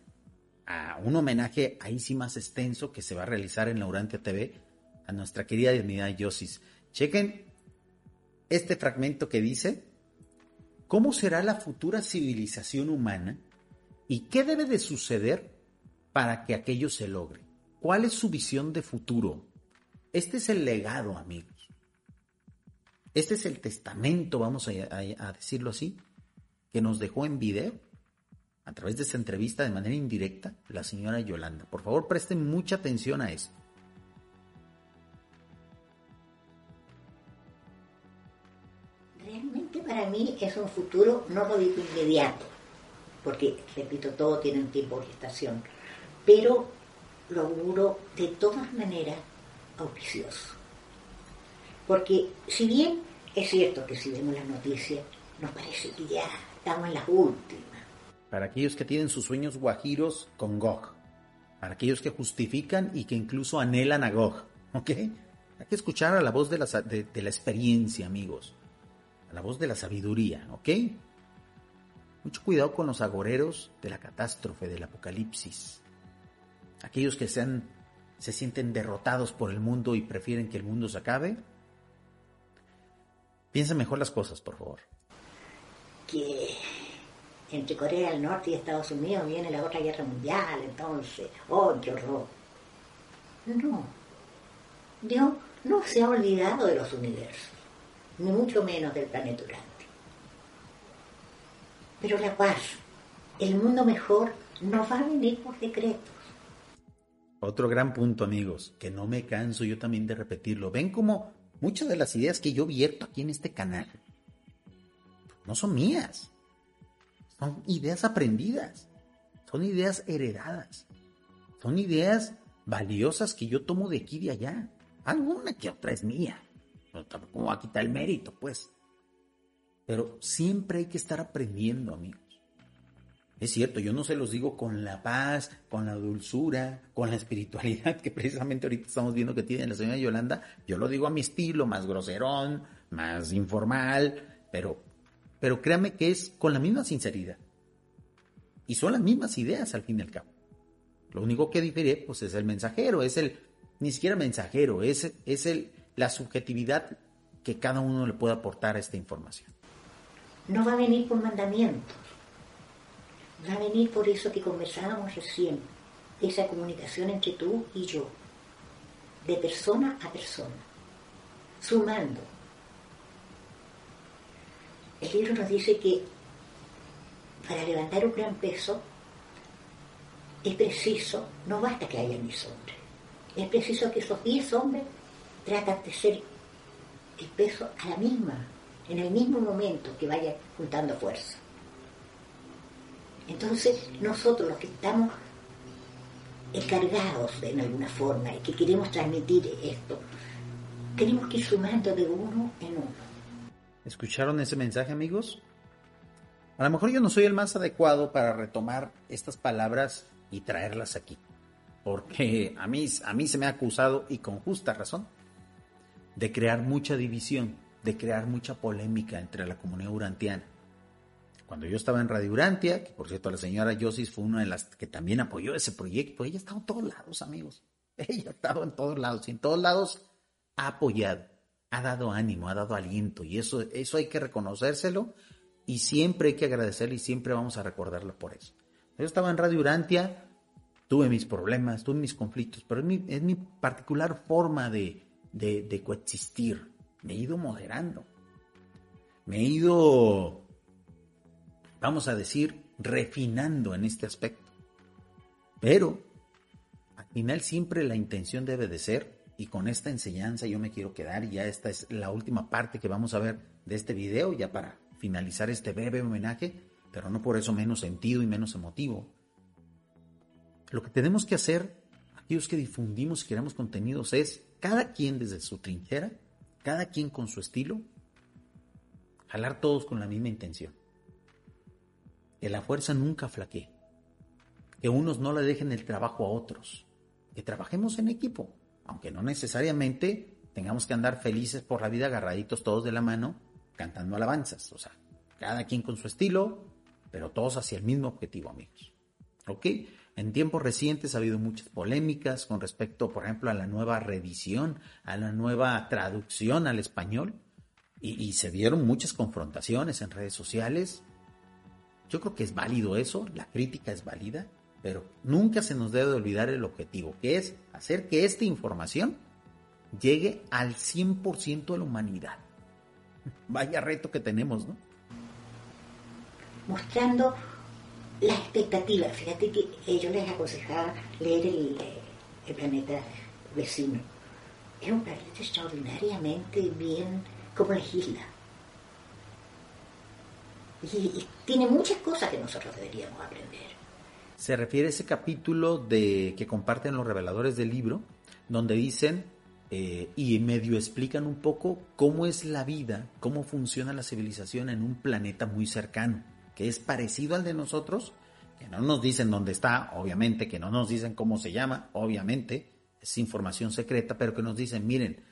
a 0.65 0.97
un 1.03 1.15
homenaje 1.15 1.77
ahí 1.81 1.99
sí 1.99 2.15
más 2.15 2.37
extenso 2.37 2.91
que 2.91 3.01
se 3.01 3.15
va 3.15 3.23
a 3.23 3.27
realizar 3.27 3.69
en 3.69 3.79
la 3.79 3.87
Urantia 3.87 4.21
TV 4.21 4.53
a 5.05 5.11
nuestra 5.11 5.45
querida 5.45 5.71
divinidad 5.71 6.15
Yosis. 6.15 6.61
Chequen 6.91 7.45
este 8.49 8.75
fragmento 8.75 9.29
que 9.29 9.41
dice, 9.41 9.83
¿cómo 10.87 11.13
será 11.13 11.43
la 11.43 11.55
futura 11.55 12.01
civilización 12.01 12.89
humana 12.89 13.37
y 14.07 14.21
qué 14.21 14.43
debe 14.43 14.65
de 14.65 14.79
suceder 14.79 15.51
para 16.13 16.45
que 16.45 16.55
aquello 16.55 16.89
se 16.89 17.07
logre? 17.07 17.41
¿Cuál 17.79 18.05
es 18.05 18.13
su 18.13 18.29
visión 18.29 18.73
de 18.73 18.81
futuro? 18.81 19.45
Este 20.13 20.37
es 20.37 20.49
el 20.49 20.65
legado, 20.65 21.17
amigos. 21.17 21.69
Este 23.13 23.35
es 23.35 23.45
el 23.45 23.59
testamento, 23.59 24.39
vamos 24.39 24.67
a- 24.67 24.71
a 25.27 25.33
decirlo 25.33 25.69
así, 25.69 25.97
que 26.73 26.81
nos 26.81 26.99
dejó 26.99 27.25
en 27.25 27.39
video 27.39 27.73
a 28.65 28.73
través 28.73 28.97
de 28.97 29.03
esta 29.03 29.17
entrevista 29.17 29.63
de 29.63 29.69
manera 29.69 29.95
indirecta 29.95 30.53
la 30.69 30.83
señora 30.83 31.19
Yolanda. 31.19 31.65
Por 31.65 31.83
favor, 31.83 32.07
presten 32.07 32.49
mucha 32.49 32.75
atención 32.75 33.21
a 33.21 33.31
esto. 33.31 33.53
Realmente 39.23 39.79
para 39.79 40.09
mí 40.09 40.37
es 40.41 40.57
un 40.57 40.67
futuro, 40.67 41.25
no 41.29 41.47
lo 41.47 41.57
digo 41.57 41.75
inmediato, 41.91 42.45
porque, 43.23 43.57
repito, 43.75 44.09
todo 44.09 44.39
tiene 44.39 44.59
un 44.59 44.71
tiempo 44.71 44.99
de 44.99 45.07
gestación, 45.07 45.63
pero 46.25 46.67
lo 47.29 47.41
auguro 47.41 47.99
de 48.15 48.27
todas 48.29 48.71
maneras 48.73 49.17
auspicioso. 49.77 50.55
Porque 51.87 52.29
si 52.47 52.67
bien 52.67 53.01
es 53.35 53.49
cierto 53.49 53.85
que 53.85 53.95
si 53.95 54.11
vemos 54.11 54.33
las 54.33 54.45
noticias, 54.45 55.01
nos 55.39 55.51
parece 55.51 55.91
que 55.91 56.07
ya 56.07 56.23
estamos 56.57 56.87
en 56.87 56.93
las 56.95 57.07
últimas. 57.07 57.74
Para 58.35 58.47
aquellos 58.47 58.75
que 58.75 58.83
tienen 58.83 59.07
sus 59.07 59.23
sueños 59.23 59.55
guajiros 59.55 60.27
con 60.35 60.59
Gog. 60.59 60.93
Para 61.61 61.75
aquellos 61.75 62.01
que 62.01 62.09
justifican 62.09 62.91
y 62.93 63.05
que 63.05 63.15
incluso 63.15 63.61
anhelan 63.61 64.03
a 64.03 64.11
Gog. 64.11 64.43
¿Ok? 64.73 64.89
Hay 64.89 65.65
que 65.69 65.75
escuchar 65.75 66.17
a 66.17 66.21
la 66.21 66.31
voz 66.31 66.49
de 66.49 66.57
la, 66.57 67.29
experiencia, 67.29 68.05
amigos. 68.05 68.53
A 69.31 69.33
la 69.33 69.39
voz 69.39 69.57
de 69.57 69.67
la 69.67 69.75
sabiduría. 69.75 70.49
¿Ok? 70.51 70.67
Mucho 72.25 72.43
cuidado 72.43 72.73
con 72.73 72.87
los 72.87 72.99
agoreros 72.99 73.71
de 73.81 73.89
la 73.89 73.99
catástrofe, 73.99 74.67
del 74.67 74.83
apocalipsis. 74.83 75.81
Aquellos 76.83 77.15
que 77.15 77.29
se 77.29 78.33
sienten 78.33 78.73
derrotados 78.73 79.31
por 79.31 79.49
el 79.49 79.61
mundo 79.61 79.95
y 79.95 80.01
prefieren 80.01 80.49
que 80.49 80.57
el 80.57 80.63
mundo 80.63 80.89
se 80.89 80.97
acabe. 80.97 81.37
Piensen 83.53 83.77
mejor 83.77 83.97
las 83.97 84.11
cosas, 84.11 84.41
por 84.41 84.57
favor. 84.57 84.81
que 86.05 86.49
entre 87.51 87.75
Corea 87.75 88.11
del 88.11 88.23
Norte 88.23 88.51
y 88.51 88.53
Estados 88.55 88.91
Unidos 88.91 89.27
viene 89.27 89.51
la 89.51 89.63
otra 89.63 89.79
guerra 89.79 90.03
mundial, 90.03 90.61
entonces, 90.63 91.27
¡oh, 91.49 91.75
qué 91.81 91.91
horror! 91.91 92.25
No, 93.45 93.83
Dios 95.01 95.33
no 95.63 95.83
se 95.83 96.01
ha 96.01 96.09
olvidado 96.09 96.65
de 96.65 96.75
los 96.75 96.91
universos, 96.93 97.49
ni 98.17 98.31
mucho 98.31 98.63
menos 98.63 98.93
del 98.93 99.05
planeta 99.05 99.43
Urante. 99.43 99.85
Pero 102.01 102.19
la 102.19 102.35
paz, 102.35 102.57
el 103.39 103.55
mundo 103.55 103.85
mejor, 103.85 104.31
no 104.61 104.87
va 104.89 104.99
a 104.99 105.03
venir 105.03 105.41
por 105.41 105.59
decretos. 105.59 106.15
Otro 107.39 107.69
gran 107.69 107.93
punto, 107.93 108.23
amigos, 108.23 108.73
que 108.79 108.89
no 108.89 109.05
me 109.05 109.25
canso 109.25 109.63
yo 109.63 109.77
también 109.77 110.07
de 110.07 110.15
repetirlo. 110.15 110.71
Ven 110.71 110.91
como 110.91 111.31
muchas 111.61 111.87
de 111.87 111.95
las 111.95 112.15
ideas 112.15 112.39
que 112.39 112.53
yo 112.53 112.65
vierto 112.65 113.05
aquí 113.05 113.21
en 113.21 113.29
este 113.29 113.51
canal 113.53 113.87
no 115.45 115.53
son 115.53 115.73
mías. 115.73 116.31
Son 117.39 117.63
ideas 117.67 118.03
aprendidas. 118.03 118.89
Son 119.49 119.63
ideas 119.63 120.03
heredadas. 120.07 120.87
Son 121.61 121.77
ideas 121.77 122.33
valiosas 122.65 123.33
que 123.33 123.47
yo 123.47 123.65
tomo 123.65 123.89
de 123.89 123.97
aquí 123.97 124.17
y 124.17 124.25
de 124.25 124.31
allá. 124.31 124.69
Alguna 125.03 125.53
que 125.53 125.69
otra 125.69 125.91
es 125.91 126.03
mía. 126.03 126.41
No 126.93 127.05
tampoco 127.05 127.39
voy 127.39 127.53
a 127.53 127.59
quitar 127.59 127.83
el 127.83 127.89
mérito, 127.89 128.33
pues. 128.33 128.69
Pero 129.85 130.17
siempre 130.21 130.79
hay 130.79 130.85
que 130.85 130.97
estar 130.97 131.19
aprendiendo, 131.19 131.93
amigos. 131.93 132.25
Es 133.39 133.51
cierto, 133.51 133.81
yo 133.81 133.91
no 133.91 134.05
se 134.05 134.15
los 134.15 134.31
digo 134.31 134.55
con 134.55 134.85
la 134.85 135.03
paz, 135.03 135.51
con 135.69 135.85
la 135.85 135.95
dulzura, 135.95 136.81
con 136.93 137.09
la 137.09 137.17
espiritualidad 137.17 137.99
que 138.01 138.09
precisamente 138.09 138.65
ahorita 138.65 138.87
estamos 138.87 139.13
viendo 139.13 139.35
que 139.35 139.43
tiene 139.43 139.67
la 139.67 139.75
señora 139.75 139.97
Yolanda. 139.97 140.41
Yo 140.65 140.77
lo 140.77 140.87
digo 140.87 141.05
a 141.05 141.09
mi 141.09 141.21
estilo, 141.21 141.67
más 141.67 141.85
groserón, 141.85 142.63
más 142.91 143.33
informal, 143.33 144.47
pero, 144.51 144.81
pero 145.45 145.61
créame 145.61 145.93
que 145.93 146.09
es 146.09 146.33
con 146.39 146.53
la 146.53 146.59
misma 146.59 146.83
sinceridad. 146.83 147.37
Y 148.65 148.73
son 148.73 148.93
las 148.93 149.01
mismas 149.01 149.37
ideas 149.37 149.75
al 149.75 149.83
fin 149.83 149.99
y 149.99 150.01
al 150.01 150.09
cabo. 150.09 150.25
Lo 151.11 151.21
único 151.21 151.51
que 151.51 151.61
difiere, 151.61 151.97
pues, 151.97 152.23
es 152.23 152.33
el 152.33 152.45
mensajero, 152.45 153.03
es 153.03 153.15
el, 153.17 153.37
ni 153.79 153.91
siquiera 153.91 154.15
mensajero, 154.15 154.81
es, 154.81 155.13
es 155.23 155.45
el, 155.45 155.69
la 155.97 156.09
subjetividad 156.09 156.97
que 157.43 157.59
cada 157.59 157.79
uno 157.79 158.07
le 158.07 158.13
puede 158.13 158.33
aportar 158.33 158.75
a 158.75 158.79
esta 158.79 158.97
información. 158.97 159.53
No 160.47 160.65
va 160.65 160.73
a 160.73 160.77
venir 160.77 161.07
por 161.07 161.21
mandamientos, 161.21 161.95
va 163.47 163.53
a 163.53 163.59
venir 163.59 163.91
por 163.91 164.09
eso 164.09 164.31
que 164.31 164.41
conversábamos 164.41 165.13
recién, 165.13 165.59
esa 166.21 166.47
comunicación 166.47 167.11
entre 167.11 167.33
tú 167.33 167.67
y 167.75 167.85
yo, 167.85 168.09
de 169.27 169.35
persona 169.35 169.99
a 170.03 170.11
persona, 170.11 170.55
sumando. 171.61 172.34
El 175.05 175.19
libro 175.19 175.35
nos 175.35 175.49
dice 175.49 175.77
que 175.77 176.01
para 177.47 177.63
levantar 177.63 178.03
un 178.05 178.11
gran 178.11 178.33
peso 178.35 178.81
es 180.43 180.55
preciso, 180.55 181.25
no 181.45 181.61
basta 181.61 181.87
que 181.87 181.99
haya 181.99 182.17
10 182.17 182.45
hombres, 182.45 182.75
es 183.35 183.47
preciso 183.49 183.91
que 183.91 183.99
esos 183.99 184.23
10 184.23 184.53
hombres 184.53 184.83
tratan 185.45 185.77
de 185.83 185.93
ser 185.93 186.23
el 187.19 187.27
peso 187.27 187.69
a 187.83 187.89
la 187.89 187.97
misma, 187.97 188.47
en 188.89 188.99
el 188.99 189.11
mismo 189.11 189.39
momento 189.39 189.95
que 189.99 190.07
vaya 190.07 190.35
juntando 190.57 190.95
fuerza. 190.95 191.37
Entonces, 193.27 193.89
nosotros 194.01 194.49
los 194.49 194.57
que 194.57 194.67
estamos 194.67 195.11
encargados 196.53 197.41
de, 197.41 197.51
en 197.51 197.61
alguna 197.61 197.89
forma 197.89 198.33
y 198.33 198.39
que 198.39 198.53
queremos 198.53 198.89
transmitir 198.89 199.55
esto, 199.63 199.99
tenemos 200.95 201.27
que 201.27 201.37
ir 201.37 201.45
sumando 201.45 201.93
de 201.95 202.05
uno 202.05 202.51
en 202.59 202.77
uno. 202.77 203.04
¿Escucharon 203.85 204.39
ese 204.39 204.55
mensaje, 204.55 204.91
amigos? 204.91 205.41
A 206.57 206.63
lo 206.63 206.69
mejor 206.71 206.91
yo 206.91 206.99
no 206.99 207.09
soy 207.09 207.25
el 207.25 207.33
más 207.33 207.55
adecuado 207.55 208.11
para 208.11 208.33
retomar 208.33 208.91
estas 209.09 209.37
palabras 209.37 210.07
y 210.31 210.41
traerlas 210.41 210.95
aquí, 210.95 211.17
porque 211.83 212.55
a 212.57 212.65
mí, 212.67 212.87
a 213.03 213.13
mí 213.13 213.27
se 213.27 213.37
me 213.37 213.45
ha 213.45 213.49
acusado, 213.49 214.05
y 214.09 214.17
con 214.17 214.39
justa 214.39 214.73
razón, 214.73 215.07
de 216.15 216.31
crear 216.31 216.61
mucha 216.61 216.97
división, 216.97 217.57
de 217.83 217.95
crear 217.95 218.25
mucha 218.25 218.55
polémica 218.55 219.19
entre 219.19 219.45
la 219.45 219.57
comunidad 219.57 219.91
urantiana. 219.91 220.43
Cuando 221.45 221.67
yo 221.67 221.77
estaba 221.77 222.01
en 222.01 222.09
Radio 222.09 222.31
Urantia, 222.31 222.83
que 222.83 222.91
por 222.91 223.07
cierto 223.07 223.29
la 223.29 223.37
señora 223.37 223.73
Yosis 223.73 224.09
fue 224.09 224.23
una 224.23 224.39
de 224.39 224.47
las 224.47 224.63
que 224.63 224.87
también 224.87 225.19
apoyó 225.19 225.53
ese 225.53 225.73
proyecto, 225.73 226.25
ella 226.25 226.37
estaba 226.37 226.59
en 226.59 226.65
todos 226.65 226.83
lados, 226.83 227.21
amigos. 227.21 227.63
Ella 227.97 228.29
ha 228.29 228.31
estado 228.31 228.63
en 228.63 228.75
todos 228.75 228.99
lados 228.99 229.27
y 229.27 229.31
en 229.31 229.39
todos 229.39 229.57
lados 229.57 230.01
apoyado, 230.57 231.27
ha 231.75 231.81
dado 231.81 232.11
ánimo, 232.11 232.47
ha 232.47 232.53
dado 232.53 232.75
aliento 232.75 233.23
y 233.23 233.37
eso, 233.37 233.61
eso 233.61 233.97
hay 233.97 234.07
que 234.07 234.19
reconocérselo 234.19 235.13
y 235.65 235.79
siempre 235.79 236.29
hay 236.29 236.33
que 236.35 236.45
agradecerle 236.45 236.95
y 236.95 236.99
siempre 236.99 237.33
vamos 237.33 237.57
a 237.57 237.63
recordarlo 237.63 238.17
por 238.17 238.33
eso. 238.33 238.53
Yo 238.97 239.05
estaba 239.05 239.29
en 239.29 239.37
Radio 239.37 239.59
Urantia, 239.59 240.25
tuve 240.87 241.09
mis 241.09 241.25
problemas, 241.25 241.83
tuve 241.83 241.99
mis 241.99 242.13
conflictos, 242.13 242.63
pero 242.67 242.79
es 242.79 242.85
mi, 242.85 243.03
es 243.09 243.21
mi 243.21 243.35
particular 243.35 244.23
forma 244.25 244.69
de, 244.69 245.03
de, 245.33 245.63
de 245.63 245.83
coexistir. 245.83 246.71
Me 247.01 247.13
he 247.13 247.17
ido 247.17 247.37
moderando. 247.37 248.05
Me 249.25 249.37
he 249.37 249.43
ido, 249.43 250.45
vamos 251.81 252.07
a 252.07 252.15
decir, 252.15 252.63
refinando 252.79 253.75
en 253.75 253.83
este 253.83 254.05
aspecto. 254.05 254.43
Pero 255.59 256.03
al 256.95 257.07
final 257.07 257.41
siempre 257.41 257.83
la 257.83 257.95
intención 257.95 258.45
debe 258.45 258.67
de 258.67 258.79
ser, 258.79 259.24
y 259.37 259.47
con 259.47 259.67
esta 259.67 259.89
enseñanza 259.89 260.47
yo 260.47 260.59
me 260.59 260.71
quiero 260.71 260.93
quedar, 260.93 261.23
y 261.23 261.31
ya 261.31 261.45
esta 261.45 261.69
es 261.69 261.87
la 261.89 262.11
última 262.11 262.49
parte 262.49 262.79
que 262.79 262.87
vamos 262.87 263.13
a 263.13 263.19
ver 263.19 263.39
de 263.65 263.75
este 263.75 263.93
video, 263.93 264.33
ya 264.33 264.51
para 264.51 264.79
finalizar 264.97 265.49
este 265.49 265.73
breve 265.73 266.01
homenaje, 266.01 266.63
pero 266.91 267.09
no 267.09 267.21
por 267.21 267.37
eso 267.37 267.53
menos 267.53 267.81
sentido 267.81 268.21
y 268.21 268.27
menos 268.27 268.55
emotivo. 268.55 269.09
Lo 270.71 270.81
que 270.81 270.89
tenemos 270.89 271.25
que 271.25 271.35
hacer, 271.35 271.75
aquellos 272.15 272.47
que 272.47 272.57
difundimos 272.57 273.23
y 273.23 273.27
creamos 273.27 273.53
contenidos, 273.53 274.13
es 274.13 274.43
cada 274.59 274.93
quien 274.93 275.19
desde 275.19 275.39
su 275.41 275.57
trinchera, 275.57 276.11
cada 276.63 276.87
quien 276.87 277.09
con 277.09 277.27
su 277.27 277.39
estilo, 277.39 277.81
jalar 279.27 279.59
todos 279.59 279.85
con 279.85 279.99
la 279.99 280.07
misma 280.07 280.29
intención. 280.29 280.73
Que 282.39 282.49
la 282.49 282.61
fuerza 282.61 282.93
nunca 282.93 283.27
flaquee. 283.27 283.69
Que 284.81 284.89
unos 284.89 285.19
no 285.19 285.33
le 285.33 285.41
dejen 285.41 285.71
el 285.71 285.85
trabajo 285.85 286.25
a 286.25 286.29
otros. 286.29 286.85
Que 287.33 287.43
trabajemos 287.43 287.99
en 287.99 288.07
equipo, 288.07 288.55
aunque 288.85 289.11
no 289.11 289.21
necesariamente 289.21 290.35
tengamos 290.53 290.87
que 290.87 290.93
andar 290.93 291.21
felices 291.21 291.61
por 291.61 291.81
la 291.81 291.89
vida 291.89 292.07
agarraditos 292.07 292.63
todos 292.63 292.83
de 292.83 292.91
la 292.91 293.01
mano 293.01 293.35
cantando 293.75 294.15
alabanzas. 294.15 294.71
O 294.71 294.77
sea, 294.77 294.93
cada 295.39 295.65
quien 295.65 295.81
con 295.81 295.97
su 295.97 296.07
estilo, 296.07 296.65
pero 297.11 297.31
todos 297.31 297.57
hacia 297.57 297.77
el 297.77 297.83
mismo 297.83 298.07
objetivo, 298.07 298.49
amigos. 298.49 298.93
¿Ok? 299.47 299.65
En 300.15 300.31
tiempos 300.31 300.61
recientes 300.61 301.13
ha 301.13 301.17
habido 301.17 301.37
muchas 301.37 301.67
polémicas 301.67 302.45
con 302.45 302.61
respecto, 302.61 303.11
por 303.11 303.25
ejemplo, 303.25 303.49
a 303.49 303.53
la 303.53 303.67
nueva 303.67 303.99
revisión, 303.99 304.79
a 305.03 305.17
la 305.17 305.33
nueva 305.33 305.89
traducción 305.89 306.67
al 306.67 306.79
español, 306.79 307.33
y, 307.99 308.23
y 308.23 308.33
se 308.33 308.49
dieron 308.49 308.85
muchas 308.87 309.13
confrontaciones 309.13 310.01
en 310.01 310.11
redes 310.11 310.33
sociales. 310.33 311.03
Yo 312.09 312.21
creo 312.21 312.35
que 312.35 312.43
es 312.43 312.53
válido 312.53 312.95
eso, 312.95 313.27
la 313.33 313.45
crítica 313.45 313.91
es 313.91 314.05
válida, 314.05 314.47
pero 314.85 315.03
nunca 315.23 315.63
se 315.63 315.73
nos 315.73 315.91
debe 315.91 316.11
de 316.11 316.15
olvidar 316.17 316.47
el 316.49 316.63
objetivo, 316.63 317.15
que 317.19 317.37
es 317.37 317.55
hacer 317.73 318.07
que 318.07 318.23
esta 318.23 318.45
información 318.45 319.17
llegue 319.99 320.43
al 320.51 320.75
100% 320.75 321.65
de 321.65 321.77
la 321.79 321.83
humanidad. 321.83 322.37
Vaya 323.47 323.81
reto 323.81 324.11
que 324.11 324.19
tenemos, 324.19 324.67
¿no? 324.67 324.77
Mostrando 326.67 327.33
la 328.21 328.33
expectativa. 328.35 329.07
Fíjate 329.07 329.51
que 329.51 329.99
yo 329.99 330.11
les 330.11 330.29
aconsejaba 330.29 330.93
leer 331.19 331.47
el, 331.47 331.77
el 332.45 332.55
planeta 332.55 332.99
vecino. 333.55 333.99
Es 334.79 334.91
un 334.91 335.01
planeta 335.01 335.39
extraordinariamente 335.39 336.61
bien 336.77 337.23
como 337.57 337.73
legisla. 337.73 338.21
Y, 340.83 340.95
y 340.95 341.27
tiene 341.43 341.65
muchas 341.65 341.97
cosas 341.97 342.29
que 342.29 342.37
nosotros 342.37 342.75
deberíamos 342.75 343.19
aprender. 343.19 343.74
Se 344.35 344.55
refiere 344.55 344.87
a 344.87 344.89
ese 344.89 345.05
capítulo 345.05 345.77
de 345.77 346.35
que 346.37 346.47
comparten 346.47 346.95
los 346.95 347.07
reveladores 347.07 347.55
del 347.55 347.69
libro, 347.69 348.01
donde 348.49 348.75
dicen 348.75 349.25
eh, 349.71 350.09
y 350.15 350.37
medio 350.39 350.75
explican 350.75 351.25
un 351.25 351.35
poco 351.35 351.79
cómo 351.95 352.25
es 352.25 352.45
la 352.45 352.63
vida, 352.63 353.09
cómo 353.19 353.43
funciona 353.43 353.93
la 353.93 354.03
civilización 354.03 354.69
en 354.69 354.83
un 354.83 354.95
planeta 354.95 355.45
muy 355.45 355.65
cercano, 355.65 356.23
que 356.55 356.67
es 356.67 356.79
parecido 356.79 357.35
al 357.35 357.43
de 357.43 357.53
nosotros, 357.53 358.13
que 358.59 358.67
no 358.67 358.79
nos 358.79 359.01
dicen 359.01 359.31
dónde 359.31 359.53
está, 359.53 359.91
obviamente, 359.95 360.47
que 360.47 360.59
no 360.59 360.69
nos 360.69 360.89
dicen 360.89 361.15
cómo 361.15 361.37
se 361.37 361.51
llama, 361.51 361.89
obviamente, 361.93 362.73
es 363.01 363.17
información 363.17 363.71
secreta, 363.71 364.17
pero 364.17 364.33
que 364.33 364.43
nos 364.43 364.55
dicen, 364.55 364.85
miren, 364.85 365.23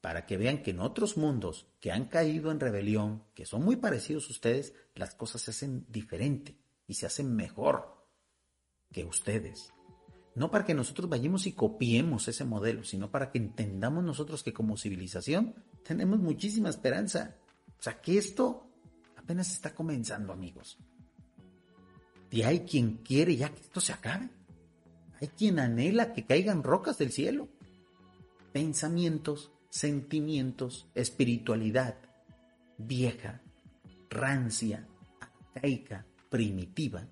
para 0.00 0.24
que 0.24 0.36
vean 0.36 0.62
que 0.62 0.70
en 0.70 0.80
otros 0.80 1.16
mundos 1.16 1.66
que 1.80 1.92
han 1.92 2.06
caído 2.06 2.50
en 2.50 2.60
rebelión, 2.60 3.24
que 3.34 3.46
son 3.46 3.62
muy 3.64 3.76
parecidos 3.76 4.28
a 4.28 4.32
ustedes, 4.32 4.74
las 4.94 5.14
cosas 5.14 5.42
se 5.42 5.50
hacen 5.50 5.86
diferente 5.88 6.56
y 6.86 6.94
se 6.94 7.06
hacen 7.06 7.36
mejor 7.36 8.01
que 8.92 9.04
ustedes. 9.04 9.72
No 10.34 10.50
para 10.50 10.64
que 10.64 10.74
nosotros 10.74 11.08
vayamos 11.08 11.46
y 11.46 11.52
copiemos 11.52 12.28
ese 12.28 12.44
modelo, 12.44 12.84
sino 12.84 13.10
para 13.10 13.30
que 13.30 13.38
entendamos 13.38 14.02
nosotros 14.04 14.42
que 14.42 14.52
como 14.52 14.76
civilización 14.76 15.54
tenemos 15.84 16.20
muchísima 16.20 16.70
esperanza. 16.70 17.36
O 17.78 17.82
sea, 17.82 18.00
que 18.00 18.16
esto 18.16 18.70
apenas 19.16 19.52
está 19.52 19.74
comenzando, 19.74 20.32
amigos. 20.32 20.78
Y 22.30 22.42
hay 22.42 22.60
quien 22.60 22.98
quiere 22.98 23.36
ya 23.36 23.50
que 23.50 23.60
esto 23.60 23.80
se 23.80 23.92
acabe. 23.92 24.30
Hay 25.20 25.28
quien 25.28 25.58
anhela 25.58 26.12
que 26.14 26.24
caigan 26.24 26.62
rocas 26.62 26.96
del 26.98 27.12
cielo. 27.12 27.48
Pensamientos, 28.52 29.52
sentimientos, 29.68 30.88
espiritualidad 30.94 31.96
vieja, 32.86 33.40
rancia, 34.10 34.86
arcaica, 35.20 36.06
primitiva, 36.30 37.06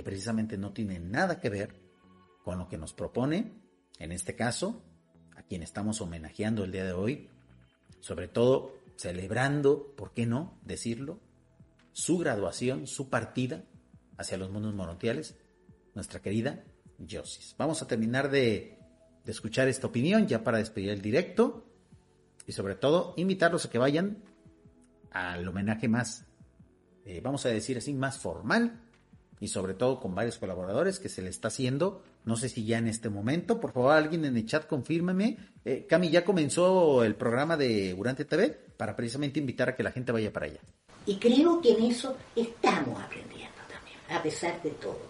que 0.00 0.04
precisamente 0.04 0.56
no 0.56 0.72
tiene 0.72 0.98
nada 0.98 1.40
que 1.40 1.50
ver 1.50 1.74
con 2.42 2.58
lo 2.58 2.68
que 2.68 2.78
nos 2.78 2.94
propone, 2.94 3.52
en 3.98 4.12
este 4.12 4.34
caso, 4.34 4.82
a 5.36 5.42
quien 5.42 5.62
estamos 5.62 6.00
homenajeando 6.00 6.64
el 6.64 6.72
día 6.72 6.86
de 6.86 6.94
hoy, 6.94 7.28
sobre 8.00 8.26
todo 8.26 8.72
celebrando, 8.96 9.94
¿por 9.98 10.14
qué 10.14 10.24
no 10.24 10.58
decirlo? 10.64 11.20
Su 11.92 12.16
graduación, 12.16 12.86
su 12.86 13.10
partida 13.10 13.66
hacia 14.16 14.38
los 14.38 14.50
mundos 14.50 14.72
morontiales, 14.72 15.36
nuestra 15.94 16.22
querida 16.22 16.64
Josis. 16.98 17.54
Vamos 17.58 17.82
a 17.82 17.86
terminar 17.86 18.30
de, 18.30 18.78
de 19.26 19.32
escuchar 19.32 19.68
esta 19.68 19.88
opinión 19.88 20.26
ya 20.26 20.42
para 20.42 20.56
despedir 20.56 20.88
el 20.88 21.02
directo 21.02 21.66
y 22.46 22.52
sobre 22.52 22.74
todo 22.74 23.12
invitarlos 23.18 23.66
a 23.66 23.70
que 23.70 23.76
vayan 23.76 24.24
al 25.10 25.46
homenaje 25.46 25.88
más, 25.88 26.24
eh, 27.04 27.20
vamos 27.22 27.44
a 27.44 27.50
decir 27.50 27.76
así, 27.76 27.92
más 27.92 28.16
formal 28.16 28.80
y 29.40 29.48
sobre 29.48 29.74
todo 29.74 29.98
con 29.98 30.14
varios 30.14 30.38
colaboradores 30.38 31.00
que 31.00 31.08
se 31.08 31.22
le 31.22 31.30
está 31.30 31.48
haciendo. 31.48 32.02
No 32.24 32.36
sé 32.36 32.50
si 32.50 32.64
ya 32.64 32.78
en 32.78 32.86
este 32.86 33.08
momento, 33.08 33.58
por 33.58 33.72
favor, 33.72 33.92
alguien 33.92 34.24
en 34.26 34.36
el 34.36 34.46
chat 34.46 34.66
confírmeme. 34.66 35.38
Eh, 35.64 35.86
Cami, 35.88 36.10
ya 36.10 36.24
comenzó 36.24 37.02
el 37.02 37.14
programa 37.14 37.56
de 37.56 37.94
Durante 37.94 38.26
TV 38.26 38.50
para 38.76 38.94
precisamente 38.94 39.40
invitar 39.40 39.70
a 39.70 39.74
que 39.74 39.82
la 39.82 39.92
gente 39.92 40.12
vaya 40.12 40.32
para 40.32 40.46
allá. 40.46 40.60
Y 41.06 41.16
creo 41.16 41.60
que 41.60 41.72
en 41.72 41.84
eso 41.84 42.14
estamos 42.36 43.02
aprendiendo 43.02 43.56
también, 43.70 43.98
a 44.10 44.22
pesar 44.22 44.62
de 44.62 44.70
todo. 44.72 45.00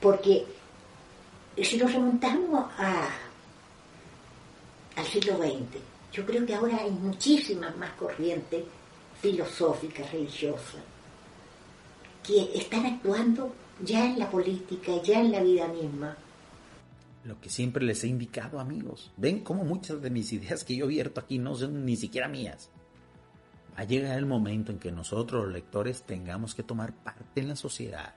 Porque 0.00 0.44
si 1.56 1.76
nos 1.76 1.92
remontamos 1.92 2.70
a, 2.76 3.08
al 4.96 5.06
siglo 5.06 5.36
XX, 5.36 5.80
yo 6.12 6.26
creo 6.26 6.44
que 6.44 6.54
ahora 6.54 6.78
hay 6.78 6.90
muchísimas 6.90 7.76
más 7.76 7.92
corrientes 7.92 8.64
filosóficas, 9.20 10.10
religiosas, 10.10 10.82
que 12.26 12.58
están 12.58 12.86
actuando 12.86 13.54
ya 13.82 14.06
en 14.06 14.18
la 14.18 14.30
política, 14.30 14.92
ya 15.02 15.20
en 15.20 15.32
la 15.32 15.42
vida 15.42 15.68
misma. 15.68 16.16
Lo 17.24 17.40
que 17.40 17.50
siempre 17.50 17.84
les 17.84 18.02
he 18.04 18.08
indicado, 18.08 18.60
amigos. 18.60 19.12
Ven 19.16 19.40
cómo 19.40 19.64
muchas 19.64 20.00
de 20.00 20.10
mis 20.10 20.32
ideas 20.32 20.64
que 20.64 20.76
yo 20.76 20.86
abierto 20.86 21.20
aquí 21.20 21.38
no 21.38 21.54
son 21.54 21.84
ni 21.84 21.96
siquiera 21.96 22.28
mías. 22.28 22.70
Va 23.76 23.82
a 23.82 23.84
llegar 23.84 24.18
el 24.18 24.26
momento 24.26 24.72
en 24.72 24.78
que 24.78 24.90
nosotros, 24.90 25.44
los 25.44 25.52
lectores, 25.52 26.02
tengamos 26.02 26.54
que 26.54 26.62
tomar 26.62 26.92
parte 26.94 27.40
en 27.40 27.48
la 27.48 27.56
sociedad. 27.56 28.14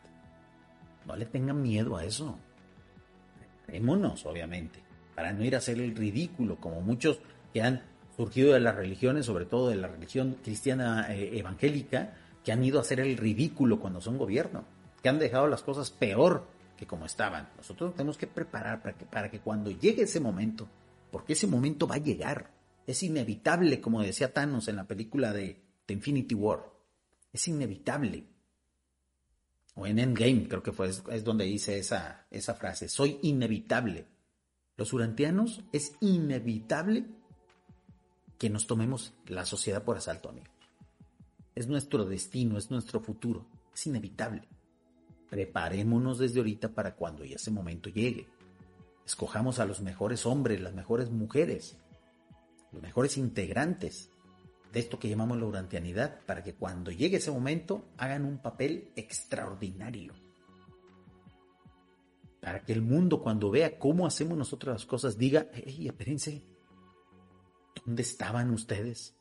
No 1.05 1.15
le 1.15 1.25
tengan 1.25 1.61
miedo 1.61 1.97
a 1.97 2.05
eso. 2.05 2.37
Preparémonos, 3.65 4.25
obviamente, 4.25 4.79
para 5.15 5.33
no 5.33 5.43
ir 5.43 5.55
a 5.55 5.57
hacer 5.57 5.79
el 5.79 5.95
ridículo, 5.95 6.57
como 6.57 6.81
muchos 6.81 7.19
que 7.53 7.61
han 7.61 7.83
surgido 8.15 8.53
de 8.53 8.61
las 8.61 8.75
religiones, 8.75 9.25
sobre 9.25 9.45
todo 9.45 9.69
de 9.69 9.75
la 9.75 9.87
religión 9.87 10.37
cristiana 10.43 11.13
eh, 11.13 11.37
evangélica, 11.37 12.15
que 12.43 12.51
han 12.51 12.63
ido 12.63 12.77
a 12.77 12.81
hacer 12.81 12.99
el 12.99 13.17
ridículo 13.17 13.79
cuando 13.79 14.01
son 14.01 14.17
gobierno, 14.17 14.65
que 15.01 15.09
han 15.09 15.19
dejado 15.19 15.47
las 15.47 15.63
cosas 15.63 15.91
peor 15.91 16.45
que 16.77 16.87
como 16.87 17.05
estaban. 17.05 17.49
Nosotros 17.57 17.93
tenemos 17.95 18.17
que 18.17 18.27
preparar 18.27 18.81
para 18.81 18.97
que, 18.97 19.05
para 19.05 19.31
que 19.31 19.39
cuando 19.39 19.71
llegue 19.71 20.03
ese 20.03 20.19
momento, 20.19 20.67
porque 21.11 21.33
ese 21.33 21.47
momento 21.47 21.87
va 21.87 21.95
a 21.95 21.99
llegar, 21.99 22.51
es 22.85 23.03
inevitable, 23.03 23.79
como 23.79 24.01
decía 24.01 24.33
Thanos 24.33 24.67
en 24.67 24.75
la 24.75 24.85
película 24.85 25.31
de, 25.31 25.61
de 25.87 25.93
Infinity 25.93 26.35
War, 26.35 26.71
es 27.31 27.47
inevitable. 27.47 28.25
O 29.75 29.87
en 29.87 29.99
Endgame, 29.99 30.47
creo 30.47 30.61
que 30.61 30.71
fue, 30.71 30.89
es, 30.89 31.23
donde 31.23 31.45
dice 31.45 31.77
esa, 31.79 32.27
esa 32.29 32.53
frase, 32.53 32.87
soy 32.89 33.19
inevitable. 33.23 34.05
Los 34.77 34.93
urantianos 34.93 35.63
es 35.71 35.93
inevitable 35.99 37.05
que 38.37 38.49
nos 38.49 38.67
tomemos 38.67 39.13
la 39.27 39.45
sociedad 39.45 39.83
por 39.83 39.97
asalto, 39.97 40.29
amigos. 40.29 40.52
Es 41.55 41.67
nuestro 41.67 42.05
destino, 42.05 42.57
es 42.57 42.71
nuestro 42.71 42.99
futuro, 42.99 43.45
es 43.73 43.85
inevitable. 43.85 44.47
Preparémonos 45.29 46.19
desde 46.19 46.39
ahorita 46.39 46.73
para 46.73 46.95
cuando 46.95 47.23
ese 47.23 47.51
momento 47.51 47.89
llegue. 47.89 48.27
Escojamos 49.05 49.59
a 49.59 49.65
los 49.65 49.81
mejores 49.81 50.25
hombres, 50.25 50.61
las 50.61 50.73
mejores 50.73 51.11
mujeres, 51.11 51.77
los 52.71 52.81
mejores 52.81 53.17
integrantes 53.17 54.09
de 54.71 54.79
esto 54.79 54.97
que 54.97 55.07
llamamos 55.09 55.37
la 55.37 55.45
urantianidad, 55.45 56.21
para 56.25 56.43
que 56.43 56.55
cuando 56.55 56.89
llegue 56.89 57.17
ese 57.17 57.31
momento 57.31 57.89
hagan 57.97 58.25
un 58.25 58.39
papel 58.39 58.91
extraordinario. 58.95 60.13
Para 62.41 62.65
que 62.65 62.73
el 62.73 62.81
mundo 62.81 63.21
cuando 63.21 63.51
vea 63.51 63.77
cómo 63.77 64.07
hacemos 64.07 64.37
nosotros 64.37 64.73
las 64.73 64.85
cosas 64.85 65.17
diga, 65.17 65.47
hey, 65.53 65.87
espérense, 65.87 66.47
¿dónde 67.85 68.01
estaban 68.01 68.49
ustedes? 68.49 69.15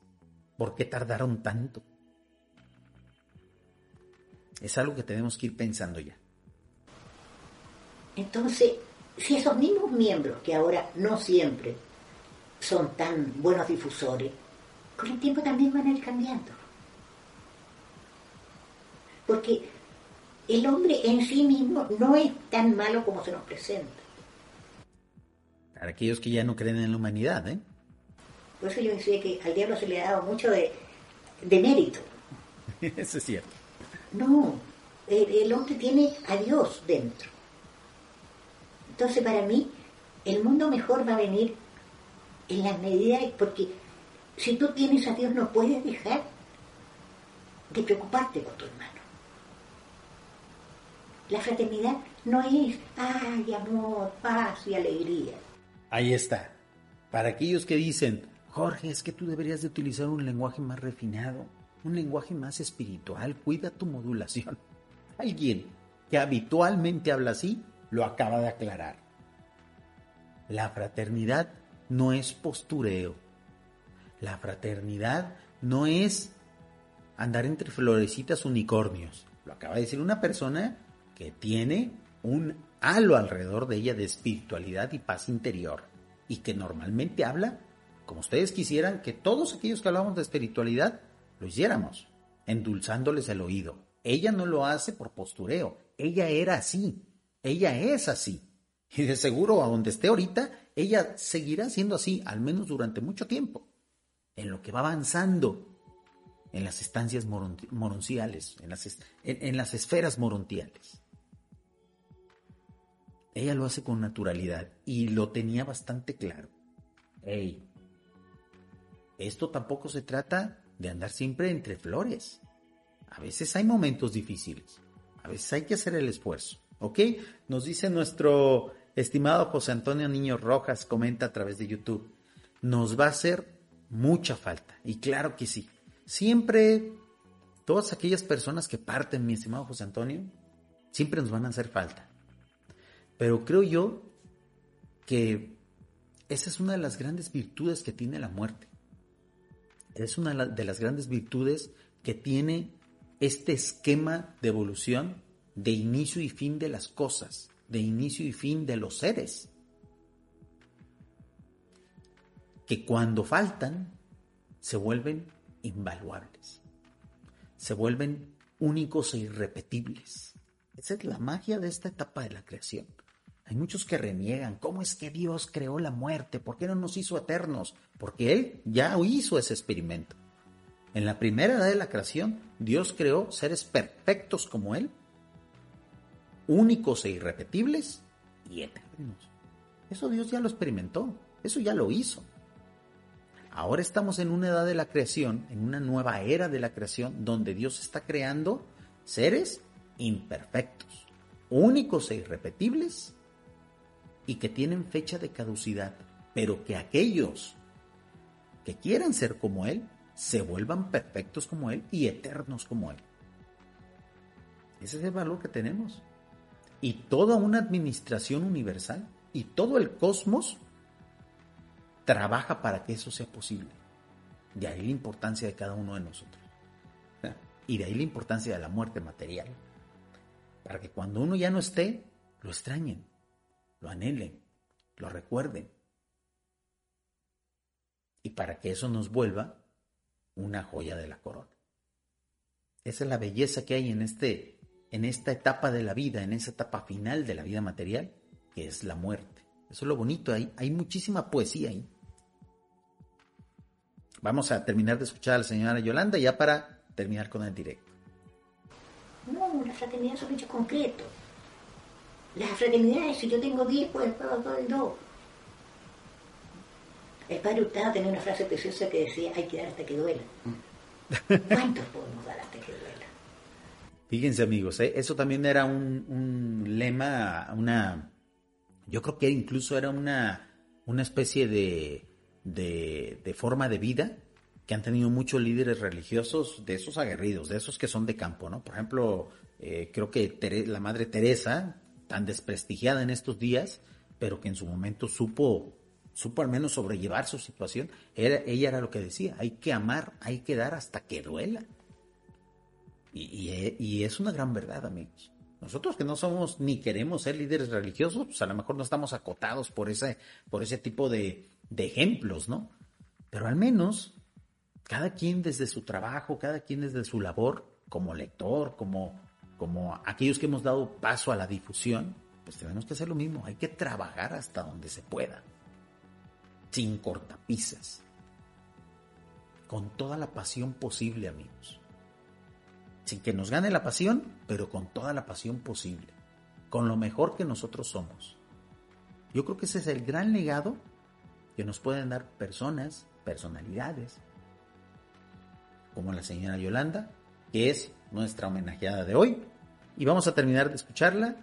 ¿Por 0.57 0.75
qué 0.75 0.87
tardaron 0.87 1.43
tanto? 1.43 1.83
Es 4.63 4.79
algo 4.79 4.95
que 4.95 5.03
tenemos 5.03 5.37
que 5.37 5.47
ir 5.47 5.57
pensando 5.57 5.99
ya. 5.99 6.17
Entonces, 8.15 8.75
si 9.17 9.37
esos 9.37 9.57
mismos 9.57 9.91
miembros, 9.91 10.41
que 10.43 10.55
ahora 10.55 10.89
no 10.95 11.19
siempre 11.19 11.75
son 12.61 12.95
tan 12.97 13.43
buenos 13.43 13.67
difusores, 13.67 14.31
con 14.97 15.11
el 15.11 15.19
tiempo 15.19 15.43
también 15.43 15.73
van 15.73 15.89
a 15.89 15.91
ir 15.91 16.05
cambiando. 16.05 16.53
Porque 19.27 19.63
el 20.47 20.67
hombre 20.67 21.01
en 21.05 21.27
sí 21.27 21.43
mismo 21.43 21.89
no 21.99 22.15
es 22.15 22.31
tan 22.49 22.77
malo 22.77 23.05
como 23.05 23.25
se 23.25 23.33
nos 23.33 23.43
presenta. 23.43 23.91
Para 25.75 25.91
aquellos 25.91 26.21
que 26.21 26.31
ya 26.31 26.45
no 26.45 26.55
creen 26.55 26.77
en 26.77 26.93
la 26.93 26.97
humanidad, 26.97 27.49
¿eh? 27.49 27.59
Por 28.61 28.71
eso 28.71 28.81
yo 28.81 28.95
decía 28.95 29.21
que 29.21 29.41
al 29.45 29.55
diablo 29.55 29.77
se 29.77 29.89
le 29.89 30.01
ha 30.01 30.13
dado 30.13 30.23
mucho 30.23 30.49
de, 30.53 30.71
de 31.43 31.61
mérito. 31.61 31.99
Eso 32.81 33.19
es 33.19 33.25
cierto. 33.25 33.62
No, 34.13 34.55
el, 35.07 35.53
hombre 35.53 35.75
tiene 35.77 36.15
a 36.29 36.37
Dios 36.37 36.83
dentro. 36.87 37.31
Entonces 38.91 39.23
para 39.23 39.43
mí 39.43 39.71
el 40.25 40.43
mundo 40.45 40.69
mejor 40.69 41.07
va 41.09 41.15
a 41.15 41.19
venir 41.19 41.55
en 42.49 42.63
la 42.63 42.77
medida, 42.79 43.19
porque 43.39 43.69
si 44.37 44.57
tú 44.57 44.69
tienes 44.69 45.07
a 45.07 45.15
Dios 45.15 45.35
no 45.35 45.53
puedes 45.53 45.83
dejar 45.85 46.23
de 47.71 47.83
preocuparte 47.83 48.41
por 48.41 48.53
tu 48.55 48.67
hermano. 48.67 49.01
La 51.31 51.41
fraternidad 51.41 51.97
no 52.27 52.41
es, 52.43 52.77
ay, 52.97 53.55
amor, 53.55 54.13
paz 54.21 54.67
y 54.67 54.75
alegría. 54.75 55.33
Ahí 55.91 56.13
está. 56.13 56.53
Para 57.11 57.31
aquellos 57.31 57.65
que 57.65 57.77
dicen, 57.77 58.27
Jorge, 58.51 58.91
es 58.91 59.03
que 59.03 59.13
tú 59.13 59.27
deberías 59.27 59.63
de 59.63 59.69
utilizar 59.69 60.09
un 60.09 60.25
lenguaje 60.27 60.61
más 60.61 60.79
refinado, 60.79 61.47
un 61.85 61.95
lenguaje 61.95 62.35
más 62.35 62.61
espiritual, 62.61 63.37
cuida 63.37 63.71
tu 63.71 63.87
modulación. 63.87 64.59
Alguien 65.19 65.67
que 66.11 66.19
habitualmente 66.19 67.13
habla 67.13 67.33
así 67.33 67.63
lo 67.91 68.05
acaba 68.05 68.41
de 68.41 68.49
aclarar. 68.49 68.97
La 70.49 70.71
fraternidad 70.71 71.51
no 71.89 72.13
es 72.13 72.33
postureo. 72.33 73.15
La 74.21 74.39
fraternidad 74.39 75.35
no 75.61 75.87
es 75.87 76.33
andar 77.17 77.47
entre 77.47 77.71
florecitas 77.71 78.45
unicornios. 78.45 79.27
Lo 79.45 79.53
acaba 79.53 79.75
de 79.75 79.83
decir 79.83 80.01
una 80.01 80.21
persona 80.21 80.79
que 81.15 81.31
tiene 81.31 81.93
un 82.23 82.57
halo 82.81 83.17
alrededor 83.17 83.67
de 83.67 83.77
ella 83.77 83.95
de 83.95 84.05
espiritualidad 84.05 84.93
y 84.93 84.99
paz 84.99 85.29
interior 85.29 85.85
y 86.29 86.39
que 86.39 86.55
normalmente 86.55 87.25
habla 87.25 87.59
como 88.07 88.21
ustedes 88.21 88.53
quisieran 88.53 89.01
que 89.03 89.13
todos 89.13 89.55
aquellos 89.55 89.81
que 89.81 89.89
hablamos 89.89 90.15
de 90.15 90.23
espiritualidad 90.23 91.01
lo 91.43 91.49
hiciéramos, 91.49 92.09
endulzándoles 92.47 93.29
el 93.29 93.41
oído. 93.41 93.85
Ella 94.05 94.31
no 94.31 94.47
lo 94.47 94.65
hace 94.65 94.93
por 94.93 95.13
postureo, 95.13 95.77
ella 95.99 96.29
era 96.29 96.55
así, 96.55 97.05
ella 97.43 97.77
es 97.77 98.09
así. 98.09 98.49
Y 98.97 99.03
de 99.03 99.17
seguro 99.17 99.63
a 99.65 99.67
donde 99.67 99.91
esté 99.91 100.07
ahorita, 100.07 100.53
ella 100.77 101.19
seguirá 101.19 101.69
siendo 101.69 101.97
así, 101.97 102.23
al 102.27 102.41
menos 102.41 102.69
durante 102.69 103.01
mucho 103.01 103.27
tiempo, 103.27 103.69
en 104.37 104.51
lo 104.51 104.63
que 104.63 104.71
va 104.71 104.81
avanzando 104.81 105.69
en 106.53 106.63
las 106.63 106.81
estancias 106.81 107.25
moronciales, 107.25 108.57
en 108.61 109.57
las, 109.57 109.75
esferas 109.75 110.19
morontiales. 110.19 111.03
Ella 113.35 113.55
lo 113.55 113.65
hace 113.65 113.83
con 113.83 114.01
naturalidad 114.01 114.69
y 114.85 115.09
lo 115.09 115.31
tenía 115.31 115.65
bastante 115.65 116.15
claro. 116.15 116.51
Hey, 117.23 117.69
esto 119.19 119.49
tampoco 119.49 119.89
se 119.89 120.03
trata 120.03 120.62
de 120.83 120.91
andar 120.91 121.11
siempre 121.11 121.51
entre 121.51 121.77
flores. 121.77 122.41
A 123.09 123.21
veces 123.21 123.55
hay 123.57 123.65
momentos 123.65 124.13
difíciles. 124.13 124.81
A 125.23 125.29
veces 125.29 125.53
hay 125.53 125.63
que 125.63 125.75
hacer 125.75 125.95
el 125.95 126.09
esfuerzo. 126.09 126.59
¿Ok? 126.79 126.99
Nos 127.49 127.65
dice 127.65 127.89
nuestro 127.89 128.75
estimado 128.97 129.47
José 129.47 129.73
Antonio 129.73 130.09
Niño 130.09 130.37
Rojas, 130.37 130.85
comenta 130.85 131.27
a 131.27 131.33
través 131.33 131.59
de 131.59 131.69
YouTube. 131.69 132.13
Nos 132.61 132.99
va 132.99 133.07
a 133.07 133.11
hacer 133.11 133.61
mucha 133.89 134.37
falta. 134.37 134.75
Y 134.85 134.99
claro 134.99 135.37
que 135.37 135.47
sí. 135.47 135.71
Siempre, 136.05 136.93
todas 137.65 137.93
aquellas 137.93 138.25
personas 138.25 138.67
que 138.67 138.79
parten, 138.79 139.25
mi 139.25 139.35
estimado 139.35 139.65
José 139.65 139.85
Antonio, 139.85 140.25
siempre 140.91 141.21
nos 141.21 141.31
van 141.31 141.47
a 141.47 141.51
hacer 141.51 141.69
falta. 141.69 142.09
Pero 143.17 143.45
creo 143.45 143.63
yo 143.63 144.03
que 145.07 145.57
esa 146.29 146.51
es 146.51 146.59
una 146.59 146.73
de 146.73 146.79
las 146.79 146.99
grandes 146.99 147.31
virtudes 147.31 147.83
que 147.83 147.93
tiene 147.93 148.19
la 148.19 148.29
muerte. 148.29 148.72
Es 149.95 150.19
una 150.19 150.47
de 150.47 150.65
las 150.65 150.81
grandes 150.81 151.09
virtudes 151.09 151.71
que 152.03 152.15
tiene 152.15 152.71
este 153.21 153.53
esquema 153.53 154.35
de 154.43 154.49
evolución 154.49 155.23
de 155.55 155.71
inicio 155.71 156.23
y 156.23 156.29
fin 156.29 156.59
de 156.59 156.69
las 156.69 156.89
cosas, 156.89 157.51
de 157.69 157.79
inicio 157.79 158.27
y 158.27 158.33
fin 158.33 158.67
de 158.67 158.77
los 158.77 158.99
seres. 158.99 159.49
Que 162.67 162.85
cuando 162.85 163.25
faltan 163.25 163.93
se 164.61 164.77
vuelven 164.77 165.27
invaluables, 165.63 166.61
se 167.57 167.75
vuelven 167.75 168.35
únicos 168.59 169.15
e 169.15 169.19
irrepetibles. 169.19 170.35
Esa 170.77 170.95
es 170.95 171.05
la 171.05 171.19
magia 171.19 171.59
de 171.59 171.69
esta 171.69 171.89
etapa 171.89 172.23
de 172.23 172.31
la 172.31 172.45
creación. 172.45 172.87
Hay 173.53 173.59
muchos 173.59 173.85
que 173.85 173.99
reniegan, 173.99 174.57
¿cómo 174.57 174.81
es 174.81 174.95
que 174.95 175.11
Dios 175.11 175.47
creó 175.47 175.79
la 175.79 175.91
muerte? 175.91 176.41
¿Por 176.41 176.57
qué 176.57 176.67
no 176.67 176.75
nos 176.75 176.97
hizo 176.97 177.19
eternos? 177.19 177.75
Porque 177.99 178.33
Él 178.33 178.63
ya 178.65 178.97
hizo 179.05 179.39
ese 179.39 179.53
experimento. 179.53 180.17
En 180.95 181.05
la 181.05 181.19
primera 181.19 181.53
edad 181.53 181.67
de 181.67 181.75
la 181.75 181.91
creación, 181.91 182.41
Dios 182.59 182.95
creó 182.97 183.31
seres 183.31 183.65
perfectos 183.65 184.47
como 184.47 184.75
Él, 184.75 184.89
únicos 186.49 187.05
e 187.05 187.11
irrepetibles 187.11 188.01
y 188.51 188.63
eternos. 188.63 189.19
Eso 189.91 190.09
Dios 190.09 190.31
ya 190.31 190.41
lo 190.41 190.49
experimentó, 190.49 191.15
eso 191.43 191.61
ya 191.61 191.75
lo 191.75 191.91
hizo. 191.91 192.23
Ahora 193.51 193.83
estamos 193.83 194.19
en 194.19 194.31
una 194.31 194.49
edad 194.49 194.65
de 194.65 194.75
la 194.75 194.87
creación, 194.87 195.47
en 195.51 195.63
una 195.63 195.79
nueva 195.79 196.23
era 196.23 196.49
de 196.49 196.59
la 196.59 196.73
creación, 196.73 197.27
donde 197.27 197.53
Dios 197.53 197.81
está 197.81 198.07
creando 198.07 198.65
seres 199.05 199.61
imperfectos, 199.99 201.07
únicos 201.51 202.11
e 202.11 202.15
irrepetibles 202.15 203.15
y 204.27 204.37
que 204.37 204.49
tienen 204.49 204.85
fecha 204.85 205.19
de 205.19 205.31
caducidad, 205.31 205.95
pero 206.35 206.65
que 206.65 206.77
aquellos 206.77 207.57
que 208.65 208.77
quieran 208.77 209.15
ser 209.15 209.39
como 209.39 209.67
Él 209.67 209.89
se 210.15 210.43
vuelvan 210.43 210.91
perfectos 210.91 211.47
como 211.47 211.71
Él 211.71 211.85
y 211.91 212.07
eternos 212.07 212.65
como 212.65 212.91
Él. 212.91 212.99
Ese 214.81 214.99
es 214.99 215.05
el 215.05 215.11
valor 215.11 215.39
que 215.39 215.49
tenemos. 215.49 216.03
Y 216.81 216.95
toda 216.95 217.37
una 217.37 217.59
administración 217.59 218.45
universal 218.45 219.09
y 219.33 219.45
todo 219.45 219.79
el 219.79 219.97
cosmos 219.97 220.59
trabaja 222.05 222.61
para 222.61 222.85
que 222.85 222.95
eso 222.95 223.11
sea 223.11 223.27
posible. 223.27 223.71
De 224.55 224.67
ahí 224.67 224.83
la 224.83 224.91
importancia 224.91 225.47
de 225.47 225.55
cada 225.55 225.75
uno 225.75 225.95
de 225.95 226.01
nosotros. 226.01 226.43
Y 227.67 227.79
de 227.79 227.85
ahí 227.85 227.95
la 227.95 228.03
importancia 228.03 228.53
de 228.53 228.61
la 228.61 228.69
muerte 228.69 229.01
material. 229.01 229.47
Para 230.65 230.81
que 230.81 230.91
cuando 230.91 231.21
uno 231.21 231.37
ya 231.37 231.51
no 231.51 231.61
esté, 231.61 232.05
lo 232.43 232.51
extrañen 232.51 233.12
lo 233.83 233.91
anhelen, 233.91 234.41
lo 234.97 235.11
recuerden. 235.11 235.71
Y 238.23 238.31
para 238.31 238.61
que 238.61 238.71
eso 238.71 238.89
nos 238.89 239.11
vuelva 239.11 239.59
una 240.37 240.63
joya 240.63 240.97
de 240.97 241.09
la 241.09 241.21
corona. 241.21 241.51
Esa 242.85 243.05
es 243.05 243.11
la 243.11 243.19
belleza 243.19 243.67
que 243.67 243.75
hay 243.75 243.91
en, 243.91 244.01
este, 244.01 244.59
en 244.91 245.05
esta 245.05 245.33
etapa 245.33 245.71
de 245.71 245.83
la 245.83 245.95
vida, 245.95 246.23
en 246.23 246.33
esa 246.33 246.53
etapa 246.53 246.83
final 246.83 247.27
de 247.27 247.35
la 247.35 247.43
vida 247.43 247.61
material, 247.61 248.13
que 248.55 248.67
es 248.67 248.85
la 248.85 248.95
muerte. 248.95 249.43
Eso 249.69 249.85
es 249.85 249.89
lo 249.89 249.97
bonito, 249.97 250.33
hay, 250.33 250.53
hay 250.57 250.71
muchísima 250.71 251.31
poesía 251.31 251.71
ahí. 251.71 251.89
Vamos 254.21 254.53
a 254.53 254.65
terminar 254.65 254.99
de 254.99 255.05
escuchar 255.05 255.35
a 255.35 255.39
la 255.39 255.45
señora 255.45 255.81
Yolanda 255.81 256.19
ya 256.19 256.39
para 256.39 256.83
terminar 256.95 257.29
con 257.29 257.43
el 257.43 257.55
directo. 257.55 257.91
No, 259.27 259.65
la 259.65 259.75
fraternidad 259.75 260.17
son 260.17 260.35
hechos 260.35 260.49
concretos. 260.49 261.07
Las 262.37 262.51
fraternidades, 262.51 263.19
si 263.19 263.29
yo 263.29 263.41
tengo 263.41 263.65
10, 263.65 263.91
pues 263.91 264.07
el 264.07 264.15
padre 264.15 264.61
el 264.61 264.69
2. 264.69 264.93
El 267.29 267.39
padre 267.39 267.63
Hurtado 267.63 267.93
tenía 267.93 268.11
una 268.11 268.21
frase 268.21 268.45
preciosa 268.45 268.89
que 268.89 269.05
decía, 269.05 269.33
hay 269.35 269.47
que 269.47 269.59
dar 269.59 269.67
hasta 269.67 269.85
que 269.85 269.97
duela. 269.97 270.23
¿Cuántos 271.27 271.85
podemos 271.87 272.25
dar 272.27 272.39
hasta 272.41 272.59
que 272.59 272.73
duela? 272.73 273.07
Fíjense 274.09 274.43
amigos, 274.43 274.81
¿eh? 274.81 274.93
eso 274.97 275.17
también 275.17 275.47
era 275.47 275.65
un, 275.65 276.05
un, 276.09 276.79
lema, 276.79 277.51
una, 277.57 278.11
Yo 278.87 279.01
creo 279.01 279.19
que 279.19 279.31
incluso 279.31 279.79
era 279.79 279.89
una, 279.89 280.51
una 280.85 281.03
especie 281.03 281.49
de, 281.49 282.07
de, 282.45 283.35
forma 283.35 283.69
de 283.69 283.79
vida 283.79 284.19
que 284.67 284.75
han 284.75 284.83
tenido 284.83 285.09
muchos 285.11 285.41
líderes 285.41 285.81
religiosos 285.81 286.65
de 286.67 286.75
esos 286.75 286.99
aguerridos, 286.99 287.49
de 287.49 287.57
esos 287.57 287.79
que 287.79 287.89
son 287.89 288.05
de 288.07 288.17
campo, 288.17 288.51
¿no? 288.51 288.63
Por 288.63 288.75
ejemplo, 288.75 289.31
eh, 289.59 289.91
creo 289.93 290.11
que 290.11 290.39
la 290.67 290.81
Madre 290.81 291.07
Teresa, 291.07 291.82
tan 292.13 292.27
desprestigiada 292.27 293.03
en 293.03 293.09
estos 293.09 293.39
días, 293.39 293.81
pero 294.19 294.39
que 294.39 294.49
en 294.49 294.55
su 294.55 294.67
momento 294.67 295.09
supo, 295.09 295.73
supo 296.13 296.43
al 296.43 296.49
menos 296.49 296.73
sobrellevar 296.73 297.27
su 297.27 297.39
situación, 297.39 297.91
ella 298.15 298.69
era 298.69 298.83
lo 298.83 298.91
que 298.91 299.01
decía, 299.01 299.35
hay 299.39 299.53
que 299.53 299.73
amar, 299.73 300.13
hay 300.21 300.41
que 300.41 300.55
dar 300.55 300.75
hasta 300.75 301.01
que 301.01 301.23
duela. 301.23 301.65
Y, 303.15 304.05
es 304.05 304.21
una 304.21 304.31
gran 304.31 304.53
verdad, 304.53 304.85
amigos. 304.85 305.33
Nosotros 305.63 305.97
que 305.97 306.05
no 306.05 306.17
somos 306.17 306.61
ni 306.61 306.81
queremos 306.81 307.23
ser 307.23 307.37
líderes 307.37 307.71
religiosos, 307.71 308.27
pues 308.27 308.43
a 308.43 308.47
lo 308.47 308.55
mejor 308.55 308.77
no 308.77 308.83
estamos 308.83 309.15
acotados 309.15 309.71
por 309.71 309.89
ese, 309.89 310.19
por 310.51 310.63
ese 310.63 310.77
tipo 310.77 311.09
de 311.09 311.49
ejemplos, 311.79 312.51
¿no? 312.51 312.71
Pero 313.31 313.47
al 313.47 313.57
menos 313.57 314.15
cada 314.83 315.15
quien 315.15 315.41
desde 315.41 315.67
su 315.67 315.87
trabajo, 315.87 316.39
cada 316.39 316.61
quien 316.61 316.83
desde 316.83 317.05
su 317.05 317.19
labor, 317.19 317.73
como 317.89 318.15
lector, 318.15 318.77
como, 318.77 319.22
como 319.63 320.01
aquellos 320.05 320.41
que 320.41 320.47
hemos 320.47 320.65
dado 320.65 320.91
paso 320.97 321.31
a 321.31 321.37
la 321.37 321.47
difusión, 321.47 322.17
pues 322.43 322.57
tenemos 322.57 322.85
que 322.85 322.95
hacer 322.95 323.09
lo 323.09 323.15
mismo. 323.15 323.45
Hay 323.47 323.55
que 323.55 323.69
trabajar 323.69 324.35
hasta 324.35 324.65
donde 324.65 324.89
se 324.89 325.03
pueda, 325.03 325.41
sin 326.73 326.99
cortapisas, 326.99 328.03
con 329.69 329.91
toda 329.91 330.17
la 330.17 330.27
pasión 330.27 330.73
posible, 330.73 331.29
amigos. 331.29 331.79
Sin 333.05 333.21
que 333.21 333.33
nos 333.33 333.53
gane 333.53 333.71
la 333.71 333.85
pasión, 333.85 334.25
pero 334.49 334.69
con 334.69 334.89
toda 334.89 335.13
la 335.13 335.27
pasión 335.27 335.61
posible, 335.61 336.09
con 336.69 336.89
lo 336.89 336.97
mejor 336.97 337.37
que 337.37 337.45
nosotros 337.45 337.87
somos. 337.87 338.37
Yo 339.33 339.45
creo 339.45 339.59
que 339.59 339.67
ese 339.67 339.79
es 339.79 339.87
el 339.87 340.05
gran 340.05 340.33
legado 340.33 340.75
que 341.57 341.63
nos 341.63 341.79
pueden 341.79 342.09
dar 342.09 342.25
personas, 342.31 343.07
personalidades, 343.25 344.19
como 345.95 346.13
la 346.13 346.25
señora 346.25 346.59
Yolanda, 346.59 347.13
que 347.53 347.71
es 347.71 347.93
nuestra 348.11 348.49
homenajeada 348.49 349.05
de 349.05 349.15
hoy. 349.15 349.52
Y 349.97 350.05
vamos 350.05 350.27
a 350.27 350.35
terminar 350.35 350.69
de 350.69 350.77
escucharla, 350.77 351.37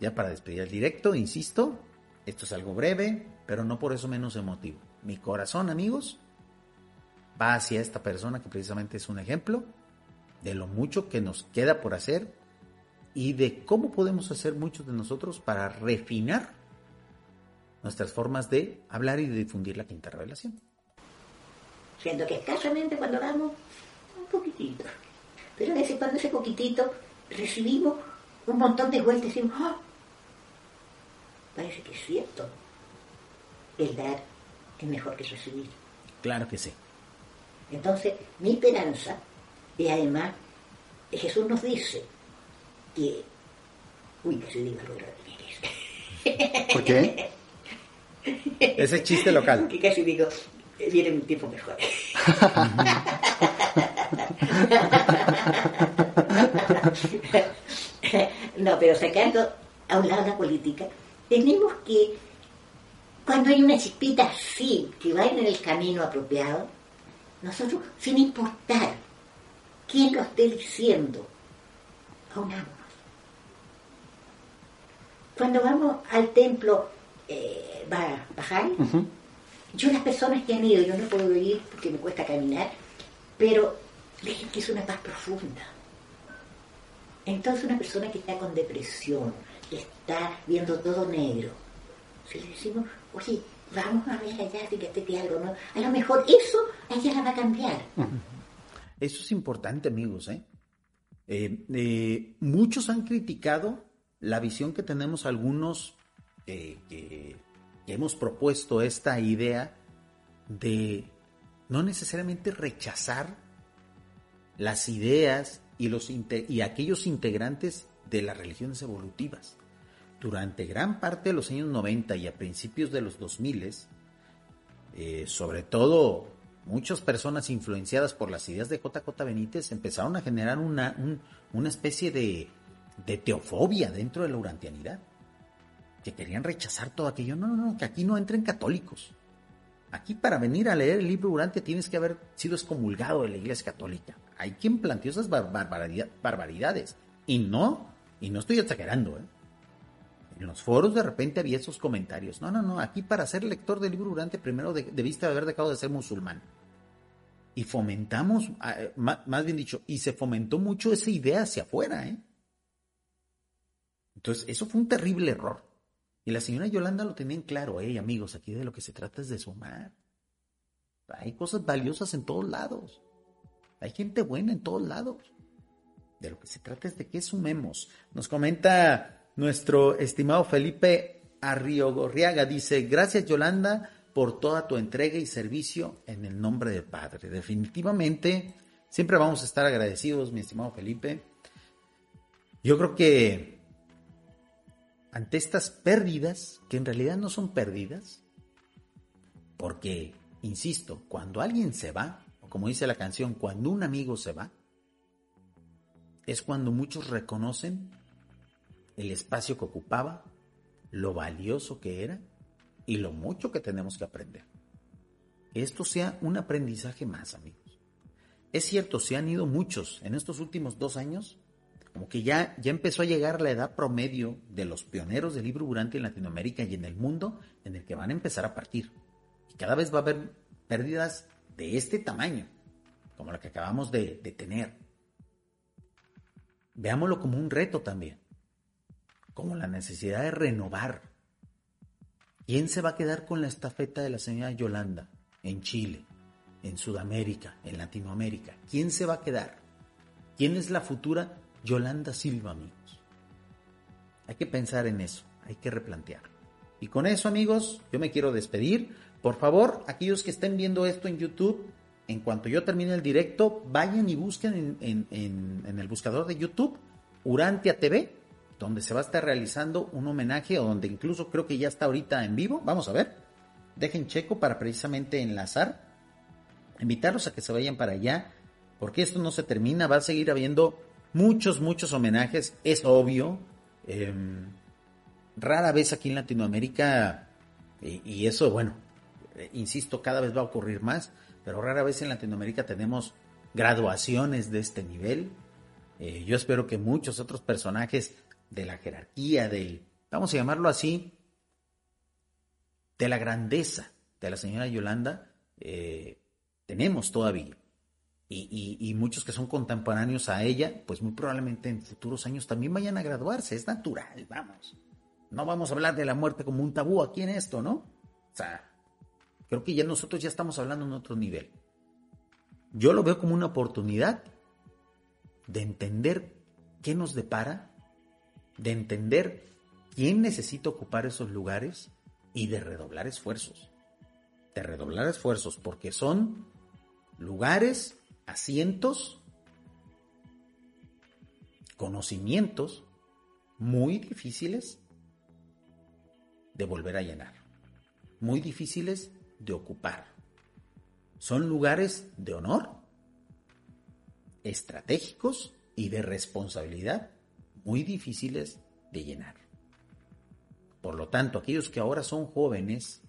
ya 0.00 0.14
para 0.14 0.30
despedir 0.30 0.60
el 0.60 0.70
directo, 0.70 1.14
insisto, 1.14 1.78
esto 2.26 2.44
es 2.44 2.52
algo 2.52 2.74
breve, 2.74 3.26
pero 3.46 3.64
no 3.64 3.78
por 3.78 3.92
eso 3.92 4.08
menos 4.08 4.36
emotivo. 4.36 4.78
Mi 5.02 5.16
corazón, 5.16 5.70
amigos, 5.70 6.18
va 7.40 7.54
hacia 7.54 7.80
esta 7.80 8.02
persona 8.02 8.42
que 8.42 8.48
precisamente 8.48 8.96
es 8.96 9.08
un 9.08 9.18
ejemplo 9.18 9.64
de 10.42 10.54
lo 10.54 10.66
mucho 10.66 11.08
que 11.08 11.20
nos 11.20 11.44
queda 11.44 11.80
por 11.80 11.94
hacer 11.94 12.32
y 13.14 13.34
de 13.34 13.64
cómo 13.64 13.92
podemos 13.92 14.30
hacer 14.30 14.54
muchos 14.54 14.86
de 14.86 14.92
nosotros 14.92 15.40
para 15.40 15.68
refinar 15.68 16.54
nuestras 17.82 18.12
formas 18.12 18.48
de 18.48 18.80
hablar 18.88 19.20
y 19.20 19.26
de 19.26 19.36
difundir 19.36 19.76
la 19.76 19.84
quinta 19.84 20.10
revelación. 20.10 20.60
Siento 22.00 22.26
que 22.26 22.36
escasamente 22.36 22.96
cuando 22.96 23.20
damos 23.20 23.52
un 24.18 24.26
poquitito, 24.30 24.84
pero 25.56 25.74
ese, 25.74 25.98
cuando 25.98 26.16
ese 26.16 26.28
poquitito 26.28 26.92
recibimos 27.36 27.94
un 28.46 28.58
montón 28.58 28.90
de 28.90 29.00
vueltas 29.00 29.24
y 29.24 29.28
decimos, 29.28 29.56
¡ah! 29.60 29.76
parece 31.54 31.82
que 31.82 31.92
es 31.92 32.06
cierto, 32.06 32.48
el 33.78 33.94
dar 33.96 34.22
es 34.78 34.88
mejor 34.88 35.16
que 35.16 35.24
recibir. 35.24 35.68
Claro 36.22 36.48
que 36.48 36.58
sí. 36.58 36.72
Entonces, 37.70 38.14
mi 38.38 38.52
esperanza, 38.52 39.16
y 39.78 39.88
además, 39.88 40.32
Jesús 41.10 41.48
nos 41.48 41.62
dice 41.62 42.04
que, 42.94 43.22
uy, 44.24 44.36
que 44.36 44.52
se 44.52 44.62
diga 44.62 44.82
lo 44.84 44.94
de 44.94 45.12
¿Por 46.72 46.84
qué? 46.84 47.30
Ese 48.60 49.02
chiste 49.02 49.32
local. 49.32 49.66
Que 49.68 49.80
casi 49.80 50.02
digo, 50.02 50.28
viene 50.90 51.10
un 51.10 51.22
tiempo 51.22 51.48
mejor. 51.48 51.76
no, 58.58 58.78
pero 58.78 58.98
sacando 58.98 59.48
a 59.88 59.98
un 59.98 60.08
lado 60.08 60.26
la 60.26 60.36
política, 60.36 60.86
tenemos 61.28 61.72
que, 61.84 62.16
cuando 63.26 63.50
hay 63.50 63.62
una 63.62 63.78
chispita 63.78 64.24
así, 64.24 64.90
que 65.00 65.12
va 65.12 65.26
en 65.26 65.46
el 65.46 65.60
camino 65.60 66.02
apropiado, 66.02 66.66
nosotros, 67.42 67.82
sin 67.98 68.18
importar 68.18 68.94
quién 69.88 70.14
lo 70.14 70.22
esté 70.22 70.48
diciendo, 70.48 71.26
aunámonos. 72.34 72.66
Cuando 75.36 75.62
vamos 75.62 75.96
al 76.10 76.28
templo 76.30 76.88
eh, 77.28 77.86
bajar. 78.36 78.70
Yo 79.74 79.90
las 79.90 80.02
personas 80.02 80.44
que 80.44 80.54
han 80.54 80.64
ido, 80.64 80.82
yo 80.82 80.96
no 80.96 81.08
puedo 81.08 81.34
ir 81.34 81.60
porque 81.70 81.90
me 81.90 81.98
cuesta 81.98 82.26
caminar, 82.26 82.70
pero 83.38 83.76
dicen 84.20 84.48
que 84.50 84.60
es 84.60 84.68
una 84.68 84.84
paz 84.84 84.98
profunda. 84.98 85.62
Entonces 87.24 87.64
una 87.64 87.78
persona 87.78 88.10
que 88.10 88.18
está 88.18 88.38
con 88.38 88.54
depresión, 88.54 89.32
que 89.70 89.76
está 89.78 90.38
viendo 90.46 90.78
todo 90.80 91.06
negro, 91.06 91.50
si 92.28 92.40
le 92.40 92.48
decimos, 92.48 92.86
oye, 93.14 93.40
vamos 93.74 94.06
a 94.08 94.16
ver 94.18 94.34
allá, 94.34 94.66
fíjate 94.68 95.04
que 95.04 95.20
algo, 95.20 95.40
¿no? 95.40 95.54
A 95.74 95.80
lo 95.80 95.90
mejor 95.90 96.24
eso 96.28 96.58
allá 96.88 97.14
la 97.14 97.22
va 97.22 97.30
a 97.30 97.34
cambiar. 97.34 97.82
Eso 99.00 99.22
es 99.22 99.32
importante, 99.32 99.88
amigos, 99.88 100.28
¿eh? 100.28 100.44
Eh, 101.26 101.64
¿eh? 101.72 102.36
muchos 102.40 102.90
han 102.90 103.02
criticado 103.02 103.84
la 104.20 104.38
visión 104.38 104.72
que 104.74 104.82
tenemos 104.82 105.24
algunos 105.24 105.94
que, 106.46 107.36
hemos 107.86 108.14
propuesto 108.14 108.82
esta 108.82 109.18
idea 109.18 109.74
de 110.48 111.04
no 111.68 111.82
necesariamente 111.82 112.50
rechazar 112.50 113.36
las 114.58 114.88
ideas 114.88 115.61
y, 115.82 115.88
los, 115.88 116.10
y 116.10 116.60
aquellos 116.60 117.08
integrantes 117.08 117.88
de 118.08 118.22
las 118.22 118.36
religiones 118.36 118.80
evolutivas. 118.82 119.56
Durante 120.20 120.64
gran 120.66 121.00
parte 121.00 121.30
de 121.30 121.32
los 121.32 121.50
años 121.50 121.68
90 121.70 122.14
y 122.14 122.28
a 122.28 122.34
principios 122.34 122.92
de 122.92 123.00
los 123.00 123.18
2000, 123.18 123.74
eh, 124.94 125.24
sobre 125.26 125.64
todo 125.64 126.28
muchas 126.66 127.00
personas 127.00 127.50
influenciadas 127.50 128.14
por 128.14 128.30
las 128.30 128.48
ideas 128.48 128.68
de 128.68 128.78
JJ 128.78 129.24
Benítez 129.24 129.72
empezaron 129.72 130.14
a 130.14 130.20
generar 130.20 130.58
una, 130.58 130.94
una 131.52 131.68
especie 131.68 132.12
de, 132.12 132.48
de 133.04 133.18
teofobia 133.18 133.90
dentro 133.90 134.22
de 134.22 134.28
la 134.28 134.36
urantianidad 134.36 135.00
que 136.04 136.12
querían 136.12 136.44
rechazar 136.44 136.90
todo 136.90 137.08
aquello. 137.08 137.34
No, 137.34 137.48
no, 137.48 137.56
no, 137.56 137.76
que 137.76 137.86
aquí 137.86 138.04
no 138.04 138.16
entren 138.16 138.42
católicos. 138.42 139.10
Aquí 139.90 140.14
para 140.14 140.38
venir 140.38 140.68
a 140.68 140.76
leer 140.76 141.00
el 141.00 141.08
libro 141.08 141.30
durante 141.30 141.60
tienes 141.60 141.88
que 141.88 141.96
haber 141.96 142.18
sido 142.36 142.54
excomulgado 142.54 143.22
de 143.22 143.30
la 143.30 143.36
Iglesia 143.38 143.72
Católica. 143.72 144.16
Hay 144.42 144.52
quien 144.52 144.78
planteó 144.78 145.12
esas 145.12 145.28
barbaridades. 145.28 146.96
Y 147.26 147.38
no, 147.38 147.86
y 148.20 148.30
no 148.30 148.40
estoy 148.40 148.58
exagerando, 148.58 149.16
¿eh? 149.16 149.22
En 150.40 150.48
los 150.48 150.60
foros 150.60 150.94
de 150.96 151.02
repente 151.04 151.38
había 151.38 151.58
esos 151.58 151.78
comentarios. 151.78 152.42
No, 152.42 152.50
no, 152.50 152.60
no, 152.60 152.80
aquí 152.80 153.02
para 153.02 153.24
ser 153.24 153.44
lector 153.44 153.78
del 153.78 153.92
libro 153.92 154.10
durante 154.10 154.40
primero 154.40 154.72
debiste 154.72 155.26
haber 155.26 155.46
dejado 155.46 155.70
de 155.70 155.76
ser 155.76 155.90
musulmán. 155.90 156.42
Y 157.54 157.62
fomentamos, 157.62 158.50
ah, 158.58 158.74
eh, 158.76 158.92
más 158.96 159.44
bien 159.44 159.56
dicho, 159.56 159.82
y 159.86 159.98
se 159.98 160.12
fomentó 160.12 160.58
mucho 160.58 160.92
esa 160.92 161.10
idea 161.10 161.42
hacia 161.42 161.62
afuera, 161.62 162.08
¿eh? 162.08 162.20
Entonces, 164.16 164.44
eso 164.48 164.66
fue 164.66 164.80
un 164.80 164.88
terrible 164.88 165.30
error. 165.30 165.64
Y 166.24 166.32
la 166.32 166.40
señora 166.40 166.66
Yolanda 166.66 167.04
lo 167.04 167.14
tenía 167.14 167.36
en 167.36 167.42
claro, 167.42 167.80
hey 167.80 167.96
amigos, 167.96 168.34
aquí 168.34 168.54
de 168.54 168.64
lo 168.64 168.72
que 168.72 168.80
se 168.80 168.92
trata 168.92 169.22
es 169.22 169.28
de 169.28 169.38
sumar. 169.38 169.92
Hay 171.06 171.34
cosas 171.34 171.64
valiosas 171.64 172.12
en 172.14 172.24
todos 172.24 172.48
lados. 172.48 173.00
Hay 173.82 173.90
gente 173.90 174.22
buena 174.22 174.52
en 174.52 174.60
todos 174.60 174.80
lados. 174.80 175.16
De 176.20 176.30
lo 176.30 176.38
que 176.38 176.46
se 176.46 176.60
trata 176.60 176.86
es 176.86 176.96
de 176.96 177.08
que 177.08 177.20
sumemos. 177.20 177.90
Nos 178.12 178.28
comenta 178.28 179.26
nuestro 179.34 179.98
estimado 179.98 180.44
Felipe 180.44 181.20
Arriogorriaga, 181.40 182.44
dice, 182.44 182.82
gracias 182.82 183.26
Yolanda 183.26 183.90
por 184.14 184.38
toda 184.38 184.68
tu 184.68 184.76
entrega 184.76 185.18
y 185.18 185.26
servicio 185.26 186.04
en 186.06 186.24
el 186.24 186.40
nombre 186.40 186.70
del 186.70 186.84
Padre. 186.84 187.28
Definitivamente, 187.28 188.54
siempre 188.88 189.16
vamos 189.16 189.42
a 189.42 189.46
estar 189.46 189.66
agradecidos, 189.66 190.32
mi 190.32 190.40
estimado 190.40 190.70
Felipe. 190.70 191.24
Yo 192.62 192.78
creo 192.78 192.94
que 192.94 193.58
ante 195.10 195.38
estas 195.38 195.70
pérdidas, 195.70 196.60
que 196.68 196.76
en 196.76 196.84
realidad 196.84 197.16
no 197.16 197.28
son 197.28 197.52
pérdidas, 197.52 198.22
porque, 199.56 200.14
insisto, 200.42 201.02
cuando 201.08 201.40
alguien 201.40 201.74
se 201.74 201.90
va, 201.90 202.24
como 202.52 202.68
dice 202.68 202.86
la 202.86 202.96
canción, 202.96 203.32
cuando 203.32 203.70
un 203.70 203.82
amigo 203.82 204.14
se 204.14 204.34
va, 204.34 204.52
es 206.26 206.42
cuando 206.42 206.70
muchos 206.70 207.08
reconocen 207.08 207.90
el 208.98 209.10
espacio 209.10 209.56
que 209.56 209.64
ocupaba, 209.64 210.22
lo 210.90 211.14
valioso 211.14 211.80
que 211.80 212.04
era 212.04 212.20
y 212.84 212.98
lo 212.98 213.10
mucho 213.10 213.50
que 213.52 213.60
tenemos 213.60 213.96
que 213.96 214.04
aprender. 214.04 214.44
esto 215.54 215.82
sea 215.82 216.18
un 216.20 216.36
aprendizaje 216.36 217.06
más, 217.06 217.34
amigos. 217.34 217.80
Es 218.52 218.66
cierto, 218.66 219.00
se 219.00 219.16
han 219.16 219.30
ido 219.30 219.46
muchos 219.46 220.02
en 220.02 220.14
estos 220.14 220.38
últimos 220.38 220.78
dos 220.78 220.98
años, 220.98 221.38
como 221.94 222.06
que 222.06 222.22
ya, 222.22 222.54
ya 222.60 222.70
empezó 222.70 223.00
a 223.00 223.06
llegar 223.06 223.40
la 223.40 223.52
edad 223.52 223.74
promedio 223.74 224.36
de 224.50 224.66
los 224.66 224.84
pioneros 224.84 225.34
del 225.34 225.44
libro 225.44 225.64
durante 225.64 225.96
en 225.96 226.02
Latinoamérica 226.02 226.64
y 226.64 226.74
en 226.74 226.84
el 226.84 226.96
mundo 226.96 227.40
en 227.64 227.76
el 227.76 227.86
que 227.86 227.94
van 227.94 228.10
a 228.10 228.12
empezar 228.12 228.44
a 228.44 228.54
partir. 228.54 228.92
Y 229.48 229.54
cada 229.54 229.74
vez 229.74 229.90
va 229.90 230.00
a 230.00 230.02
haber 230.02 230.34
pérdidas 230.68 231.26
de 231.56 231.76
este 231.76 231.98
tamaño, 231.98 232.46
como 233.16 233.32
la 233.32 233.40
que 233.40 233.48
acabamos 233.48 233.90
de, 233.90 234.20
de 234.22 234.32
tener. 234.32 234.74
Veámoslo 236.74 237.20
como 237.20 237.38
un 237.38 237.50
reto 237.50 237.80
también, 237.80 238.18
como 239.34 239.54
la 239.56 239.66
necesidad 239.66 240.22
de 240.22 240.30
renovar. 240.30 241.02
¿Quién 242.46 242.68
se 242.68 242.80
va 242.80 242.90
a 242.90 242.96
quedar 242.96 243.24
con 243.24 243.40
la 243.40 243.48
estafeta 243.48 244.02
de 244.02 244.10
la 244.10 244.18
señora 244.18 244.50
Yolanda 244.50 245.08
en 245.42 245.60
Chile, 245.60 246.04
en 246.62 246.78
Sudamérica, 246.78 247.56
en 247.64 247.78
Latinoamérica? 247.78 248.56
¿Quién 248.70 248.90
se 248.90 249.06
va 249.06 249.14
a 249.14 249.20
quedar? 249.20 249.58
¿Quién 250.36 250.56
es 250.56 250.70
la 250.70 250.80
futura 250.80 251.38
Yolanda 251.62 252.12
Silva, 252.14 252.52
amigos? 252.52 253.00
Hay 254.26 254.34
que 254.34 254.46
pensar 254.46 254.86
en 254.86 255.00
eso, 255.00 255.24
hay 255.44 255.56
que 255.56 255.70
replantear. 255.70 256.22
Y 256.80 256.88
con 256.88 257.06
eso, 257.06 257.28
amigos, 257.28 257.80
yo 257.92 258.00
me 258.00 258.10
quiero 258.10 258.32
despedir. 258.32 258.96
Por 259.22 259.36
favor, 259.36 259.84
aquellos 259.86 260.24
que 260.24 260.32
estén 260.32 260.56
viendo 260.56 260.84
esto 260.84 261.06
en 261.06 261.16
YouTube, 261.16 261.70
en 262.08 262.20
cuanto 262.20 262.48
yo 262.48 262.64
termine 262.64 262.92
el 262.92 263.02
directo, 263.02 263.62
vayan 263.68 264.08
y 264.08 264.16
busquen 264.16 264.76
en, 264.80 265.78
el 265.78 265.88
buscador 265.88 266.26
de 266.26 266.36
YouTube 266.36 266.76
Urantia 267.24 267.78
TV, 267.78 268.12
donde 268.58 268.82
se 268.82 268.94
va 268.94 269.00
a 269.00 269.04
estar 269.04 269.24
realizando 269.24 269.88
un 269.92 270.08
homenaje 270.08 270.58
o 270.58 270.64
donde 270.64 270.88
incluso 270.88 271.30
creo 271.30 271.46
que 271.46 271.56
ya 271.56 271.68
está 271.68 271.84
ahorita 271.86 272.24
en 272.24 272.34
vivo. 272.34 272.60
Vamos 272.64 272.88
a 272.88 272.92
ver. 272.92 273.16
Dejen 273.76 274.08
checo 274.08 274.40
para 274.40 274.58
precisamente 274.58 275.22
enlazar. 275.22 275.80
Invitarlos 276.80 277.28
a 277.28 277.34
que 277.34 277.40
se 277.40 277.52
vayan 277.52 277.76
para 277.76 277.92
allá, 277.92 278.32
porque 278.80 279.02
esto 279.02 279.20
no 279.20 279.30
se 279.30 279.44
termina. 279.44 279.86
Va 279.86 279.96
a 279.96 280.00
seguir 280.00 280.32
habiendo 280.32 280.80
muchos, 281.12 281.60
muchos 281.60 281.92
homenajes. 281.92 282.54
Es 282.64 282.84
obvio. 282.84 283.38
Em, 283.86 284.46
rara 285.36 285.70
vez 285.70 285.92
aquí 285.92 286.08
en 286.08 286.16
Latinoamérica, 286.16 287.28
y 287.80 288.26
eso, 288.26 288.50
bueno, 288.50 288.74
eh, 289.36 289.50
insisto, 289.52 290.02
cada 290.02 290.20
vez 290.20 290.36
va 290.36 290.40
a 290.40 290.44
ocurrir 290.44 290.80
más 290.80 291.12
pero 291.44 291.60
rara 291.60 291.82
vez 291.82 292.02
en 292.02 292.08
Latinoamérica 292.08 292.66
tenemos 292.66 293.14
graduaciones 293.54 294.50
de 294.50 294.60
este 294.60 294.82
nivel. 294.82 295.32
Eh, 295.98 296.24
yo 296.24 296.36
espero 296.36 296.66
que 296.66 296.78
muchos 296.78 297.20
otros 297.20 297.40
personajes 297.40 298.16
de 298.50 298.64
la 298.64 298.78
jerarquía, 298.78 299.48
del, 299.48 299.82
vamos 300.10 300.32
a 300.32 300.36
llamarlo 300.36 300.68
así, 300.68 301.12
de 302.98 303.08
la 303.08 303.18
grandeza 303.18 303.92
de 304.20 304.30
la 304.30 304.36
señora 304.36 304.66
Yolanda, 304.66 305.32
eh, 305.58 306.20
tenemos 306.66 307.10
todavía. 307.10 307.56
Y, 308.34 308.78
y, 308.80 308.94
muchos 308.94 309.26
que 309.26 309.32
son 309.32 309.46
contemporáneos 309.46 310.30
a 310.30 310.42
ella, 310.42 310.86
pues 310.86 311.02
muy 311.02 311.12
probablemente 311.12 311.68
en 311.68 311.82
futuros 311.82 312.24
años 312.24 312.46
también 312.46 312.72
vayan 312.72 312.96
a 312.96 313.02
graduarse. 313.02 313.54
Es 313.54 313.66
natural, 313.66 314.26
vamos. 314.26 314.74
No 315.30 315.44
vamos 315.44 315.70
a 315.70 315.74
hablar 315.74 315.94
de 315.94 316.06
la 316.06 316.14
muerte 316.14 316.42
como 316.42 316.62
un 316.62 316.72
tabú 316.72 317.02
aquí 317.02 317.20
en 317.20 317.28
esto, 317.28 317.60
¿no? 317.60 317.72
O 317.72 318.32
sea, 318.32 318.71
Creo 319.52 319.64
que 319.64 319.74
ya 319.74 319.84
nosotros 319.84 320.22
ya 320.22 320.30
estamos 320.30 320.58
hablando 320.58 320.86
en 320.86 320.94
otro 320.94 321.14
nivel. 321.14 321.50
Yo 322.72 322.94
lo 322.94 323.02
veo 323.02 323.18
como 323.18 323.34
una 323.34 323.44
oportunidad 323.44 324.24
de 325.46 325.60
entender 325.60 326.32
qué 326.80 326.94
nos 326.94 327.12
depara, 327.12 327.70
de 328.56 328.70
entender 328.70 329.52
quién 329.94 330.22
necesita 330.22 330.70
ocupar 330.70 331.04
esos 331.04 331.30
lugares 331.30 331.90
y 332.32 332.46
de 332.46 332.60
redoblar 332.60 333.06
esfuerzos. 333.06 333.70
De 334.54 334.62
redoblar 334.62 335.06
esfuerzos 335.06 335.58
porque 335.58 335.92
son 335.92 336.46
lugares, 337.18 337.98
asientos, 338.24 339.20
conocimientos 341.76 342.84
muy 343.58 343.98
difíciles 343.98 344.80
de 346.54 346.64
volver 346.64 346.96
a 346.96 347.02
llenar, 347.02 347.34
muy 348.18 348.40
difíciles 348.40 349.10
de 349.44 349.52
ocupar. 349.52 350.06
Son 351.18 351.48
lugares 351.48 352.08
de 352.16 352.34
honor, 352.34 352.70
estratégicos 354.42 355.54
y 355.76 355.88
de 355.88 356.02
responsabilidad 356.02 357.10
muy 357.64 357.82
difíciles 357.84 358.58
de 358.90 359.04
llenar. 359.04 359.36
Por 360.80 360.96
lo 360.96 361.08
tanto, 361.08 361.38
aquellos 361.38 361.70
que 361.70 361.80
ahora 361.80 362.02
son 362.02 362.26
jóvenes, 362.26 363.02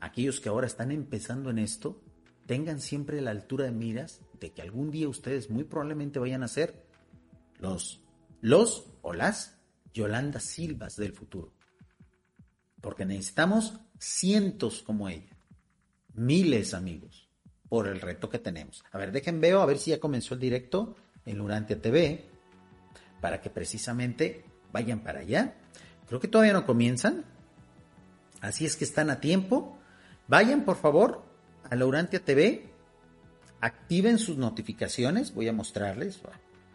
aquellos 0.00 0.40
que 0.40 0.48
ahora 0.48 0.66
están 0.66 0.90
empezando 0.92 1.50
en 1.50 1.58
esto, 1.58 2.00
tengan 2.46 2.80
siempre 2.80 3.20
la 3.20 3.30
altura 3.30 3.66
de 3.66 3.72
miras 3.72 4.22
de 4.40 4.50
que 4.52 4.62
algún 4.62 4.90
día 4.90 5.08
ustedes 5.08 5.50
muy 5.50 5.64
probablemente 5.64 6.18
vayan 6.18 6.42
a 6.42 6.48
ser 6.48 6.86
los, 7.58 8.00
los 8.40 8.86
o 9.02 9.12
las 9.12 9.58
Yolanda 9.92 10.40
Silvas 10.40 10.96
del 10.96 11.12
futuro. 11.12 11.52
Porque 12.80 13.04
necesitamos 13.04 13.78
cientos 13.98 14.82
como 14.82 15.08
ella 15.08 15.31
miles, 16.14 16.74
amigos, 16.74 17.28
por 17.68 17.88
el 17.88 18.00
reto 18.00 18.28
que 18.28 18.38
tenemos. 18.38 18.84
A 18.92 18.98
ver, 18.98 19.12
dejen 19.12 19.40
veo, 19.40 19.60
a 19.60 19.66
ver 19.66 19.78
si 19.78 19.90
ya 19.90 20.00
comenzó 20.00 20.34
el 20.34 20.40
directo 20.40 20.96
en 21.24 21.38
Lurantia 21.38 21.80
TV, 21.80 22.24
para 23.20 23.40
que 23.40 23.50
precisamente 23.50 24.44
vayan 24.72 25.00
para 25.00 25.20
allá. 25.20 25.54
Creo 26.08 26.20
que 26.20 26.28
todavía 26.28 26.52
no 26.52 26.66
comienzan, 26.66 27.24
así 28.40 28.66
es 28.66 28.76
que 28.76 28.84
están 28.84 29.10
a 29.10 29.20
tiempo. 29.20 29.78
Vayan, 30.28 30.64
por 30.64 30.76
favor, 30.76 31.22
a 31.70 31.76
Lurantia 31.76 32.20
TV, 32.24 32.68
activen 33.60 34.18
sus 34.18 34.36
notificaciones, 34.36 35.32
voy 35.32 35.48
a 35.48 35.52
mostrarles. 35.52 36.20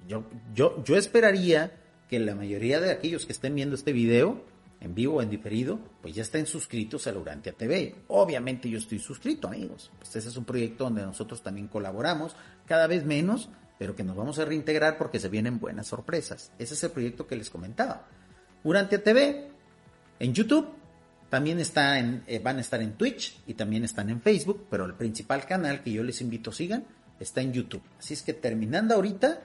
Yo, 0.07 0.23
yo, 0.53 0.83
yo 0.83 0.95
esperaría 0.95 1.79
que 2.09 2.19
la 2.19 2.33
mayoría 2.33 2.79
de 2.79 2.91
aquellos 2.91 3.25
que 3.25 3.33
estén 3.33 3.53
viendo 3.53 3.75
este 3.75 3.91
video 3.91 4.43
en 4.79 4.93
vivo 4.93 5.15
o 5.15 5.21
en 5.21 5.29
diferido, 5.29 5.79
pues 6.01 6.13
ya 6.13 6.21
estén 6.21 6.45
suscritos 6.45 7.07
a 7.07 7.11
Laurantia 7.11 7.53
TV. 7.53 7.95
Obviamente 8.07 8.69
yo 8.69 8.77
estoy 8.77 8.99
suscrito, 8.99 9.47
amigos. 9.47 9.91
Pues 9.97 10.15
ese 10.15 10.29
es 10.29 10.37
un 10.37 10.45
proyecto 10.45 10.83
donde 10.83 11.03
nosotros 11.03 11.41
también 11.41 11.67
colaboramos, 11.67 12.35
cada 12.65 12.87
vez 12.87 13.05
menos, 13.05 13.49
pero 13.79 13.95
que 13.95 14.03
nos 14.03 14.15
vamos 14.15 14.39
a 14.39 14.45
reintegrar 14.45 14.97
porque 14.97 15.19
se 15.19 15.29
vienen 15.29 15.59
buenas 15.59 15.87
sorpresas. 15.87 16.51
Ese 16.59 16.73
es 16.73 16.83
el 16.83 16.91
proyecto 16.91 17.27
que 17.27 17.35
les 17.35 17.49
comentaba. 17.49 18.07
Urantia 18.63 19.03
TV 19.03 19.49
en 20.19 20.33
YouTube, 20.33 20.67
también 21.29 21.59
está 21.59 21.99
en, 21.99 22.23
eh, 22.27 22.39
van 22.39 22.57
a 22.57 22.61
estar 22.61 22.81
en 22.81 22.93
Twitch 22.93 23.39
y 23.45 23.53
también 23.53 23.83
están 23.83 24.09
en 24.09 24.21
Facebook, 24.21 24.67
pero 24.69 24.85
el 24.85 24.93
principal 24.93 25.45
canal 25.45 25.83
que 25.83 25.91
yo 25.91 26.03
les 26.03 26.21
invito 26.21 26.51
sigan 26.51 26.85
está 27.19 27.41
en 27.41 27.53
YouTube. 27.53 27.83
Así 27.99 28.13
es 28.13 28.21
que 28.21 28.33
terminando 28.33 28.95
ahorita, 28.95 29.41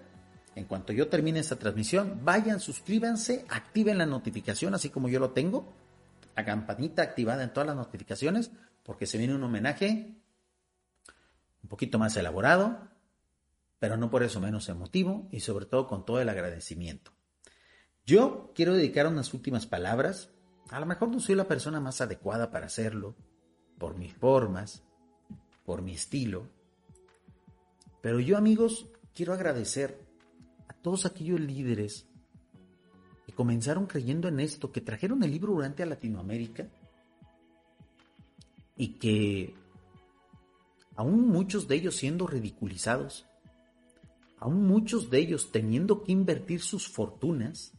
en 0.54 0.64
cuanto 0.66 0.92
yo 0.92 1.08
termine 1.08 1.40
esta 1.40 1.56
transmisión, 1.56 2.20
vayan, 2.24 2.60
suscríbanse, 2.60 3.44
activen 3.48 3.98
la 3.98 4.06
notificación, 4.06 4.74
así 4.74 4.90
como 4.90 5.08
yo 5.08 5.18
lo 5.18 5.30
tengo, 5.30 5.72
la 6.36 6.44
campanita 6.44 7.02
activada 7.02 7.42
en 7.42 7.52
todas 7.52 7.66
las 7.66 7.76
notificaciones, 7.76 8.50
porque 8.82 9.06
se 9.06 9.18
viene 9.18 9.34
un 9.34 9.42
homenaje 9.42 10.14
un 11.62 11.68
poquito 11.68 11.98
más 11.98 12.16
elaborado, 12.16 12.88
pero 13.78 13.96
no 13.96 14.10
por 14.10 14.22
eso 14.22 14.40
menos 14.40 14.68
emotivo 14.68 15.28
y 15.30 15.40
sobre 15.40 15.66
todo 15.66 15.86
con 15.86 16.04
todo 16.04 16.20
el 16.20 16.28
agradecimiento. 16.28 17.12
Yo 18.04 18.52
quiero 18.54 18.74
dedicar 18.74 19.06
unas 19.06 19.32
últimas 19.32 19.66
palabras, 19.66 20.30
a 20.70 20.80
lo 20.80 20.86
mejor 20.86 21.08
no 21.08 21.20
soy 21.20 21.34
la 21.34 21.48
persona 21.48 21.80
más 21.80 22.00
adecuada 22.00 22.50
para 22.50 22.66
hacerlo, 22.66 23.16
por 23.78 23.96
mis 23.96 24.12
formas, 24.12 24.82
por 25.64 25.82
mi 25.82 25.94
estilo, 25.94 26.48
pero 28.00 28.20
yo 28.20 28.36
amigos 28.36 28.86
quiero 29.14 29.32
agradecer 29.32 30.11
todos 30.82 31.06
aquellos 31.06 31.40
líderes 31.40 32.06
que 33.24 33.32
comenzaron 33.32 33.86
creyendo 33.86 34.28
en 34.28 34.40
esto, 34.40 34.72
que 34.72 34.80
trajeron 34.80 35.22
el 35.22 35.30
libro 35.30 35.54
durante 35.54 35.82
a 35.82 35.86
Latinoamérica 35.86 36.68
y 38.76 38.94
que 38.98 39.54
aún 40.96 41.28
muchos 41.28 41.68
de 41.68 41.76
ellos 41.76 41.96
siendo 41.96 42.26
ridiculizados, 42.26 43.26
aún 44.38 44.66
muchos 44.66 45.08
de 45.08 45.18
ellos 45.20 45.52
teniendo 45.52 46.02
que 46.02 46.12
invertir 46.12 46.60
sus 46.60 46.88
fortunas, 46.88 47.72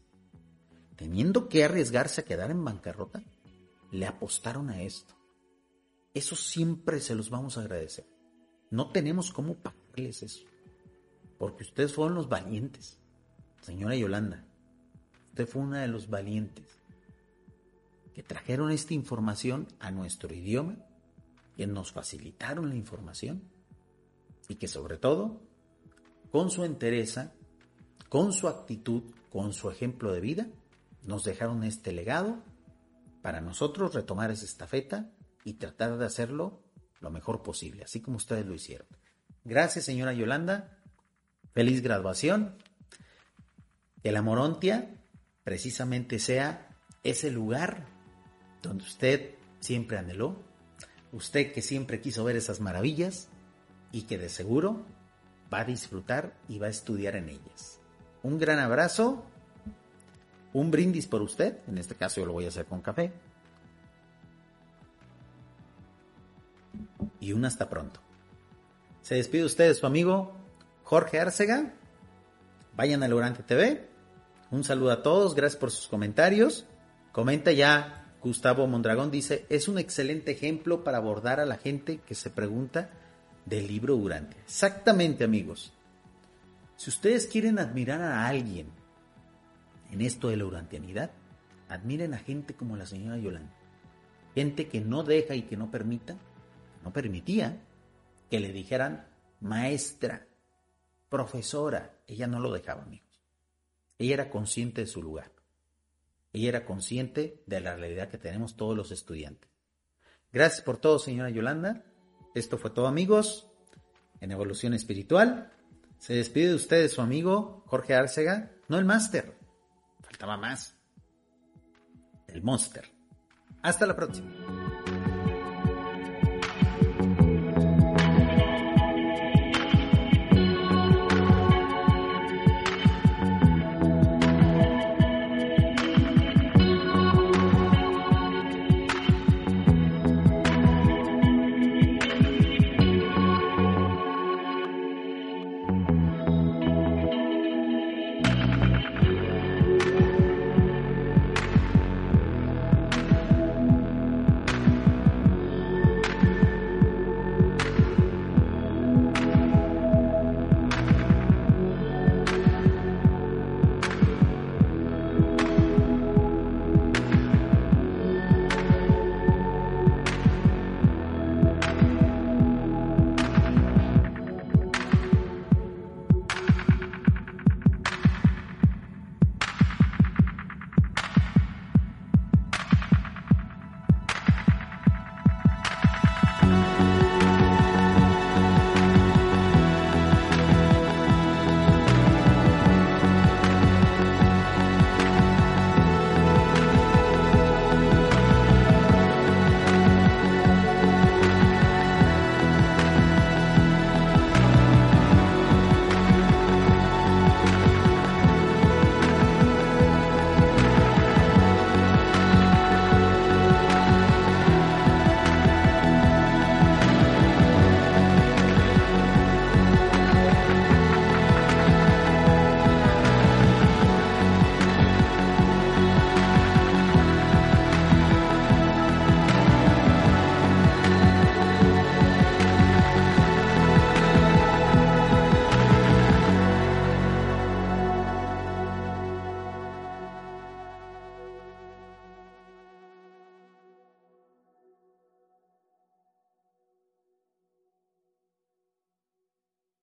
teniendo 0.96 1.50
que 1.50 1.66
arriesgarse 1.66 2.22
a 2.22 2.26
quedar 2.26 2.52
en 2.52 2.64
bancarrota, 2.64 3.22
le 3.92 4.08
apostaron 4.08 4.70
a 4.70 4.82
esto. 4.82 5.14
Eso 6.14 6.36
siempre 6.36 7.02
se 7.02 7.16
los 7.16 7.30
vamos 7.30 7.58
a 7.58 7.62
agradecer. 7.62 8.06
No 8.72 8.92
tenemos 8.92 9.32
cómo 9.32 9.56
pagarles 9.56 10.24
eso 10.24 10.53
porque 11.38 11.64
ustedes 11.64 11.94
fueron 11.94 12.16
los 12.16 12.30
valientes. 12.30 13.00
Señora 13.62 13.96
Yolanda, 13.96 14.46
usted 15.30 15.48
fue 15.48 15.62
una 15.62 15.82
de 15.82 15.88
los 15.88 16.10
valientes 16.10 16.68
que 18.14 18.24
trajeron 18.24 18.72
esta 18.72 18.94
información 18.94 19.68
a 19.80 19.92
nuestro 19.92 20.34
idioma, 20.34 20.78
que 21.56 21.68
nos 21.68 21.92
facilitaron 21.92 22.70
la 22.70 22.76
información 22.76 23.44
y 24.48 24.56
que 24.56 24.68
sobre 24.68 24.98
todo, 24.98 25.42
con 26.32 26.50
su 26.50 26.64
entereza, 26.64 27.34
con 28.10 28.34
su 28.34 28.48
actitud, 28.48 29.04
con 29.32 29.54
su 29.54 29.70
ejemplo 29.70 30.12
de 30.12 30.22
vida, 30.22 30.48
nos 31.04 31.24
dejaron 31.24 31.64
este 31.64 31.92
legado 31.92 32.44
para 33.22 33.42
nosotros 33.42 33.94
retomar 33.94 34.32
esa 34.32 34.46
estafeta 34.46 35.12
y 35.44 35.54
tratar 35.54 35.98
de 35.98 36.06
hacerlo 36.06 36.62
lo 37.00 37.10
mejor 37.10 37.42
posible, 37.42 37.84
así 37.84 38.02
como 38.02 38.18
ustedes 38.18 38.46
lo 38.46 38.54
hicieron. 38.54 38.88
Gracias, 39.44 39.86
señora 39.86 40.14
Yolanda. 40.14 40.78
Feliz 41.54 41.82
graduación. 41.82 42.58
Que 44.02 44.12
la 44.12 44.22
Morontia 44.22 44.90
precisamente 45.44 46.20
sea 46.20 46.70
ese 47.04 47.32
lugar 47.32 47.86
donde 48.62 48.84
usted 48.84 49.36
siempre 49.60 49.98
anheló, 49.98 50.42
usted 51.12 51.54
que 51.54 51.62
siempre 51.62 52.02
quiso 52.02 52.24
ver 52.24 52.36
esas 52.36 52.60
maravillas 52.60 53.30
y 53.92 54.04
que 54.04 54.18
de 54.18 54.30
seguro 54.30 54.86
va 55.54 55.62
a 55.62 55.66
disfrutar 55.66 56.34
y 56.50 56.60
va 56.60 56.68
a 56.68 56.72
estudiar 56.72 57.16
en 57.16 57.30
ellas. 57.30 57.80
Un 58.24 58.40
gran 58.40 58.60
abrazo, 58.60 59.24
un 60.52 60.72
brindis 60.72 61.08
por 61.08 61.22
usted, 61.22 61.60
en 61.68 61.78
este 61.78 61.96
caso 61.96 62.20
yo 62.20 62.26
lo 62.26 62.34
voy 62.34 62.46
a 62.46 62.50
hacer 62.50 62.66
con 62.66 62.82
café. 62.82 63.14
Y 67.20 67.32
un 67.32 67.46
hasta 67.46 67.70
pronto. 67.70 68.02
Se 69.02 69.16
despide 69.16 69.46
usted 69.46 69.74
su 69.76 69.86
amigo 69.86 70.43
Jorge 70.94 71.20
Arcega. 71.20 71.74
Vayan 72.76 73.02
a 73.02 73.08
Logrante 73.08 73.42
TV. 73.42 73.90
Un 74.52 74.64
saludo 74.64 74.92
a 74.92 75.02
todos, 75.02 75.34
gracias 75.34 75.60
por 75.60 75.72
sus 75.72 75.88
comentarios. 75.88 76.68
Comenta 77.12 77.52
ya 77.52 78.14
Gustavo 78.22 78.68
Mondragón, 78.68 79.10
dice, 79.10 79.48
es 79.50 79.68
un 79.68 79.80
excelente 79.80 80.30
ejemplo 80.30 80.84
para 80.84 81.00
abordar 81.00 81.40
a 81.40 81.48
la 81.48 81.58
gente 81.58 82.02
que 82.06 82.14
se 82.14 82.30
pregunta 82.30 82.92
del 83.44 83.66
libro 83.66 83.96
Durante. 83.96 84.38
Exactamente, 84.42 85.24
amigos. 85.24 85.74
Si 86.76 86.92
ustedes 86.92 87.26
quieren 87.26 87.58
admirar 87.58 88.00
a 88.00 88.28
alguien 88.28 88.68
en 89.92 90.00
esto 90.00 90.30
de 90.30 90.38
la 90.38 90.46
urantianidad, 90.46 91.10
admiren 91.70 92.14
a 92.14 92.20
gente 92.20 92.54
como 92.54 92.78
la 92.78 92.86
señora 92.86 93.18
Yolanda. 93.18 93.56
Gente 94.36 94.68
que 94.68 94.80
no 94.80 95.02
deja 95.02 95.34
y 95.34 95.42
que 95.42 95.58
no 95.58 95.72
permita, 95.72 96.18
no 96.84 96.94
permitía 96.94 97.58
que 98.30 98.40
le 98.40 98.54
dijeran 98.54 99.08
maestra, 99.42 100.28
profesora. 101.14 102.00
Ella 102.08 102.26
no 102.26 102.40
lo 102.40 102.52
dejaba, 102.52 102.82
amigos. 102.82 103.22
Ella 104.00 104.16
era 104.16 104.30
consciente 104.32 104.82
de 104.82 104.88
su 104.88 105.04
lugar. 105.04 105.32
Ella 106.34 106.50
era 106.50 106.66
consciente 106.66 107.44
de 107.46 107.62
la 107.62 107.76
realidad 107.76 108.10
que 108.10 108.18
tenemos 108.18 108.58
todos 108.58 108.76
los 108.76 108.92
estudiantes. 108.92 109.48
Gracias 110.32 110.64
por 110.64 110.78
todo, 110.78 110.98
señora 110.98 111.30
Yolanda. 111.30 111.86
Esto 112.34 112.58
fue 112.58 112.72
todo, 112.72 112.88
amigos, 112.88 113.48
en 114.22 114.32
Evolución 114.32 114.74
Espiritual. 114.74 115.54
Se 116.00 116.16
despide 116.16 116.50
de 116.50 116.56
ustedes 116.56 116.94
su 116.94 117.02
amigo 117.02 117.64
Jorge 117.68 117.94
Arcega, 117.94 118.52
no 118.68 118.80
el 118.80 118.86
máster, 118.86 119.38
faltaba 120.02 120.36
más, 120.36 120.76
el 122.28 122.42
monster. 122.42 122.90
Hasta 123.62 123.86
la 123.86 123.96
próxima. 123.96 124.63